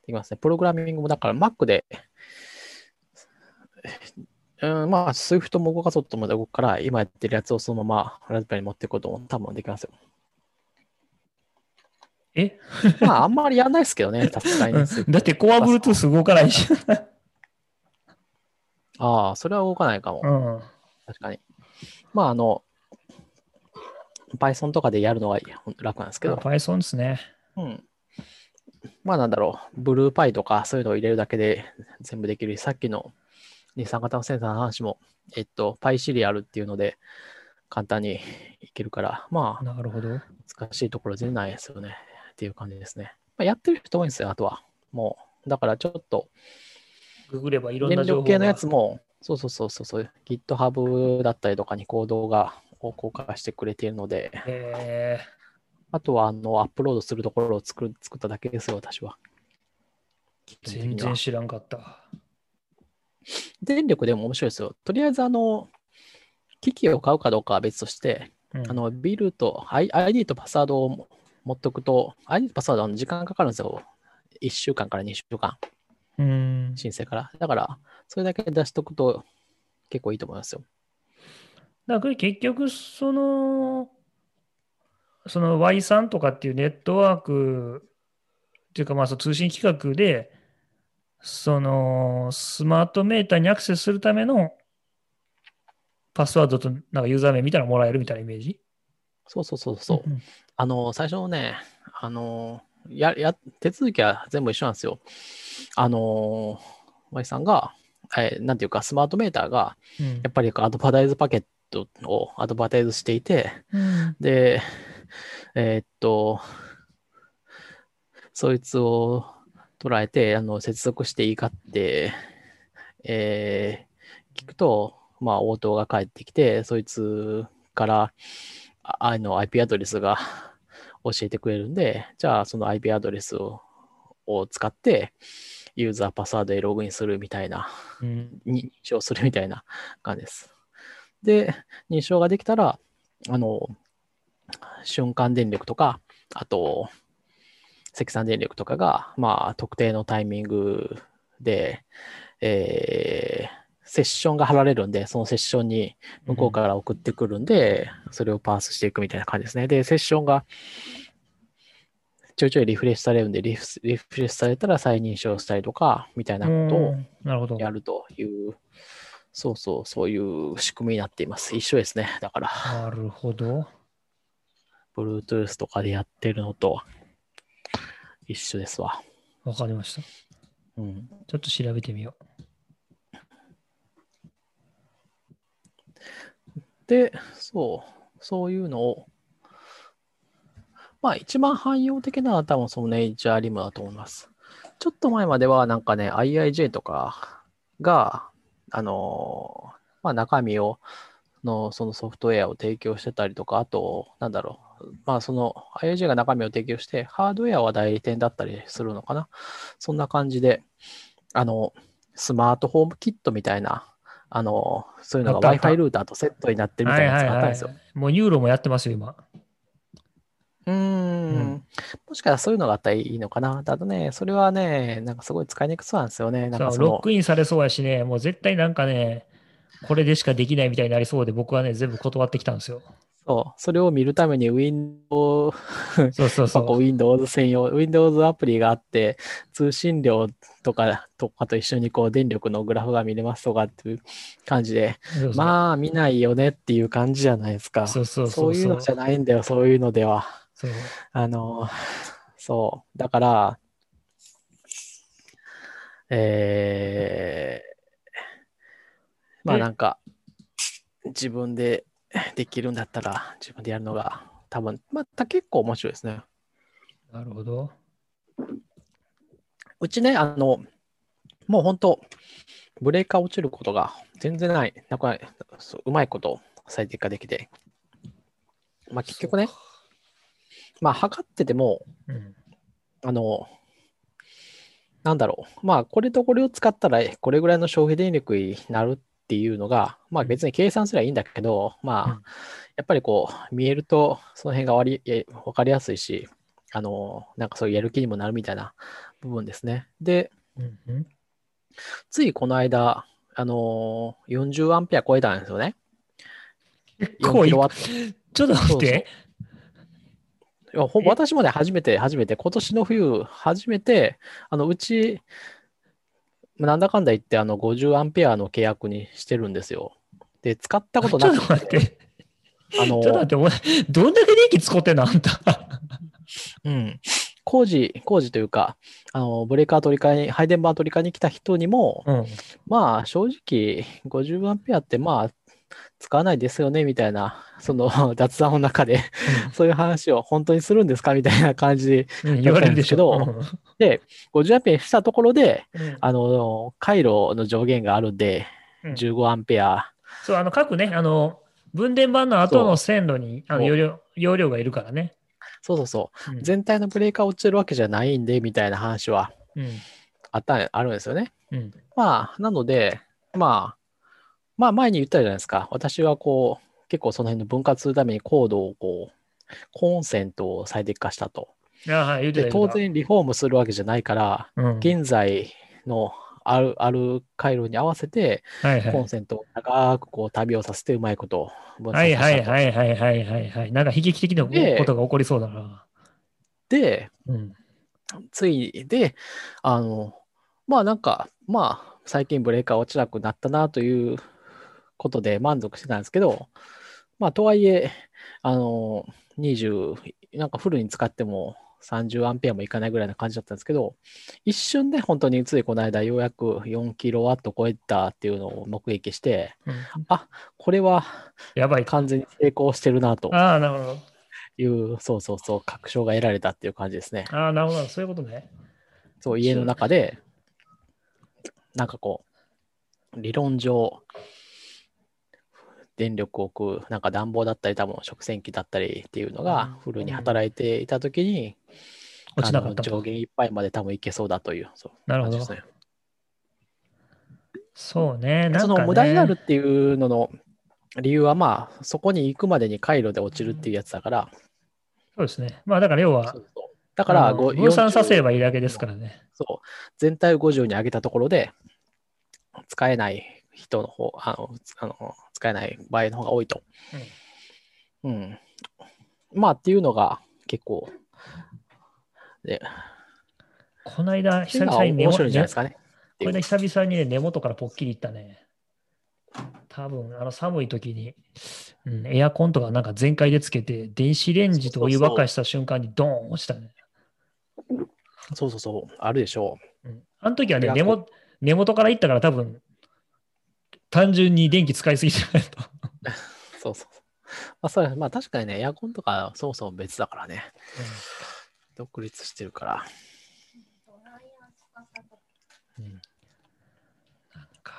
[0.05, 0.37] できますね。
[0.37, 1.85] プログラミングもだから Mac で、
[4.61, 9.91] うん、まあ Swift も動かそうと思ったら動くから、今やってるやつをそのままラズベリーに持っていくことも多分できますよ。
[12.35, 12.59] え？
[13.01, 14.73] まああんまりやんないですけどね、さすがに
[15.07, 16.67] だってコア Bluetooth 動かないし。
[19.01, 20.21] ああ、それは動かないかも。
[20.23, 20.61] うん。
[21.05, 21.39] 確かに。
[22.13, 22.63] まああの、
[24.37, 25.39] Python とかでやるのは
[25.77, 27.21] 楽なんですけど、Python ですね。
[27.55, 27.83] うん。
[29.03, 31.63] まあなんだろう、ブルーパイとかそういうのを入れるだけで
[32.01, 33.13] 全部できるし、さっきの
[33.79, 34.99] 二酸化炭素センサーの話も、
[35.37, 36.97] えっと、パイシリアルっていうので
[37.69, 38.19] 簡単に
[38.59, 40.09] いけるから、まあなるほど。
[40.09, 40.21] 難
[40.71, 41.95] しいところ全然ないですよね
[42.33, 43.13] っていう感じですね。
[43.37, 44.63] まあ、やってる人多いんですよ、あとは。
[44.91, 46.27] もう、だからちょっと
[47.31, 55.19] ググればいろん電な情報系のやつも、そうそうそうそう GitHub だったりとかにコードがを公開してくれているので、へ
[55.91, 59.17] あとはあのアップロードするところを作る作っただけですよ、私は。
[60.47, 62.03] ー全然知らんかった。
[63.61, 64.75] 電力でも面白いですよ。
[64.83, 65.69] とりあえず、あの、
[66.61, 71.07] 機器を買うかどうかは別として、うんあの、ビルと、ID とパスワードを
[71.43, 73.81] 持っておくと、ID とパスワードは時間かかるんですよ。
[74.41, 75.57] 1週間から2週間、
[76.17, 76.73] うん。
[76.75, 77.31] 申請から。
[77.37, 77.77] だから、
[78.07, 79.23] それだけ出しとくと
[79.89, 80.63] 結構いいと思いますよ。
[81.87, 83.89] だから結局、その、
[85.27, 87.83] その Y3 とかっていうネットワーク
[88.69, 90.31] っていうか、まあ、その通信規格で、
[91.21, 94.53] そのスマートメーターにアクセスするための
[96.13, 98.59] パスワードとなんかユーザー名みたいなのもらえるみたいなイメージ？
[99.27, 100.09] そうそうそうそう。
[100.09, 100.21] ん
[100.55, 101.55] あの、最初のね、
[102.01, 104.99] あの、や、や、手続きは全部一緒なんですよ。
[105.75, 106.59] あの、
[107.11, 107.73] Y さんが、
[108.17, 114.61] えーなんていうか、スマートメーターが、うんやっぱりアドバタイズパケットをアドバタイズしていて、うんで、
[115.53, 116.41] えーっと、
[118.33, 119.25] そいつを
[119.79, 122.13] 捉えて、あの、接続していいかって、
[123.03, 123.89] えー
[124.39, 128.13] 聞くと、まあ、応答が返ってきて、そいつから、
[128.83, 130.17] ああの IP アドレスが
[131.03, 133.61] 教えてくれるんで、じゃあ、その IP アドレスを
[134.25, 135.11] を使って、
[135.75, 137.67] ユーザーパスワードでログインするみたいな
[138.01, 139.63] うんに認証するみたいな
[140.03, 140.51] 感じです。
[141.23, 141.53] で、
[141.89, 142.79] 認証ができたら、
[143.27, 143.75] あの、
[144.83, 145.99] 瞬間電力とか、
[146.35, 146.89] あと、
[147.99, 150.97] 積算電力とかが、まあ、特定のタイミング
[151.41, 151.83] で、
[152.41, 153.59] えー
[153.91, 155.95] セッションが貼られるんで、そのセッションに
[156.27, 159.67] 向こうから送ってくるんで、それをパースしていくみたいな感じですね。
[159.67, 160.45] で、セッションが
[162.35, 166.95] ちょいちょいリフレッシュされるんで、リフリフレッシュされたら再認証したりとか、みたいなことを。
[167.59, 168.55] やるという、
[169.33, 171.55] そうそう、そういう仕組みになっています。
[171.55, 172.09] 一緒ですね。
[172.21, 172.49] だから、
[172.83, 173.67] なるほど。
[174.95, 176.83] Bluetooth とかでやってるのと
[178.29, 179.01] 一緒ですわ。
[179.43, 180.01] わかりました。
[180.77, 181.09] うん。
[181.27, 182.13] ちょっと調べてみよ
[186.85, 189.07] で、そう、そういうのを、
[191.01, 194.29] まあ一番汎用的なのは多分そのネイチャーリムだと思います。
[194.77, 197.43] ちょっと前まではなんかね、IIJ とか
[197.81, 198.29] が、
[198.69, 200.79] あのーまあ、中身を、
[201.43, 204.68] のそのソフトウェアを提供してたりとか、あと、なんだろう、
[205.05, 209.27] まあ、その IIJ が中身を提供して、ハードウェアは代理店だったりするのかな。
[209.79, 210.63] そんな感じで、
[211.33, 211.73] あの、
[212.15, 213.93] スマートフォームキットみたいな、
[214.29, 217.69] あの、そういうのが Wi-Fi ルーターとセットになってるみたいなやつがあったんですよ。
[217.93, 219.15] もうユーロもやってますよ、今。
[220.65, 221.63] うーんうん
[222.07, 223.63] もしかしたらそういうのがあったらいいのかな。
[223.63, 226.49] ただね、それはね、なんかすごい使いにくそうなんですよね。
[226.49, 229.25] なんかそのロックインされそうやしね、もう絶対なんかね、
[229.87, 232.81] これでしかできないみたいになりそうで、僕はね、全部断ってきたんですよ。
[233.29, 235.55] そう、それを見るために Windows、
[236.11, 236.79] そうそうそまあこうう。
[236.81, 239.17] Windows 専用、Windows アプリがあって、
[239.53, 240.25] 通信量
[240.63, 243.99] とかとかと一緒にこう電力のグラフが見れますとかっていう
[244.47, 247.85] 感じで、そうそうまあ見ないよねっていう感じじゃないですか。
[247.85, 250.25] そうそうそそうういうのじゃないんだよ、そういうのでは。
[251.11, 251.67] あの、
[252.35, 252.97] そう。
[252.97, 253.59] だから、
[256.09, 259.99] えー、まあえなんか、
[261.05, 261.85] 自分で
[262.35, 266.21] できるんだったら、自分でやるのが多分、また結構面白いですね。
[267.11, 267.71] なるほど。
[269.79, 270.63] うちね、あの、
[271.47, 272.01] もう本当、
[272.81, 275.17] ブレーカー落ちることが全然ない、なんか
[275.57, 277.49] そううまいこと最適化できて、
[278.91, 279.47] まあ結局ね、
[280.81, 282.35] まあ測ってても、うん。
[283.03, 283.47] あの、
[285.03, 285.65] なんだろう。
[285.65, 288.99] まあ、これとこれを使ったら、これぐらいの消費電力になる
[289.29, 292.21] っていうのが、まあ別に計算すればいいんだけど、まあ、うん
[292.77, 296.27] やっぱりこう、見えると、その辺が割りえわかりやすいし、
[296.71, 298.73] あの、なんかそういうやる気にもなるみたいな
[299.19, 299.87] 部分ですね。
[300.01, 300.31] で、
[302.09, 305.75] ついこの間、あの、40アンペア超えたんですよね。
[306.99, 308.15] 4結構いキロワット。
[308.33, 309.05] ちょっと待って。
[310.73, 311.05] いやほえ？
[311.05, 314.17] 私もね、初めて、初めて、今年の冬、初めて、
[314.49, 315.21] あの、うち、
[316.59, 319.93] なんだかんだ言って、あの、50アンペアの契約にしてるんですよ。
[320.41, 321.97] で、使ったことちょっとなくて、待って。
[322.81, 323.51] あの ちょっと待って、お前、
[323.89, 325.39] どんだけ電気使ってんのあんた。
[326.63, 326.99] うん、
[327.43, 328.77] 工事、工事というか、
[329.13, 332.25] あの、ブレーカー取り替えに、配電盤取り替えに来た人にも、うん。
[332.67, 335.29] まあ、正直、50アンペアって、まあ、
[335.99, 339.01] 使わないですよね、みたいな、その雑談の中で、
[339.53, 342.07] そういう話を本当にするんですかみたいな感じで、
[342.41, 343.17] 言われるでしょ。
[343.17, 343.45] だったん
[343.77, 344.01] で
[344.33, 348.45] 50アンペアしたところで、うんあの、回路の上限があるんで、
[348.83, 349.91] うん15アンペア。
[350.23, 351.39] そう、あの、各ね、あの、
[351.73, 355.13] 分電盤の後の線路にあの容量容量がいるからね。
[355.61, 356.35] そうそうそうう。
[356.35, 359.67] ん全体のブレーカー落ちてるわけじゃないんで、みたいな話はうん。
[360.31, 361.31] あった、あるんですよね。
[361.51, 361.71] うん。
[361.95, 362.99] まあ、なので、
[363.33, 363.78] まあ、
[364.59, 365.69] まあ、前に言ったじゃないですか。
[365.71, 371.47] 私はこう、結構その辺の分割するためにコードをこう、コンセントを最適化したと。
[371.87, 375.53] あはい、で、当然リフォームするわけじゃないから、うん、現在
[375.87, 376.11] の
[376.43, 382.51] ある、ある回路に合わせて、はいはいコンセントを長くこう旅をさせてうまいことを分はい散させたと。
[382.51, 383.71] はいはいはいはいはいはい。
[383.71, 385.85] なんか悲劇的なでことが起こりそうだな。
[386.67, 387.53] で、うん。
[388.31, 389.15] ついで、
[389.61, 390.15] あの、
[390.67, 394.17] まあなんか、まあ、最近ブレーカー落ちなくなったなという
[394.99, 396.49] ことで満足してたんですけど、
[397.17, 397.91] まあとはいえ、
[398.43, 399.05] あの、
[399.37, 399.95] 20、
[400.33, 403.95] なんかフルに使っても30アンペアもいかないぐらいな感じだったんですけど、
[404.43, 409.75] 一瞬で本当についこの間ようやく4キロワット超えたっていうのを目撃して、うん
[410.57, 411.05] これは
[411.55, 411.85] やばい。
[411.85, 413.97] 完全に成功してるなとああ、なるほど。
[414.57, 417.25] いう、そうそうそう、確証が得られたっていう感じですね。
[417.31, 417.87] ああ、なるほど。
[417.87, 418.49] そういうことね。
[419.21, 420.17] そう、家の中で、
[421.75, 422.25] なんかこ
[423.15, 424.03] う、理論上、
[425.99, 431.57] 電力を置く、なんか暖房だったり、多分食洗機だったりっていうのがうんフルに働いていたときに、
[432.37, 435.69] 落ちなかった上限いっぱいまで多分いけそうだという、そうなるほど感じですね
[437.75, 438.47] そうね。
[438.47, 440.29] なんそか、ね、の無駄になるっていうのの
[441.01, 444.29] 理由は、まあ、そこに行くまでに回路で落ちるっていうやつだから、
[445.17, 445.61] そうですね。
[445.65, 449.21] まあだから要はそう、そうだからあのご分散させれ40ばいいだけですからね。
[449.33, 449.67] そう。
[449.97, 451.51] 全体を50に上げたところで、
[452.67, 456.61] 使えない人の方、あの、あの使えない場合の方が多いと。
[458.03, 458.37] うん。
[459.33, 460.89] まあっていうのが結構、
[462.43, 462.61] で、
[463.85, 465.77] この間、久々に根が面白いんじゃない元ですかね。
[466.19, 468.45] これで久々にね、根元からポッキリいったね。
[469.69, 471.13] 多分あの寒い時に、
[471.85, 476.73] うん、エアコンとかなんか全開でつけて、電子レンジとお湯沸かした瞬間にドーン落ちたね。
[478.33, 481.05] そうそうそう、あるでしょうん、あの時はね根元、
[481.41, 482.61] 根元からいったから多分、
[483.89, 485.61] 単純に電気使いすぎじゃないと。
[485.61, 485.63] う。
[486.61, 487.03] そうそうそう。
[487.61, 490.53] まあ、それまあ確かにね、エアコンとかそもそも別だからね。
[491.75, 492.85] 独立してるから。
[495.79, 496.01] うん
[497.33, 497.73] なんか、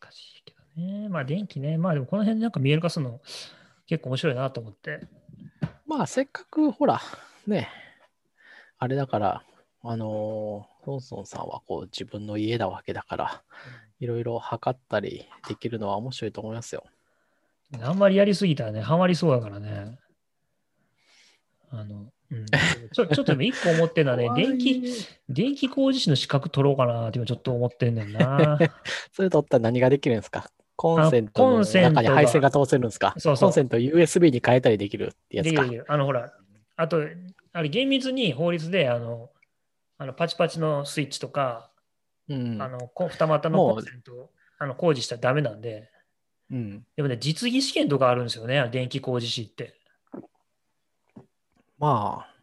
[0.00, 1.08] 難しいけどね。
[1.08, 1.78] まあ、電気ね。
[1.78, 3.20] まあ、でもこの辺なんか見える化するの
[3.86, 5.08] 結構面白いなと思って。
[5.86, 7.00] まあ、せっかく、ほら、
[7.46, 7.68] ね、
[8.78, 9.42] あれだから、
[9.82, 13.42] あのーソンソンさんはこう自分の家なわけだから、
[14.00, 16.84] いろいろ測ったりできるのは面白いと思いますよ。
[17.82, 19.98] あんまりやりすぎたらね、ハマりそうだからね。
[21.70, 22.46] あの、うん、
[22.92, 24.82] ちょちょっとでも一個思ってるのは ね、電気、
[25.28, 28.58] 電気工事士の資格取ろうかなって今ちょっと思ってんねんな。
[29.12, 30.50] それ取ったら何ができるんですか？
[30.76, 33.14] コンセントの中に配線が通せるんですか？
[33.18, 35.68] そうそうコンセント USB に変えたりできるってやつかで。
[35.70, 35.84] きる。
[35.88, 36.32] あの、ほら、
[36.76, 37.02] あと、
[37.52, 39.30] あれ、厳密に法律で、あの、
[39.98, 41.67] あのパチパチのスイッチとか、
[42.28, 45.90] うんあのこ二股のコンセントをあの工事したらダメなんで、
[46.50, 46.86] うん。
[46.96, 49.74] でもね、実技試験とかあるんですよね、電気工事士って。
[51.78, 52.34] まあ、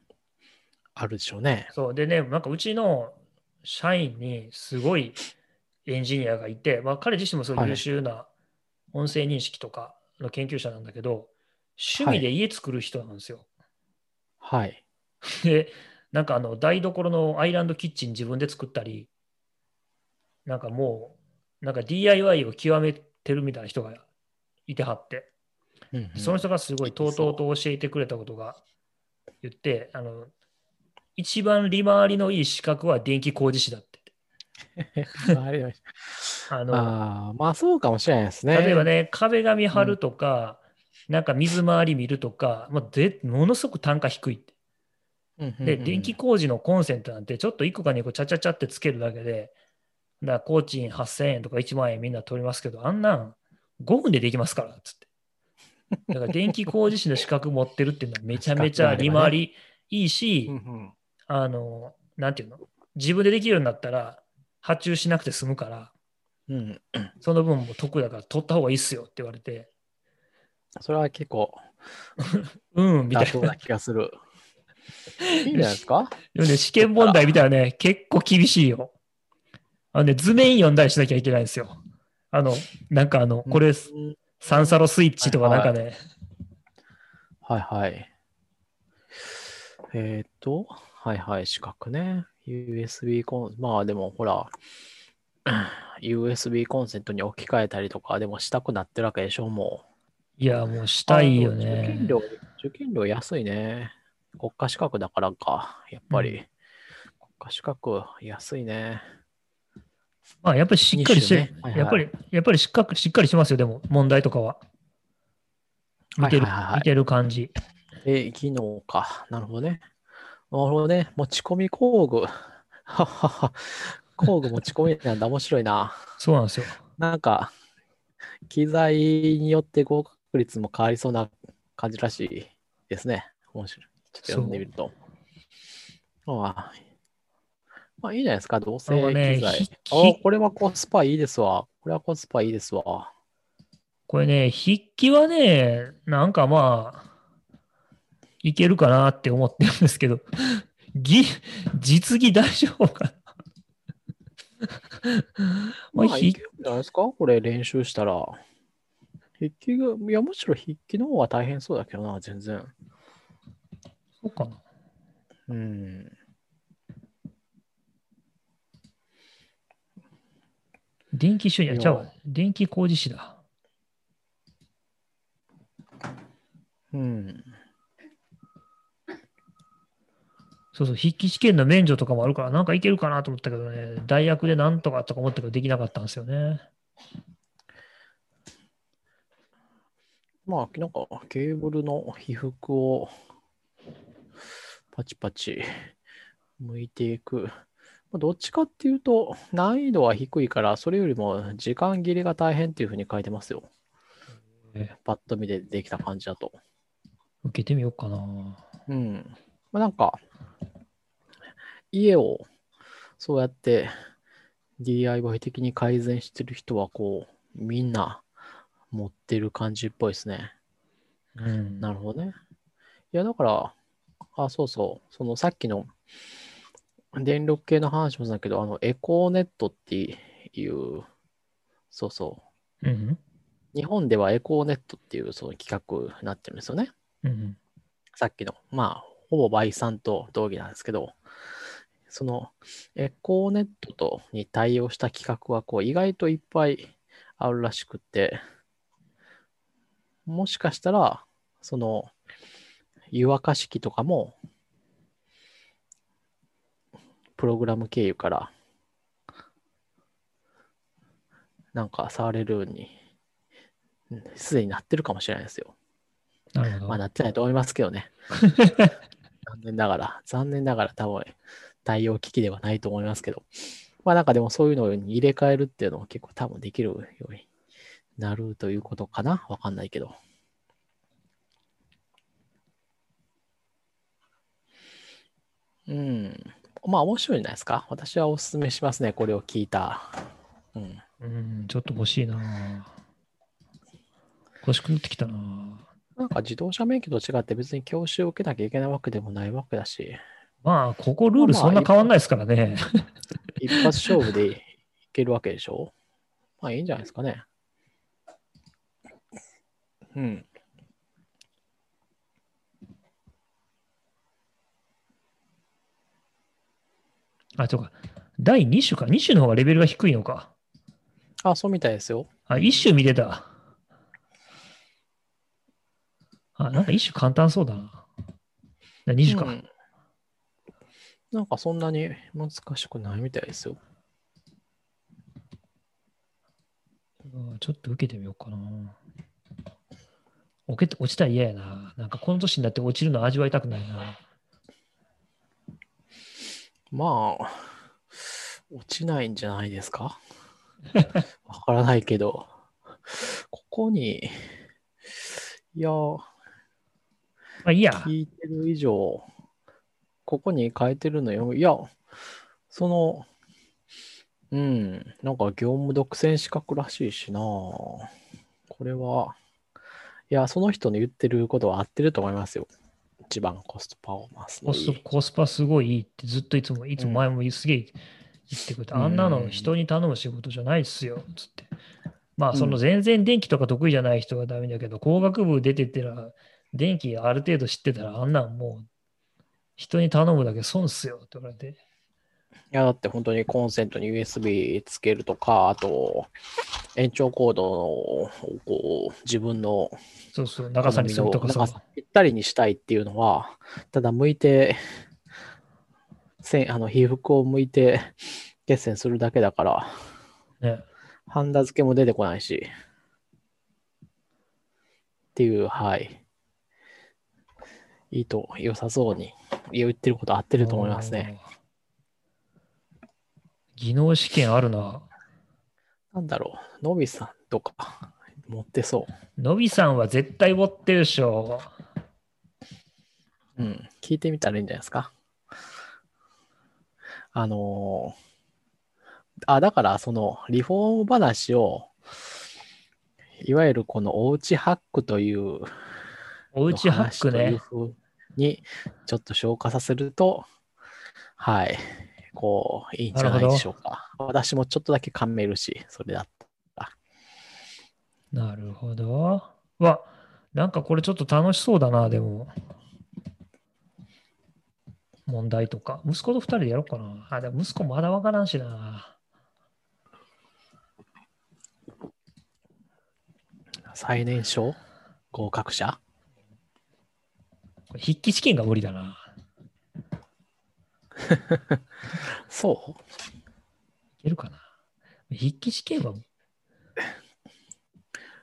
[0.93, 1.67] あるでしょうね。
[1.71, 1.93] そう。
[1.93, 3.13] でね、なんかうちの
[3.63, 5.13] 社員にすごい
[5.85, 8.27] エンジニアがいて、まあ、彼自身もすごい優秀な
[8.93, 11.27] 音声認識とかの研究者なんだけど、
[11.77, 13.45] 趣味で家作る人なんですよ。
[14.39, 14.85] はい。
[15.43, 15.71] で、
[16.11, 19.09] なんかあの台所のアイランドキッチン自分で作ったり、
[20.45, 21.15] なんかも
[21.61, 23.93] う、なんか DIY を極めてるみたいな人が
[24.67, 25.31] いてはって、
[25.91, 28.55] うんうんその人がすごいとうとうと教えてくれたことが
[29.41, 30.25] 言って、あの、
[31.15, 33.95] 一番利回りのいい資格は電気工事士だって。
[36.49, 38.57] あの、あーまあそうかもしれないですね。
[38.57, 40.59] 例えばね、壁紙貼るとか、
[41.07, 44.53] なんか水回り見るとか、もうでものすごく単価低いって。
[45.37, 49.51] うんうんうん、で、電気工事のコンセントなんて、ちょっと1個か2個ちゃちゃちゃってつけるだけで、
[50.21, 53.35] だから工賃8000円とか1万円みんな取りますけど、あんなん
[53.83, 55.07] 5分でできますから、つって。
[56.07, 59.53] だから電気工事士の資格持ってるっていうのはめちゃめちゃ利回り
[59.89, 60.49] いいし、
[61.27, 62.57] あの、なんていうの？
[62.95, 64.19] 自分でできるようになったら
[64.61, 65.91] 発注しなくて済むから、
[66.49, 66.81] うん、
[67.19, 69.69] その分も得だから取った方がいいっすよって言われて、
[70.81, 71.53] それは結構
[72.73, 73.55] うん、みたいな。
[73.55, 74.11] 気がする。
[75.45, 76.09] いいんじゃないですか？
[76.33, 78.91] でもね、試験問題見たらね、結構厳しいよ。
[79.95, 81.81] あのね、図面読んだりしなきゃいけないんですよ。
[82.29, 82.53] あの、
[82.89, 83.73] なんかあの、これ、うん
[84.41, 85.93] サンサロスイッチとかなんかね、
[87.41, 88.11] はいはい。
[89.93, 92.25] えっ、と、はいはい、四角ね。
[92.45, 94.47] USB コン、まあでもほら、
[96.03, 99.85] USB コンセントに置き換えたりとかでもしたくなってるわけでしょ、も
[100.39, 100.43] う。
[100.43, 102.07] いや、もうしたいよあ受ね験。
[102.07, 102.21] 料、
[102.59, 103.93] 受験料安いね。
[104.37, 106.29] 国家資格だからか、やっぱり。
[106.31, 106.49] う国
[107.39, 109.01] 家資格安いね。
[110.41, 114.57] まあ、やっぱりしっかりしてねはいはいやっぱり、やっぱりしっかりしっかりしますよ、でも、問題とかは。
[116.17, 117.51] 見てる、はいはいはいはい見てる感じ。
[118.05, 119.25] え、技能か。
[119.29, 119.81] なるほどね。
[120.51, 121.11] なるほどね。
[121.15, 122.17] 持ち込み工具。
[122.17, 122.29] はっ
[122.85, 123.53] はっは。
[124.15, 125.27] 工具持ち込みなんだ。
[125.27, 125.93] 面白いな。
[126.17, 126.65] そうなんですよ。
[126.97, 127.51] なんか、
[128.47, 131.29] 機材によって合格率も変わりそうな
[131.75, 132.47] 感じらしい
[132.89, 133.25] ですね。
[133.53, 133.85] 面白い。
[134.13, 134.91] ちょっと読んでみると。
[136.27, 136.71] ああま
[138.07, 138.93] あいいじゃないですか、同性
[139.35, 139.59] 機材。
[139.59, 141.67] ひおひこれはコスパいいですわ。
[141.81, 143.11] これはコスパいいですわ。
[144.07, 147.59] これね、筆記はね、なんかまあ、
[148.43, 150.19] いけるかなって思ってるんですけど、
[150.95, 151.23] ぎ
[151.79, 153.13] 実技大丈夫かな？
[155.93, 157.03] まあ、筆けるんじゃないですか？
[157.17, 158.25] これ練習したら。
[159.37, 162.63] 筆記が、いや、むしろ筆記の方が大変そうだけどな、全然。
[164.21, 164.61] そうかな。
[165.49, 166.17] うん。
[171.17, 173.37] 電気修理、いやじゃあ、電気工事士だ。
[176.93, 177.43] うん。
[180.73, 186.59] そうそう、筆記試験の免除とかもあるから、なんかいけるかなと思ったけどね、大学でなんとかとか思ったけど、できなかったんですよね。
[190.45, 193.09] まあ、なんか、ケーブルの被覆を
[194.91, 195.63] パチパチ
[196.59, 197.49] 向いていく。
[198.11, 203.63] まあどっちかっていうと、難易度は低いから、それよりも時間切れが大変っていうふうに書いてますよ。
[204.73, 206.51] えパッと見でできた感じだと。
[207.43, 208.57] 受けてみようかな。
[208.87, 209.25] うん。
[209.71, 210.19] まあ、なんか、
[211.91, 212.39] 家を
[213.17, 213.89] そうやって
[214.79, 218.21] DIY 的に改善してる人は、こう、みんな
[218.91, 220.51] 持ってる感じっぽいですね。
[221.37, 221.79] うん。
[221.79, 222.33] なるほどね。
[223.13, 223.73] いや、だから、
[224.35, 225.87] あ、そうそう、そのさっきの
[227.23, 230.17] 電力系の話もそうだけど、あの、エコーネットって
[230.53, 231.03] いう、
[231.89, 232.43] そうそ
[232.83, 233.17] う、うん。
[233.73, 236.91] 日本ではエコーネットっていうその企画になってるんですよね。
[237.23, 237.57] うん。
[238.15, 241.13] さっきの、まあ、ほぼ倍算と同義なんですけど、
[242.07, 242.49] その
[242.95, 246.97] エコーネットとに対応した企画はこう意外といっぱい
[247.37, 248.39] あるらしくって、
[250.25, 251.25] もしかしたら、
[251.61, 252.05] その
[253.11, 254.33] 湯沸かし器とかも、
[257.37, 258.51] プログラム経由から、
[261.73, 262.89] なんか触れるように、
[264.11, 265.75] うんすでになってるかもしれないですよ。
[266.53, 266.87] なるほど。
[266.87, 268.11] まあ、なってないと思いますけどね。
[269.45, 271.23] 残念ながら、残念ながら多分
[271.83, 273.43] 対応機器ではないと思いますけど。
[274.03, 276.93] まあなんかでもそういうのに入れ替えるっていうのも結構多分できるよ
[277.27, 277.47] うに
[278.19, 280.15] なるということかなわかんないけど。
[285.87, 286.33] うん。
[286.87, 287.85] まあ面白いんじゃないですか？
[287.89, 289.13] 私はお勧めしますね。
[289.13, 290.01] これを聞いた。
[290.75, 291.01] うん。
[291.21, 292.85] うん、ちょっと欲しいな
[294.61, 295.33] 欲しくなってきたな
[296.17, 300.15] なんか自動車免許と違って別に教習を受けなきゃいけないわけでもないわけだし。
[300.63, 302.75] まあ、ここルールそんな変わんないですからね。
[303.61, 304.55] 一発勝負でい
[305.13, 305.93] けるわけでしょ？
[306.61, 307.43] まあいいんじゃないですかね。
[310.15, 310.45] うん。
[317.57, 317.91] あ、そうか。
[318.39, 319.05] 第2種か。
[319.05, 320.49] 2種の方がレベルが低いのか。
[321.43, 322.27] あ、そうみたいですよ。
[322.47, 323.45] あ、1種見てた。
[326.55, 328.05] あ、なんか1種簡単そうだな。
[329.07, 329.45] 2種か。
[329.45, 329.69] うん
[331.31, 333.77] なんかそんなに難しくないみたいですよ。
[337.33, 338.57] うんちょっと受けてみようかな。
[340.67, 341.93] 落ちたら嫌やな。
[341.97, 344.17] なんかこの年になって落ちるの味わいたくないな。
[346.91, 347.51] まあ、
[348.71, 350.19] 落ちないんじゃないですか？
[351.45, 352.47] わからないけど、
[353.49, 354.29] ここに、
[355.75, 356.19] いや、ま
[357.65, 357.91] あいいや。
[357.91, 359.23] 聞いてる以上、
[360.25, 361.53] ここに書いてるのよ。
[361.53, 361.75] いや、
[362.69, 363.25] その、
[364.51, 367.39] うん、なんか業務独占資格らしいしな。
[367.41, 368.09] こ
[368.81, 369.35] れは、
[370.29, 372.67] いや、その人の言ってることは合ってると思いますよ。
[373.29, 374.93] 一番コストパフォーマンスのコス。
[375.03, 377.77] コスパすごいいいってずっといつも、いつも前もすげえ
[378.49, 381.65] 言ってくれて、うんあんなの人に頼む仕事じゃないっすよ、つって。
[382.37, 386.31] まあ、うんその全然電気とか得意じゃない人はダメだけど、工学部出てってら、
[386.73, 388.87] 電気ある程度知ってたら、あんなんもう
[389.75, 391.77] 人に頼むだけ損っすよって言われて。
[392.71, 396.27] いや、だって本当にコンセントに USB つけるとか、あと、
[396.95, 398.29] 延長コードを
[398.65, 399.91] こう自分の
[400.33, 403.57] そうそう、長さにするとかさぴったりにしたいっていうのは、
[403.91, 404.75] ただ向いて、
[406.41, 408.01] せんあの皮膚を向いて
[408.65, 409.87] 決線するだけだから、
[410.61, 410.83] ね、
[411.27, 412.67] ハンダ付けも出てこないし。
[414.05, 416.21] っていう、はい。
[418.11, 419.33] いいと、良さそうに
[419.73, 421.37] 言ってること合ってると思いますね。
[423.75, 425.01] 技能試験あるな。
[426.13, 428.13] なんだろう、のびさんとか
[428.47, 429.05] 持ってそ
[429.37, 429.41] う。
[429.41, 431.61] のびさんは絶対持ってるでしょ。
[433.57, 435.11] うん、聞いてみたらいいんじゃないですか。
[437.31, 438.25] あのー
[439.45, 441.89] あ、だからそのリフォーム話を、
[443.43, 445.59] いわゆるこのおうちハックという
[446.53, 447.93] おうちハックの話というね。
[448.37, 448.63] に
[449.05, 450.45] ちょっと消化させると、
[451.35, 451.77] はい、
[452.35, 454.11] こう、いいんじゃないでしょうか。
[454.19, 456.27] 私もちょっとだけ噛めるし、それだっ
[456.75, 456.95] た。
[458.31, 459.41] なるほど。
[459.79, 460.01] わ、
[460.53, 462.47] なんかこれちょっと楽しそうだな、でも。
[465.25, 466.01] 問題とか。
[466.05, 467.27] 息子と二人でやろうかな。
[467.31, 469.17] あ、でも息子まだわからんしな。
[473.93, 474.75] 最年少
[475.31, 475.97] 合格者？
[477.93, 479.17] 筆記試験が無理だな。
[482.49, 483.01] そう？
[484.19, 484.59] いけるかな？
[485.29, 486.13] 筆記試験は、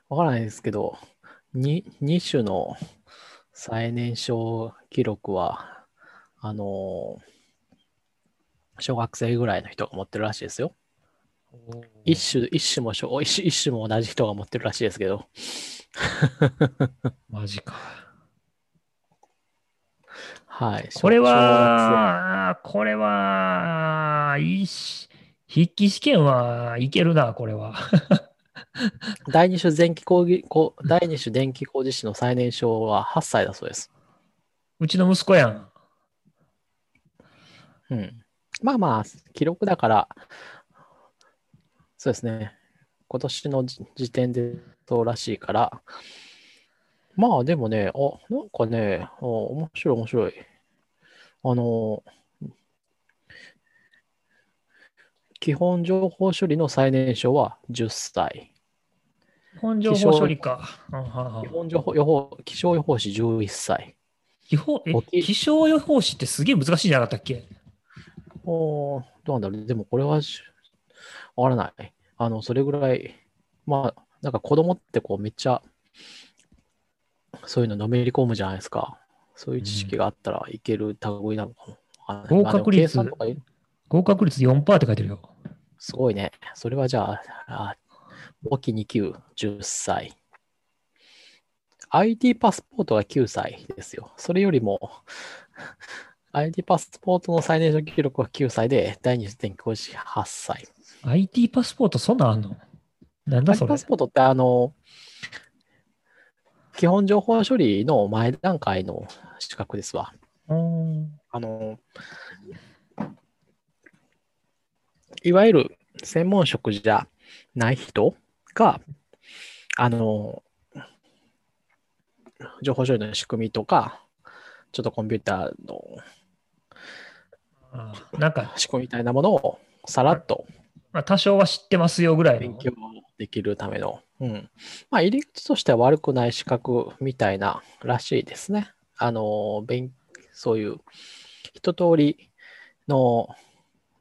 [0.08, 0.98] わからないですけど、
[1.54, 2.76] 2, 2種の
[3.52, 5.86] 最年少記録は、
[6.40, 7.32] あのー
[8.78, 10.74] 小学生ぐらいの人が持ってるらしいですよ。
[12.04, 15.28] 一種、一種も小一種、一種も同じ人が持ってるらしいですけど、
[17.30, 17.74] マジか。
[20.62, 20.88] はい。
[20.94, 25.08] これ小は、これは、いいし、
[25.48, 27.74] 筆記試験はいけるな、これは。
[29.32, 30.44] 第二種電気工事、
[30.84, 33.90] 第二種電気工事士の最年少は8歳だそうです。
[34.78, 35.68] うちの息子やん。
[37.90, 38.24] うん。
[38.62, 40.08] まあまあ、記録だから、
[41.98, 42.56] そうですね。
[43.08, 44.54] 今年の時時点で
[44.88, 45.82] そうらしいから、
[47.16, 50.51] まあでもね、あ、なんかね、あ面白い面白い。
[51.44, 52.04] あの、
[55.40, 58.54] 基本情報処理の最年少は10歳。
[59.56, 60.68] 本情報処理か。
[61.42, 63.96] 基本情報予報、気象予報士11歳。
[64.44, 64.56] 気
[65.22, 67.44] 気象予報士ってすげえ難しいんじゃなかったっけ？
[68.44, 69.66] おーどうなんだろう。
[69.66, 70.42] でもこれはし、
[71.34, 71.92] わからない。
[72.18, 73.16] あの、それぐらい、
[73.66, 75.62] まあ、なんか子供ってこうめっちゃ、
[77.46, 79.00] そういうののめり込むじゃないですか。
[79.34, 81.78] そういう知識があったらいける類なのか
[82.08, 82.28] ない。
[82.28, 82.98] 合格率
[83.88, 85.20] 合格率4%って書いてるよ。
[85.78, 86.32] すごいね。
[86.54, 87.76] それはじゃあ、あ
[88.42, 90.16] 簿記2級、10歳。
[91.90, 94.12] IT パスポートが9歳ですよ。
[94.16, 94.90] それよりも、
[96.32, 100.66] IT パスポートの最年少記録は9歳で、第二次転校時8歳。
[101.02, 102.56] IT パスポートそんなんあんの？
[103.26, 103.68] なんだ IT それ？
[103.68, 104.72] パスポートってあの、
[106.76, 109.06] 基本情報処理の前段階の
[109.38, 110.12] 資格ですわ。
[110.48, 111.78] あの、
[115.22, 117.06] いわゆる専門職じゃ
[117.54, 118.14] ない人
[118.54, 118.80] が、
[119.76, 120.42] あの、
[122.62, 124.04] 情報処理の仕組みとか、
[124.72, 125.80] ちょっとコンピューターの
[127.72, 130.46] あなんか、仕組みみたいなものをさらっと
[130.92, 132.40] まあ、多少は知ってますよぐらいの。
[132.40, 132.72] 勉強
[133.22, 134.50] できるための、うん。
[134.90, 138.72] まあ、入り口としては悪くない資格みたいならしいですね。
[138.98, 139.92] あの、勉
[140.32, 140.78] そういう
[141.54, 142.30] 一通り
[142.88, 143.28] の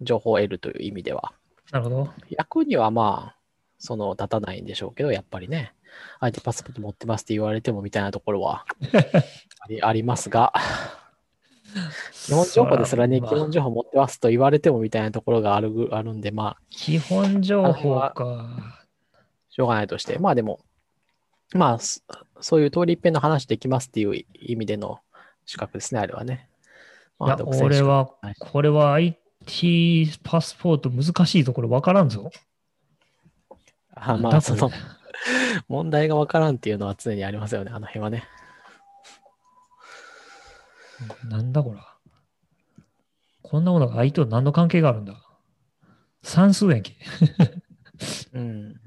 [0.02, 1.34] 情報を得るという意味では。
[1.72, 2.10] なるほど。
[2.31, 3.38] 役にはまあ、
[3.77, 5.76] その立たないんでしょうけど、やっぱりね、
[6.19, 8.65] IT パスポート持ってますって言われてもみたいなところは
[9.60, 10.52] あり ありますが、
[12.26, 18.81] 基本情報ですらね、まあ基本情報持ってますと言われてもみたいなところがあるぐあるんで、まあ、基本情報あか。
[19.52, 20.60] しょうがないとして、まあでも、
[21.53, 22.02] まあ、そ
[22.40, 24.99] そういう通り一遍の話できますっていう意味での
[25.45, 26.49] 資格ですね、あれはね。
[27.19, 31.53] まいや、独占資格俺ははい、これは IT パスポート難しいぞ。
[31.53, 32.32] これ分からんぞ。
[33.94, 34.72] あまあ、その、
[35.68, 38.23] 問題がわからんっていうのは常にありますよね、あの辺はね。
[41.26, 41.88] なんだこら。
[43.41, 45.14] こんなものが IT と何の関係があるんだ
[46.23, 46.95] 算数やんけ。
[48.34, 48.81] うん。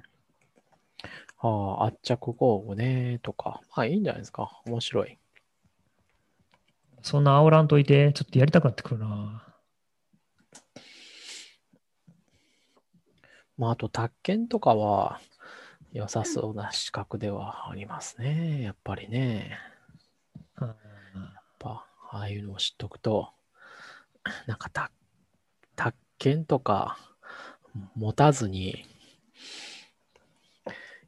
[1.49, 3.61] はあ、圧着工具ね、とか。
[3.77, 4.62] まあいいんじゃないですか。
[4.65, 5.19] 面白い。
[7.03, 9.47] そんな煽らんといて、ちょっとやりたくなってくるな。
[13.59, 15.21] まああと、宅建とかは
[15.93, 18.62] 良さそうな資格ではありますね。
[18.62, 19.59] やっぱりね。
[20.61, 20.77] うんやっ
[21.59, 23.33] ぱ、ああいうのを知っとくと、
[24.47, 24.91] なんかた、
[25.77, 26.97] 宅建とか
[27.95, 28.87] 持たずに、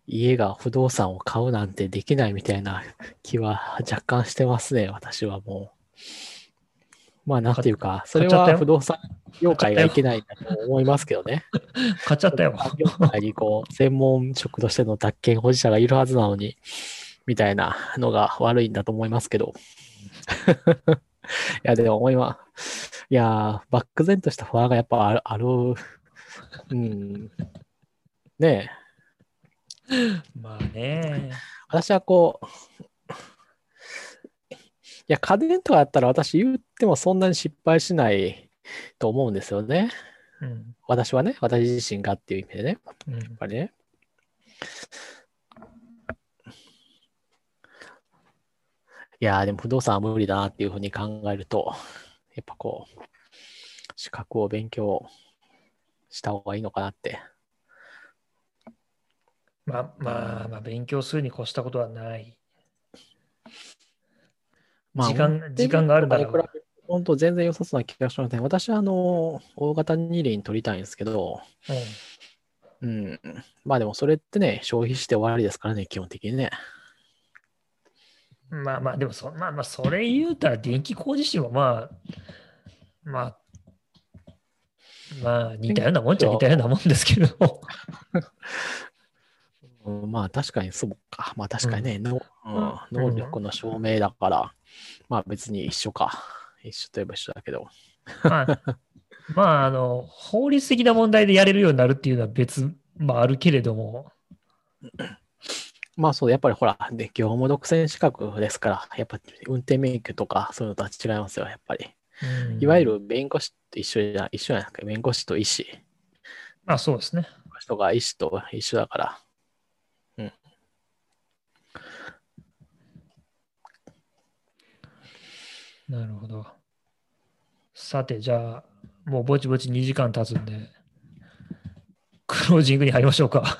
[0.06, 2.82] 家が不動産を買うなんてできないみたいな
[3.22, 5.76] 気は若干してますね、私はもう。
[7.26, 8.98] まあ、なんていうか、それは不動産
[9.40, 10.28] 業界がいけないと
[10.66, 11.44] 思いますけどね。
[12.06, 12.56] 買っちゃったよ。
[12.78, 16.56] 業界にこう、専門職としての宅建保持者がいるはずなのに、
[17.26, 19.54] みたいなのが悪いんだと思いますけど。
[20.94, 22.14] いや、でも思い
[23.10, 25.46] やー、漠然とした不安がやっぱある、ある
[26.70, 27.30] うん。
[28.38, 28.70] ねえ、
[30.40, 31.30] まあね。
[31.68, 32.46] 私はこう、
[35.08, 38.50] いや、家電とかだったら私言ってもそんなに失敗しない
[38.98, 39.90] と思うんですよね。
[40.40, 40.76] うん。
[40.88, 42.78] 私はね、私自身がっていう意味でね。
[43.08, 43.72] うんやっぱりね。
[49.18, 51.72] いやー、でも不動産は無理だなっていうふうに考えると、
[52.34, 53.00] やっぱこう、
[53.96, 55.08] 資格を勉強
[56.10, 57.18] した方がいいのかなって。
[59.66, 62.36] まあまあまあ、勉強するに越したことはない。
[64.94, 66.26] 時間時間があるなら
[66.88, 68.40] 本当全然良さそうな気がしますね。
[68.40, 71.40] 私はあの、大型二輪取りたいんですけど、
[72.80, 73.20] うん。
[73.64, 76.50] まあでもそれってね、消費して終わりですからね、基本的にね。
[78.52, 81.96] うん、まあまあ、でもそ、まあまあ、それ言うたら電気工事士もまあ、
[83.02, 83.38] まあ、
[85.22, 87.28] まあ、似たようなもんっちゃ似たようなもんですけど、
[88.12, 88.22] うん、
[89.86, 91.32] まあ確かにそうか。
[91.36, 94.52] まあ確かにね、のうんうん能力の証明だから、
[95.08, 96.22] まあ別に一緒か。
[96.62, 97.68] 一緒といえば一緒だけど。
[98.24, 98.78] まあ、
[99.34, 104.12] まあ、あの、法律的な問題でやれるようになるっていうのは別、まああるけれども、
[105.96, 111.86] まあそう、やっぱりほら、ね、業務独占資格ですから、やっぱ運転免許とかそういうのとは違いますよ、やっぱり。
[111.86, 114.86] うんいわゆる弁護士と一緒じゃ、一緒じゃないですか。
[114.86, 115.66] 弁護士と医師。
[116.64, 117.28] まあそうですね。
[117.60, 119.18] 人が医師と一緒だから。
[125.88, 126.46] なるほど。
[127.74, 128.64] さて、じゃあ、
[129.04, 130.70] もうぼちぼち2時間経つんで、
[132.26, 133.58] クロージングに入りましょうか。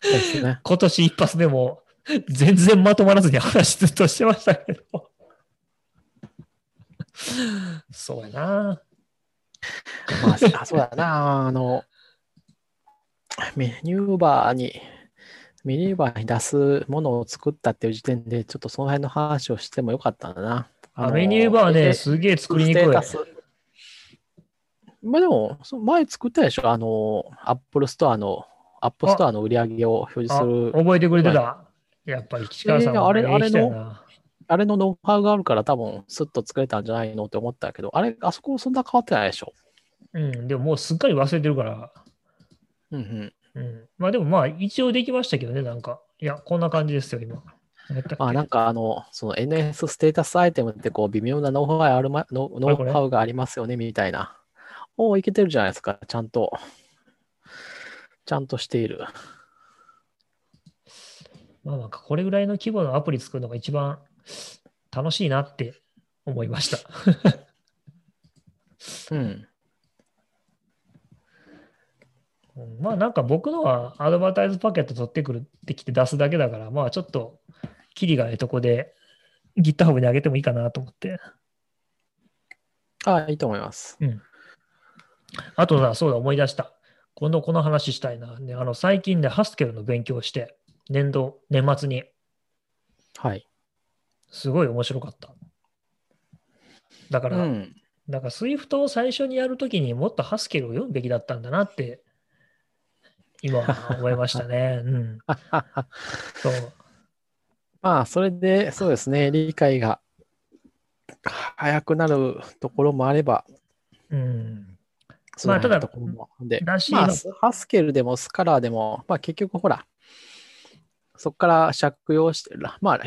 [0.00, 0.60] そうですね。
[0.64, 1.82] 今年一発でも
[2.28, 5.10] 全然まとまらずに話ずっとしてましたけど。
[7.90, 8.82] そうやな。
[10.22, 11.84] まあ、あそうだな、あの、
[13.56, 14.80] メニューバーに、
[15.64, 20.68] メニューバーに出すものを作ったっていう時点で、ちょっとその辺の話をしてもよかったんだな。
[21.00, 22.86] あメニューバーね、すげえ作りにくい。
[25.00, 26.68] まあでも、そ前作ったでしょ？
[26.68, 28.46] あの、アップルストアの、
[28.80, 30.72] アップストアの売り上げを表示する。
[30.72, 31.64] 覚えてくれてた、
[32.04, 33.94] やっぱり岸川さんえー、あれ、あれの、
[34.48, 39.52] あれのノウハウがあるから多分スッと作れたんじゃないのって思ったけど、あれ、あそこそんな変わってないでしょ？
[40.14, 41.92] うん、でももうすっかり忘れてるから。
[42.90, 43.32] うんうん。
[43.54, 46.00] うん、まあでもまあ一応できましたけどね、なんか。
[46.18, 47.40] いや、こんな感じですよ、今。
[48.18, 54.36] まあなんかあの、その NS ステータスアイテムってこう微妙なノウハウある、ま、ノノウハウがありますよねみたいな。
[54.96, 56.52] おお、いけてるじゃないですか、ちゃんと。
[58.26, 59.00] ちゃんとしている。
[61.64, 63.98] まあなんかこれぐらいの規模のアプリ作るのが一番
[64.90, 65.74] 楽しいなって
[66.26, 66.78] 思いました。
[69.12, 69.48] うん。
[72.80, 77.38] まあなんか僕のはアドバタイズパケット取ってくるってきて出すだけだから、まあちょっと
[77.98, 78.94] キリがええとこで
[79.58, 81.20] GitHub に上げてもいいかなと思って。
[83.04, 83.96] ああ、いいと思います。
[84.00, 84.22] うん。
[85.56, 86.72] あとさ、そうだ、思い出した。
[87.14, 88.38] 今度この話したいな。
[88.38, 90.56] ね、あの最近でハスケルの勉強して、
[90.88, 92.04] 年度、年末に。
[93.16, 93.46] はい。
[94.30, 95.34] すごい面白かった。
[97.10, 97.74] だから、うん、
[98.08, 102.02] だから SWIFT を最初にやるときにもっとハスケルを読むべきだったんだなって
[103.42, 103.64] 今
[103.98, 104.82] 思いましたね。
[104.84, 105.18] うん。
[106.36, 106.72] そう。
[107.80, 110.00] まあ、それで、そうですね、理解が
[111.56, 113.44] 早くなるところもあれば、
[114.10, 114.78] うん。
[115.44, 115.80] まあ、ただ、
[116.40, 116.78] で、まあ、
[117.40, 119.86] ハスケルでもスカラーでも、まあ、結局ほら、
[121.16, 123.00] そこから借用して、まあ、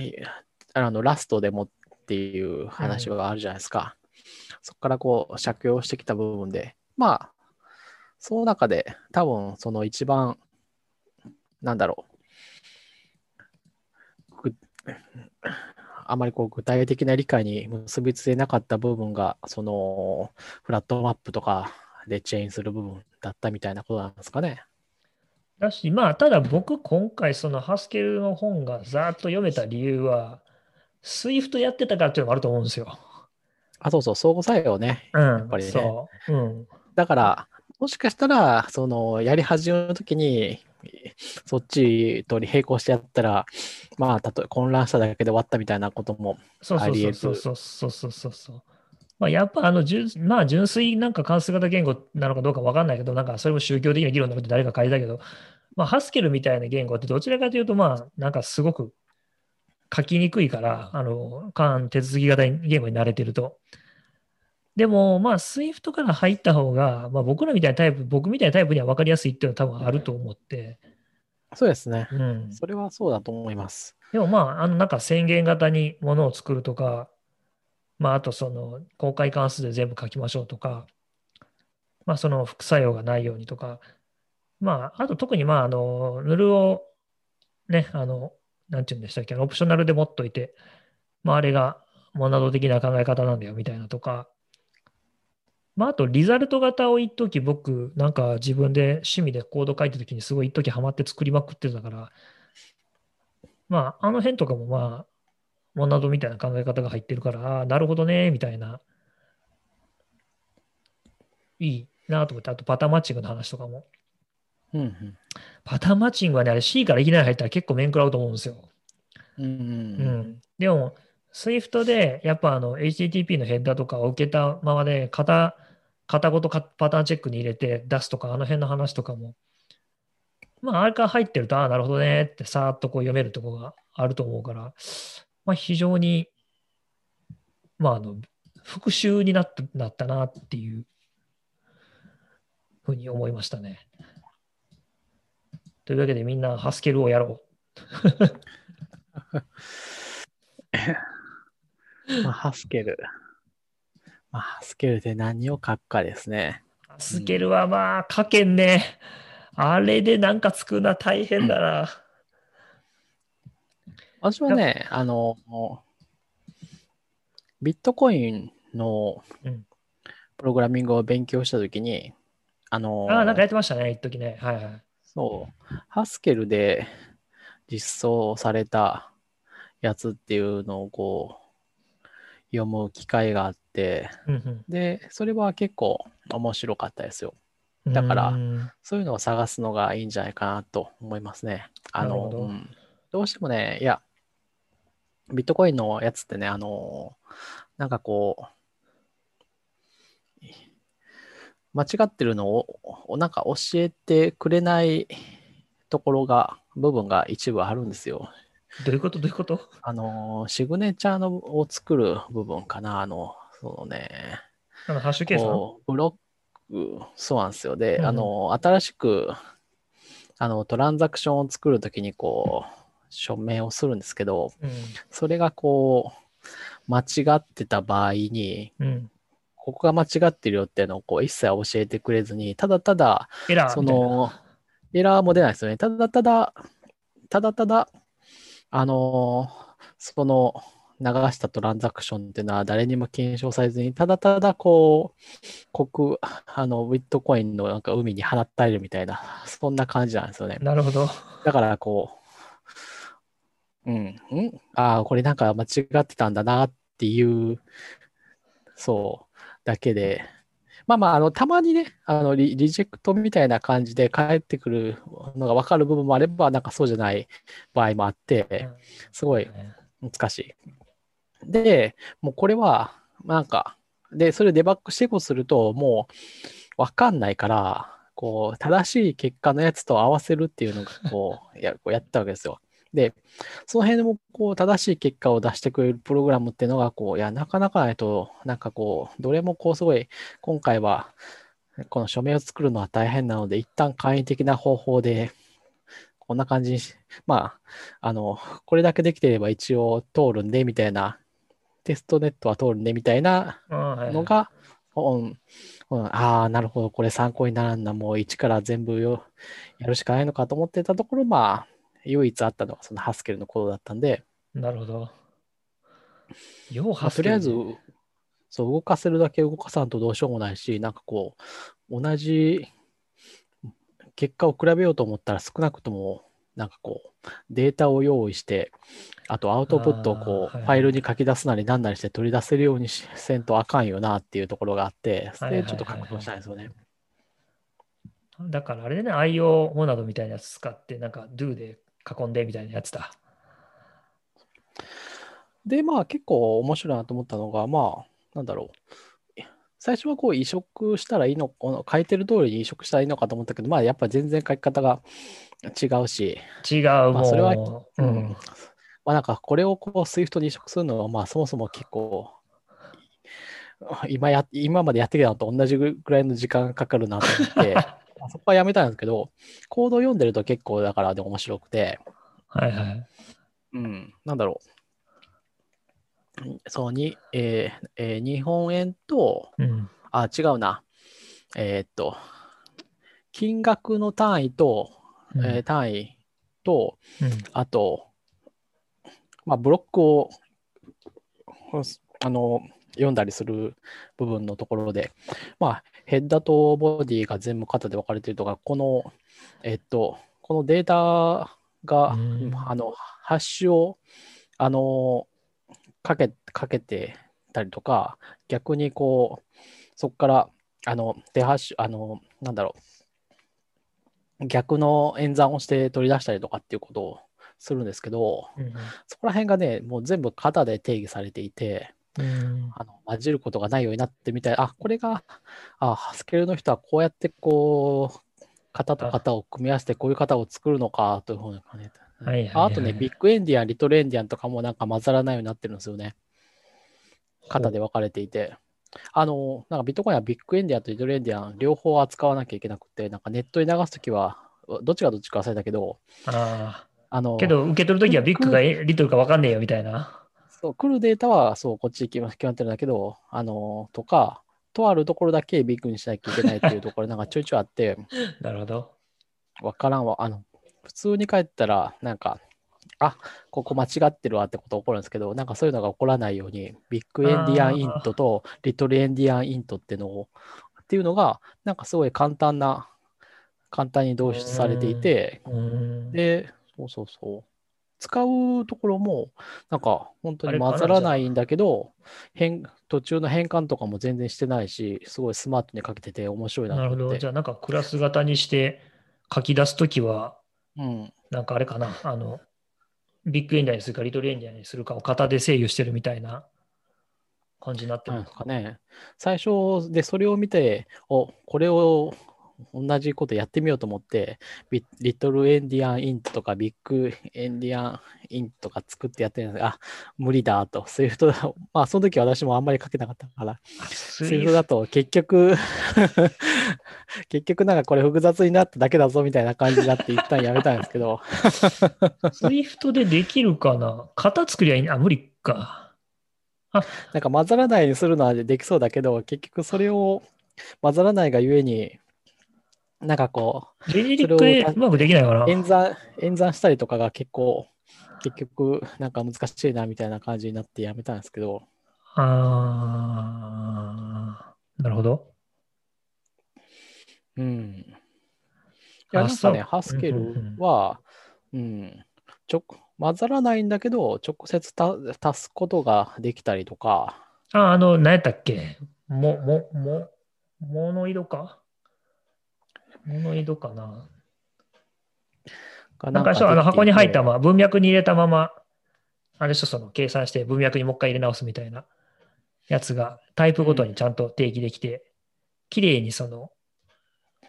[0.73, 1.69] あのラストでもっ
[2.06, 3.98] ていう話はあるじゃないですか。
[4.14, 7.31] うん、そこからこう、借用してきた部分で、まあ、
[8.19, 10.38] その中で多分その一番、
[11.61, 12.11] なんだろう、
[16.06, 20.32] あまりこう具体的な理解に結びついなかった部分が、その
[20.64, 21.72] フラットマップとか
[22.08, 24.64] でチェーンする部分だったみたいなことなんですかね。
[25.62, 30.41] だし、まあ、ただ僕、今回、そのハスケルの本がざーっと読めた理由は、
[31.03, 32.98] SWIFT やってたからっていうのもあると思うんですよ。
[33.80, 35.10] あ、そうそう、相互作用ね。
[35.14, 35.72] うん、やっぱりね。
[35.72, 36.34] そう。
[36.34, 37.48] うん、だから、
[37.80, 40.64] もしかしたら、その、やり始めの時に、
[41.45, 43.45] そっちと並行してやったら、
[43.98, 46.38] まあ、たとえ混乱しただけで終わったみたいなことも
[46.78, 47.14] あり得る。
[47.14, 48.62] そうそうそうそうそうそう
[49.20, 55.20] まあ、やっぱあの純、まあ、純粋なんか関数型言語なのかどうか分かんないけど、なんかそれも宗教的な議論のこと誰か書いたけど、
[55.76, 58.94] まあ、ハスケルみたいな言語ってどちらかというと、まあ、なんかすごく
[59.95, 63.58] 書きにくいから、あの、間手続き型言語に慣れてると。
[64.76, 70.80] でも、まあ、SWIFT から入った方が、まあ、僕らみたいなタイプ、僕みたいなタイプには分かりやすいっていうのは多分あると思って。
[71.56, 72.07] そうですね。
[72.11, 72.53] うん。
[72.53, 73.98] それはそうだと思います。
[74.14, 77.10] でもまあ、あの、なんか宣言型にものを作るとか、
[77.99, 80.88] まあ、あとその、公開関数で全部書きましょうとか、
[82.06, 83.80] まあ、その副作用がないようにとか、
[84.61, 86.84] まあ、あと特にまあ、あの、ヌルを、
[87.68, 88.31] ね、あの、
[88.69, 90.56] なんていうんでしたっけ、オプショナルで持っといて、
[91.23, 91.84] まあ、あれが
[92.14, 94.30] モナド的な考え方なんだよみたいなとか、
[95.82, 102.12] まあ、あと、リザルト型を一時僕、なんか自分で趣味でコード書いた時にすごい一時ハマって作りまくってたから、
[103.68, 105.06] まあ、あの辺とかもまあ、
[105.74, 108.80] モナドみたいな考え方が入ってるから、ああ、なるほどね、みたいな、
[111.58, 113.88] いいなと思って、あとパターンマッチングの話とかも。
[114.76, 115.18] うんうん、
[115.64, 118.53] パターンマッチングはね、あれ C からいきなり入ったら結構面食らうと思うんですよ。
[119.40, 120.94] うん、うん、でも、
[121.34, 125.58] Swift でやっぱあの HTTP のヘッダーとかを受けたままで型、
[126.12, 129.34] 型ごとパターンチェックに入れて出すとか、あの辺の話とかも、
[130.62, 134.74] まあ、あれから入ってると、ああ、なるほどねってさーっとこう読めるところがあると思うから、
[135.46, 136.28] まあ、非常に、
[137.80, 138.18] まあ、あの、
[138.62, 140.86] 復習になったなったなっていう
[142.84, 143.88] ふうに思いましたね。
[145.86, 147.42] というわけでみんなハスケルをやろう。
[152.24, 152.98] まあ、ハスケル。
[154.32, 156.64] まあ、ハスケルで何を書くかですね。
[156.88, 158.84] ハスケルはまあ、書けんね。
[159.56, 161.90] あれでなんか作るのは大変だな。
[164.22, 165.38] 私はね、あの、
[167.62, 169.24] ビットコインの
[170.38, 172.14] プログラミングを勉強したときに、
[172.70, 174.38] あのああ、なんかやってましたね、一時ね。
[174.40, 174.84] はいはい。
[175.03, 176.88] そう、ハスケルで
[177.68, 179.12] 実装された
[179.82, 181.40] やつっていうのをこう、
[182.52, 187.34] 読む機会があって、うんで、それは結構面白かったですよ。
[187.86, 191.68] うんだからうんそういうのを探すのがいいんじゃないかなと思いますね。
[191.91, 192.69] あの、どうん
[193.11, 194.02] どうしてもね、いや、
[195.34, 197.18] ビットコインのやつってね、あの、
[197.78, 198.45] なんかこう、
[201.73, 205.07] 間違ってるのを、なんか教えてくれない
[205.90, 208.30] ところが、部分が一部あるんですよ。
[208.85, 209.19] どういうこと？
[209.19, 209.60] どういうこと？
[209.81, 214.39] あの、シグネチャーのを作る部分かな、あの、そのね、
[214.88, 215.48] あのハッシュ計算
[215.88, 216.18] ブロ
[216.72, 217.76] ック、そうなんですよ。
[217.76, 219.30] で、うんうんあの、新しく、
[220.38, 222.72] あの、トランザクションを作るときに、こう、
[223.10, 224.69] 署名をするんですけど、うん。
[225.10, 226.14] それがこ
[226.88, 229.11] う、間違ってた場合に、うん。
[229.56, 234.02] ここが間違ってるよっていうのをこう一切教えてくれずに、ただただ、そエラーみたいな。
[234.02, 234.31] の、
[234.93, 235.77] エラーも出ないですよね。
[235.77, 236.53] ただただ、
[237.30, 237.88] ただただ、
[238.72, 239.49] あの、
[239.98, 240.53] その
[241.02, 245.14] 流したトランザクションっていうのは誰にも検証されずに、ただただこ
[245.73, 250.57] う、国、あの、ビットコインのなんか海に放ったれるみたいな、そんな感じなんですよね。
[250.61, 251.10] なるほど。
[251.43, 252.11] だからこ
[253.85, 257.60] う、うん、んああ、これなんか間違ってたんだなっていう、
[258.76, 260.23] そう、だけで、
[260.88, 264.98] まあまあ、あの、たまにね、あのリ、リジェクトみたいな感じで返ってくる
[265.36, 267.28] のが分かる部分もあれば、なんかそうじゃない
[267.74, 268.70] 場合もあって、
[269.12, 269.49] すごい
[270.02, 270.56] 難しい。
[271.44, 272.94] で、もうこれは、
[273.26, 273.78] なんか、
[274.12, 276.08] で、それをデバッグしていこうすると、も
[276.78, 282.60] う分かんないから、こう、正しい結果のやつと合わせるっていうのが、こう、やこうやったわけですよ。
[282.93, 283.13] で、
[283.65, 290.09] その辺でも、こう、正しい結果を出してくれるプログラムっていうのが、こう、いや、なかなかないと、なんかこう、どれもこう、すごい、
[290.41, 291.09] 今回は、
[291.89, 295.31] この署名を作るのは大変なので、一旦簡易的な方法で、
[296.19, 296.95] こんな感じにし、
[297.26, 297.59] まあ、
[298.01, 301.18] あの、これだけできてれば一応通るんで、みたいな、
[301.84, 304.49] テストネットは通るんで、みたいなのが、
[304.95, 305.38] うん
[305.89, 309.23] うん、ああ、なるほど、これ参考にならんな、もう一から全部よ
[309.80, 311.68] やるしかないのかと思ってたところ、まあ、
[312.06, 314.23] 唯一あったのがそのハスケルのコードだったんで、
[314.53, 315.10] なるほど。
[316.72, 317.52] ようまあ、ハスケルとりあえず、
[318.49, 321.36] そう、動かせるだけ動かさんとどうしようもないし、なんかこ
[321.90, 322.68] う、同じ
[324.15, 326.26] 結果を比べようと思ったら少なくとも、
[326.56, 328.72] なんかこう、データを用意して、
[329.28, 330.64] あとアウトプットをこう、あーはいはい。
[330.64, 336.72] ファイルに書き出すなりなんなりして取り出せるようにしせんとあかんよなっていうところがあって、それでちょっと確保したいんですよね。
[338.49, 341.80] だからあれでね、IO モナドみたいなやつ使って、なんか do で
[342.10, 343.11] 囲んでみたいなやつだ。
[345.65, 348.06] で、まあ結構面白いなと思ったのが、まあ、
[348.36, 349.41] なんだろう。
[349.80, 355.02] 最初はこう移植したらいいの、この書いてる通りに移植したらいいのかと思ったけど、まあやっぱ全然書き方が
[355.64, 356.38] 違うし、
[356.69, 356.84] 違う、
[357.14, 357.26] まあ。
[357.26, 358.38] それはううんん。
[359.03, 362.30] まあなんかこれをこう SWIFT に移植するのは、まあそもそも結構、
[364.07, 369.31] 今や、今までやってきたのと同じぐらいの時間がかかるなと思って、ま あそこはやめたんですけど、
[369.69, 371.99] コードを読んでると結構だからで面白くて、
[372.48, 373.07] はいはい。
[373.73, 374.72] うん、なんだろう。
[376.68, 379.89] そうに、えーえー日本円と、うん。
[380.11, 380.84] あ、違うな。
[381.56, 382.15] えーっと、
[383.31, 384.91] 金額の単位と、
[385.35, 386.18] うんえー単位
[386.64, 388.07] と、うんあと、
[389.45, 390.30] まあ、ブロックを、
[392.23, 392.61] あの、
[392.93, 393.76] 読んだりする
[394.18, 395.11] 部分のところで、
[395.60, 399.14] まあ、ヘッダとボディが全部型で分かれているとか、この、
[399.64, 402.52] えっと、このデータが、うん。
[402.56, 403.98] あの、ハッシュを、
[404.57, 405.28] あの、
[406.03, 407.15] かけ、かけて
[407.53, 408.18] たりとか、
[408.48, 409.60] 逆にこう、
[409.95, 410.49] そこから、
[410.86, 412.76] あの、デハッシュ、あの、なんだろ
[414.40, 417.19] う、逆の演算をして取り出したりとかっていうことを
[417.60, 418.73] するんですけど、うん
[419.07, 424.56] そこら辺がね、もう全部型で定義されていて、うんあの混じることがないようになってみたい。
[424.58, 425.24] あ、これが、
[425.80, 432.02] あ、ハスケルの人はこうやってこう、型と型を組み合わせてこういう型を作るのかというふうに感じた。
[432.24, 436.16] はいはいはいああとね、ビッグエンディアン、リトルエンディアンとかもなんか混ざらないようになってるんですよね。
[437.50, 438.56] 型で分かれていて。
[439.14, 444.38] あの、なんかビットコインはビッグエンディアンとリトルエンディアン両方扱わなきゃいけなくて、なんかネットに流すときは、
[444.84, 445.98] どっちがどっちか忘れたけど、
[446.28, 450.20] ああのあ。、けど、受け取るときはビッグかえリトルか分かんねえよみたいな。
[450.62, 454.44] そう、来るデータは、そう、こっち決ま決まってるんだけど、あの、とか、
[454.74, 457.98] とあるところだけビッグにしなきゃいけないっていうところ、なんかちょいちょいあって、
[458.42, 458.92] なるほど。
[459.64, 460.22] わからんわ。
[460.22, 460.44] あの、
[460.84, 462.40] 普通に帰ったら、なんか、
[463.00, 463.18] あ、
[463.50, 470.30] ここ間違ってるわってこと起こるんですけど、なんかそういうのが起こらないように、ビッグエンディアンイントとリトルエンディアンイントってのを
[470.82, 472.90] っていうのが、なんかすごい簡単な、
[473.72, 476.12] 簡単に導出されていて、うん。
[476.12, 477.51] で、そうそうそう。
[478.02, 479.30] 使うところも、
[479.69, 481.91] なんか本当に混ざらないんだけど、
[482.34, 487.15] 変途中の変換とかも全然してないし、すごいスマートに書けてて面白いななるほど。
[487.15, 488.82] じゃあ、なんかクラス型にして
[489.34, 490.36] 書き出すときは、
[490.78, 491.14] うん。
[491.30, 492.41] なんかあれかな、あの、
[493.28, 496.44] ビッグエンディアンにするか、リトルエンディアンにするかを型で制御してるみたいな
[497.60, 498.80] 感じになってるなんですかね。
[499.19, 502.15] 最初でそれを見て、お、これを
[502.74, 504.40] 同じことやってみようと思って、
[504.70, 509.62] ビリトルエンディアンイントとかビッグエンディアンイントとか作ってやってるんです。
[509.62, 509.80] が、あ、
[510.18, 510.86] 無理だと。
[510.88, 511.36] Swift だ、
[511.74, 513.60] まあその時私もあんまり書けなかったから、
[513.90, 514.52] ス Swift。
[514.54, 515.56] だと結局、
[517.30, 521.22] 結局なんかこれ複雑になっただけだぞみたいな感じになって一旦やめたんですけど、
[522.32, 524.10] Swift でできるかな？
[524.16, 525.82] 型作りゃいいあ、無理か。
[527.14, 530.24] なんか混ざらないようにするのはできそうだけど、結局それを
[530.82, 532.00] 混ざらないがゆえに、
[533.02, 537.68] なんかこう、ジェネリックでうまくできないかな演算、演算したりとかが結構、
[538.19, 541.64] 結局、なんか難しいなみたいな感じになってやめたんですけど、
[542.15, 545.32] あーなるほど。
[547.38, 547.86] うん。
[547.88, 547.95] い
[549.11, 550.99] や、あなんかね、ハスケルは、
[551.53, 552.06] うん、
[552.48, 552.64] ちょ、
[552.99, 557.18] 混ざらないんだけど、直接た足すことができたりとか、
[557.53, 558.78] あ、あの、何やったっけ？
[559.07, 560.10] も、も、も、
[560.60, 561.61] モノイドか？
[563.06, 564.07] モノイドかな
[565.99, 568.52] がなんかそう、あの箱に入ったままま、文脈に入れたまま、
[569.38, 571.86] あれでしょ、その計算して文脈にもう一回入れ直すみたいな
[572.68, 575.03] やつがタイプごとにちゃんと定義できて、
[575.69, 576.52] 綺麗にその、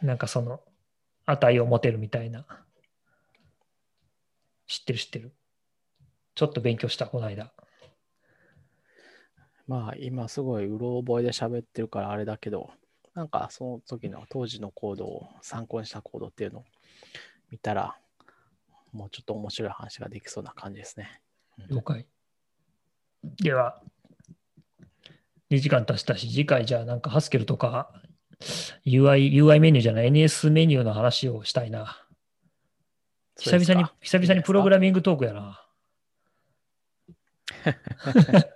[0.03, 0.61] なんかその
[1.27, 2.47] 値を持てるみたいな。
[4.67, 5.33] 知ってる知ってる。
[6.35, 7.53] ちょっと勉強した、この間。
[9.67, 12.71] まあ、今すごいうろ覚えで喋ってるからあれだけど、
[13.15, 16.65] なんかその時の当時のコードを参考にしたコードっていうのを
[17.51, 17.97] 見たら、
[18.93, 21.21] もうちょっと面白い話ができそうな感じですね。
[21.69, 22.07] 了解。
[23.23, 23.83] では、
[25.51, 27.93] 2時間経したし、次回じゃあなんかハスケルとか
[28.87, 31.99] UI, UI メニューじゃない NS メニューの話をしたいな。
[33.39, 35.65] 久々に、久々にプログラミングトークやな。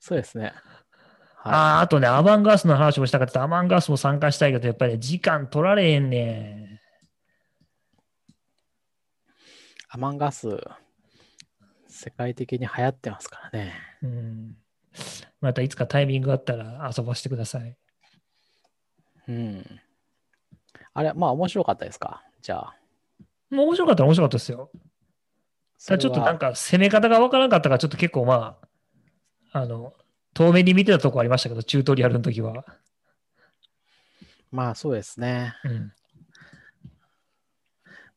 [0.00, 0.52] そうですね。
[1.46, 3.42] あはあ、あとね、アマンガースの話もしたかった。
[3.42, 6.80] アマンガースも参加したいけど、やっぱり、ね、時間取られへんね
[8.28, 8.32] い。
[9.90, 10.48] アマンガス、
[11.86, 13.74] 世界的に流行ってますからね。
[14.02, 14.06] ん。
[14.06, 14.56] うん。
[15.40, 17.76] またいつかタイミングがあったら遊ばせてください。
[19.28, 19.80] うん。
[20.94, 22.22] あれ、まあ面白かったですか？
[22.40, 22.74] じゃあ。
[23.50, 24.70] もう面白かったら面白かったですよ。
[25.86, 28.58] ただちょっとなんか攻め方がわからなかったから、ちょっと結構ま
[29.52, 29.92] あ、あの、
[30.34, 32.64] 遠目に見てたとこありましたけど、チュートリアルの時は。
[34.50, 35.54] まあそうですね。
[35.64, 35.92] うん。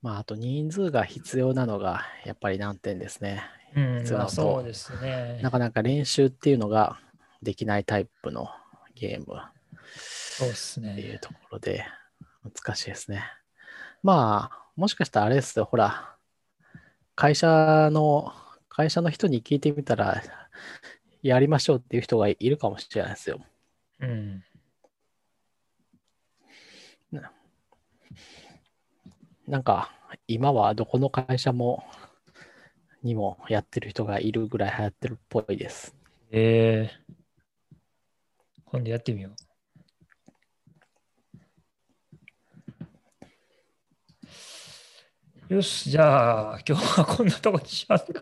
[0.01, 3.43] まああと人数が必要なのがやっぱり難点ですね。
[3.75, 5.51] うん、まあ必要なそうですねな。
[5.51, 6.99] かなか練習っていうのが
[7.41, 8.49] できないタイプの
[8.95, 9.39] ゲーム
[9.95, 11.19] そうですっていねう。
[11.19, 11.85] ところで
[12.43, 13.23] 難しいですね。
[14.03, 16.15] まあ、もしかしたらあれですよ、ほら、
[17.15, 18.33] 会社の、
[18.69, 20.21] 会社の人に聞いてみたら、
[21.27, 23.41] やりましょうっていう人がいるかもしれないですよ。
[23.99, 24.43] うん。
[29.47, 29.91] なんか、
[30.27, 31.85] 今はどこの会社も、
[33.03, 35.95] にもやってる人がいるぐらい流行ってるっぽいです。
[36.31, 37.75] えー、
[38.65, 39.31] 今度やってみよ
[45.49, 45.53] う。
[45.55, 48.21] よし、じゃあ、今日はこんなとこにしますか。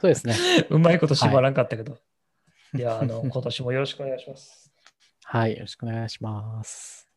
[0.00, 0.34] そうですね。
[0.70, 1.98] うまいこと縛らんかったけど。
[2.72, 4.72] では、あの、今年もよろしくお願いします。
[5.24, 7.09] はい、よろしくお願いします。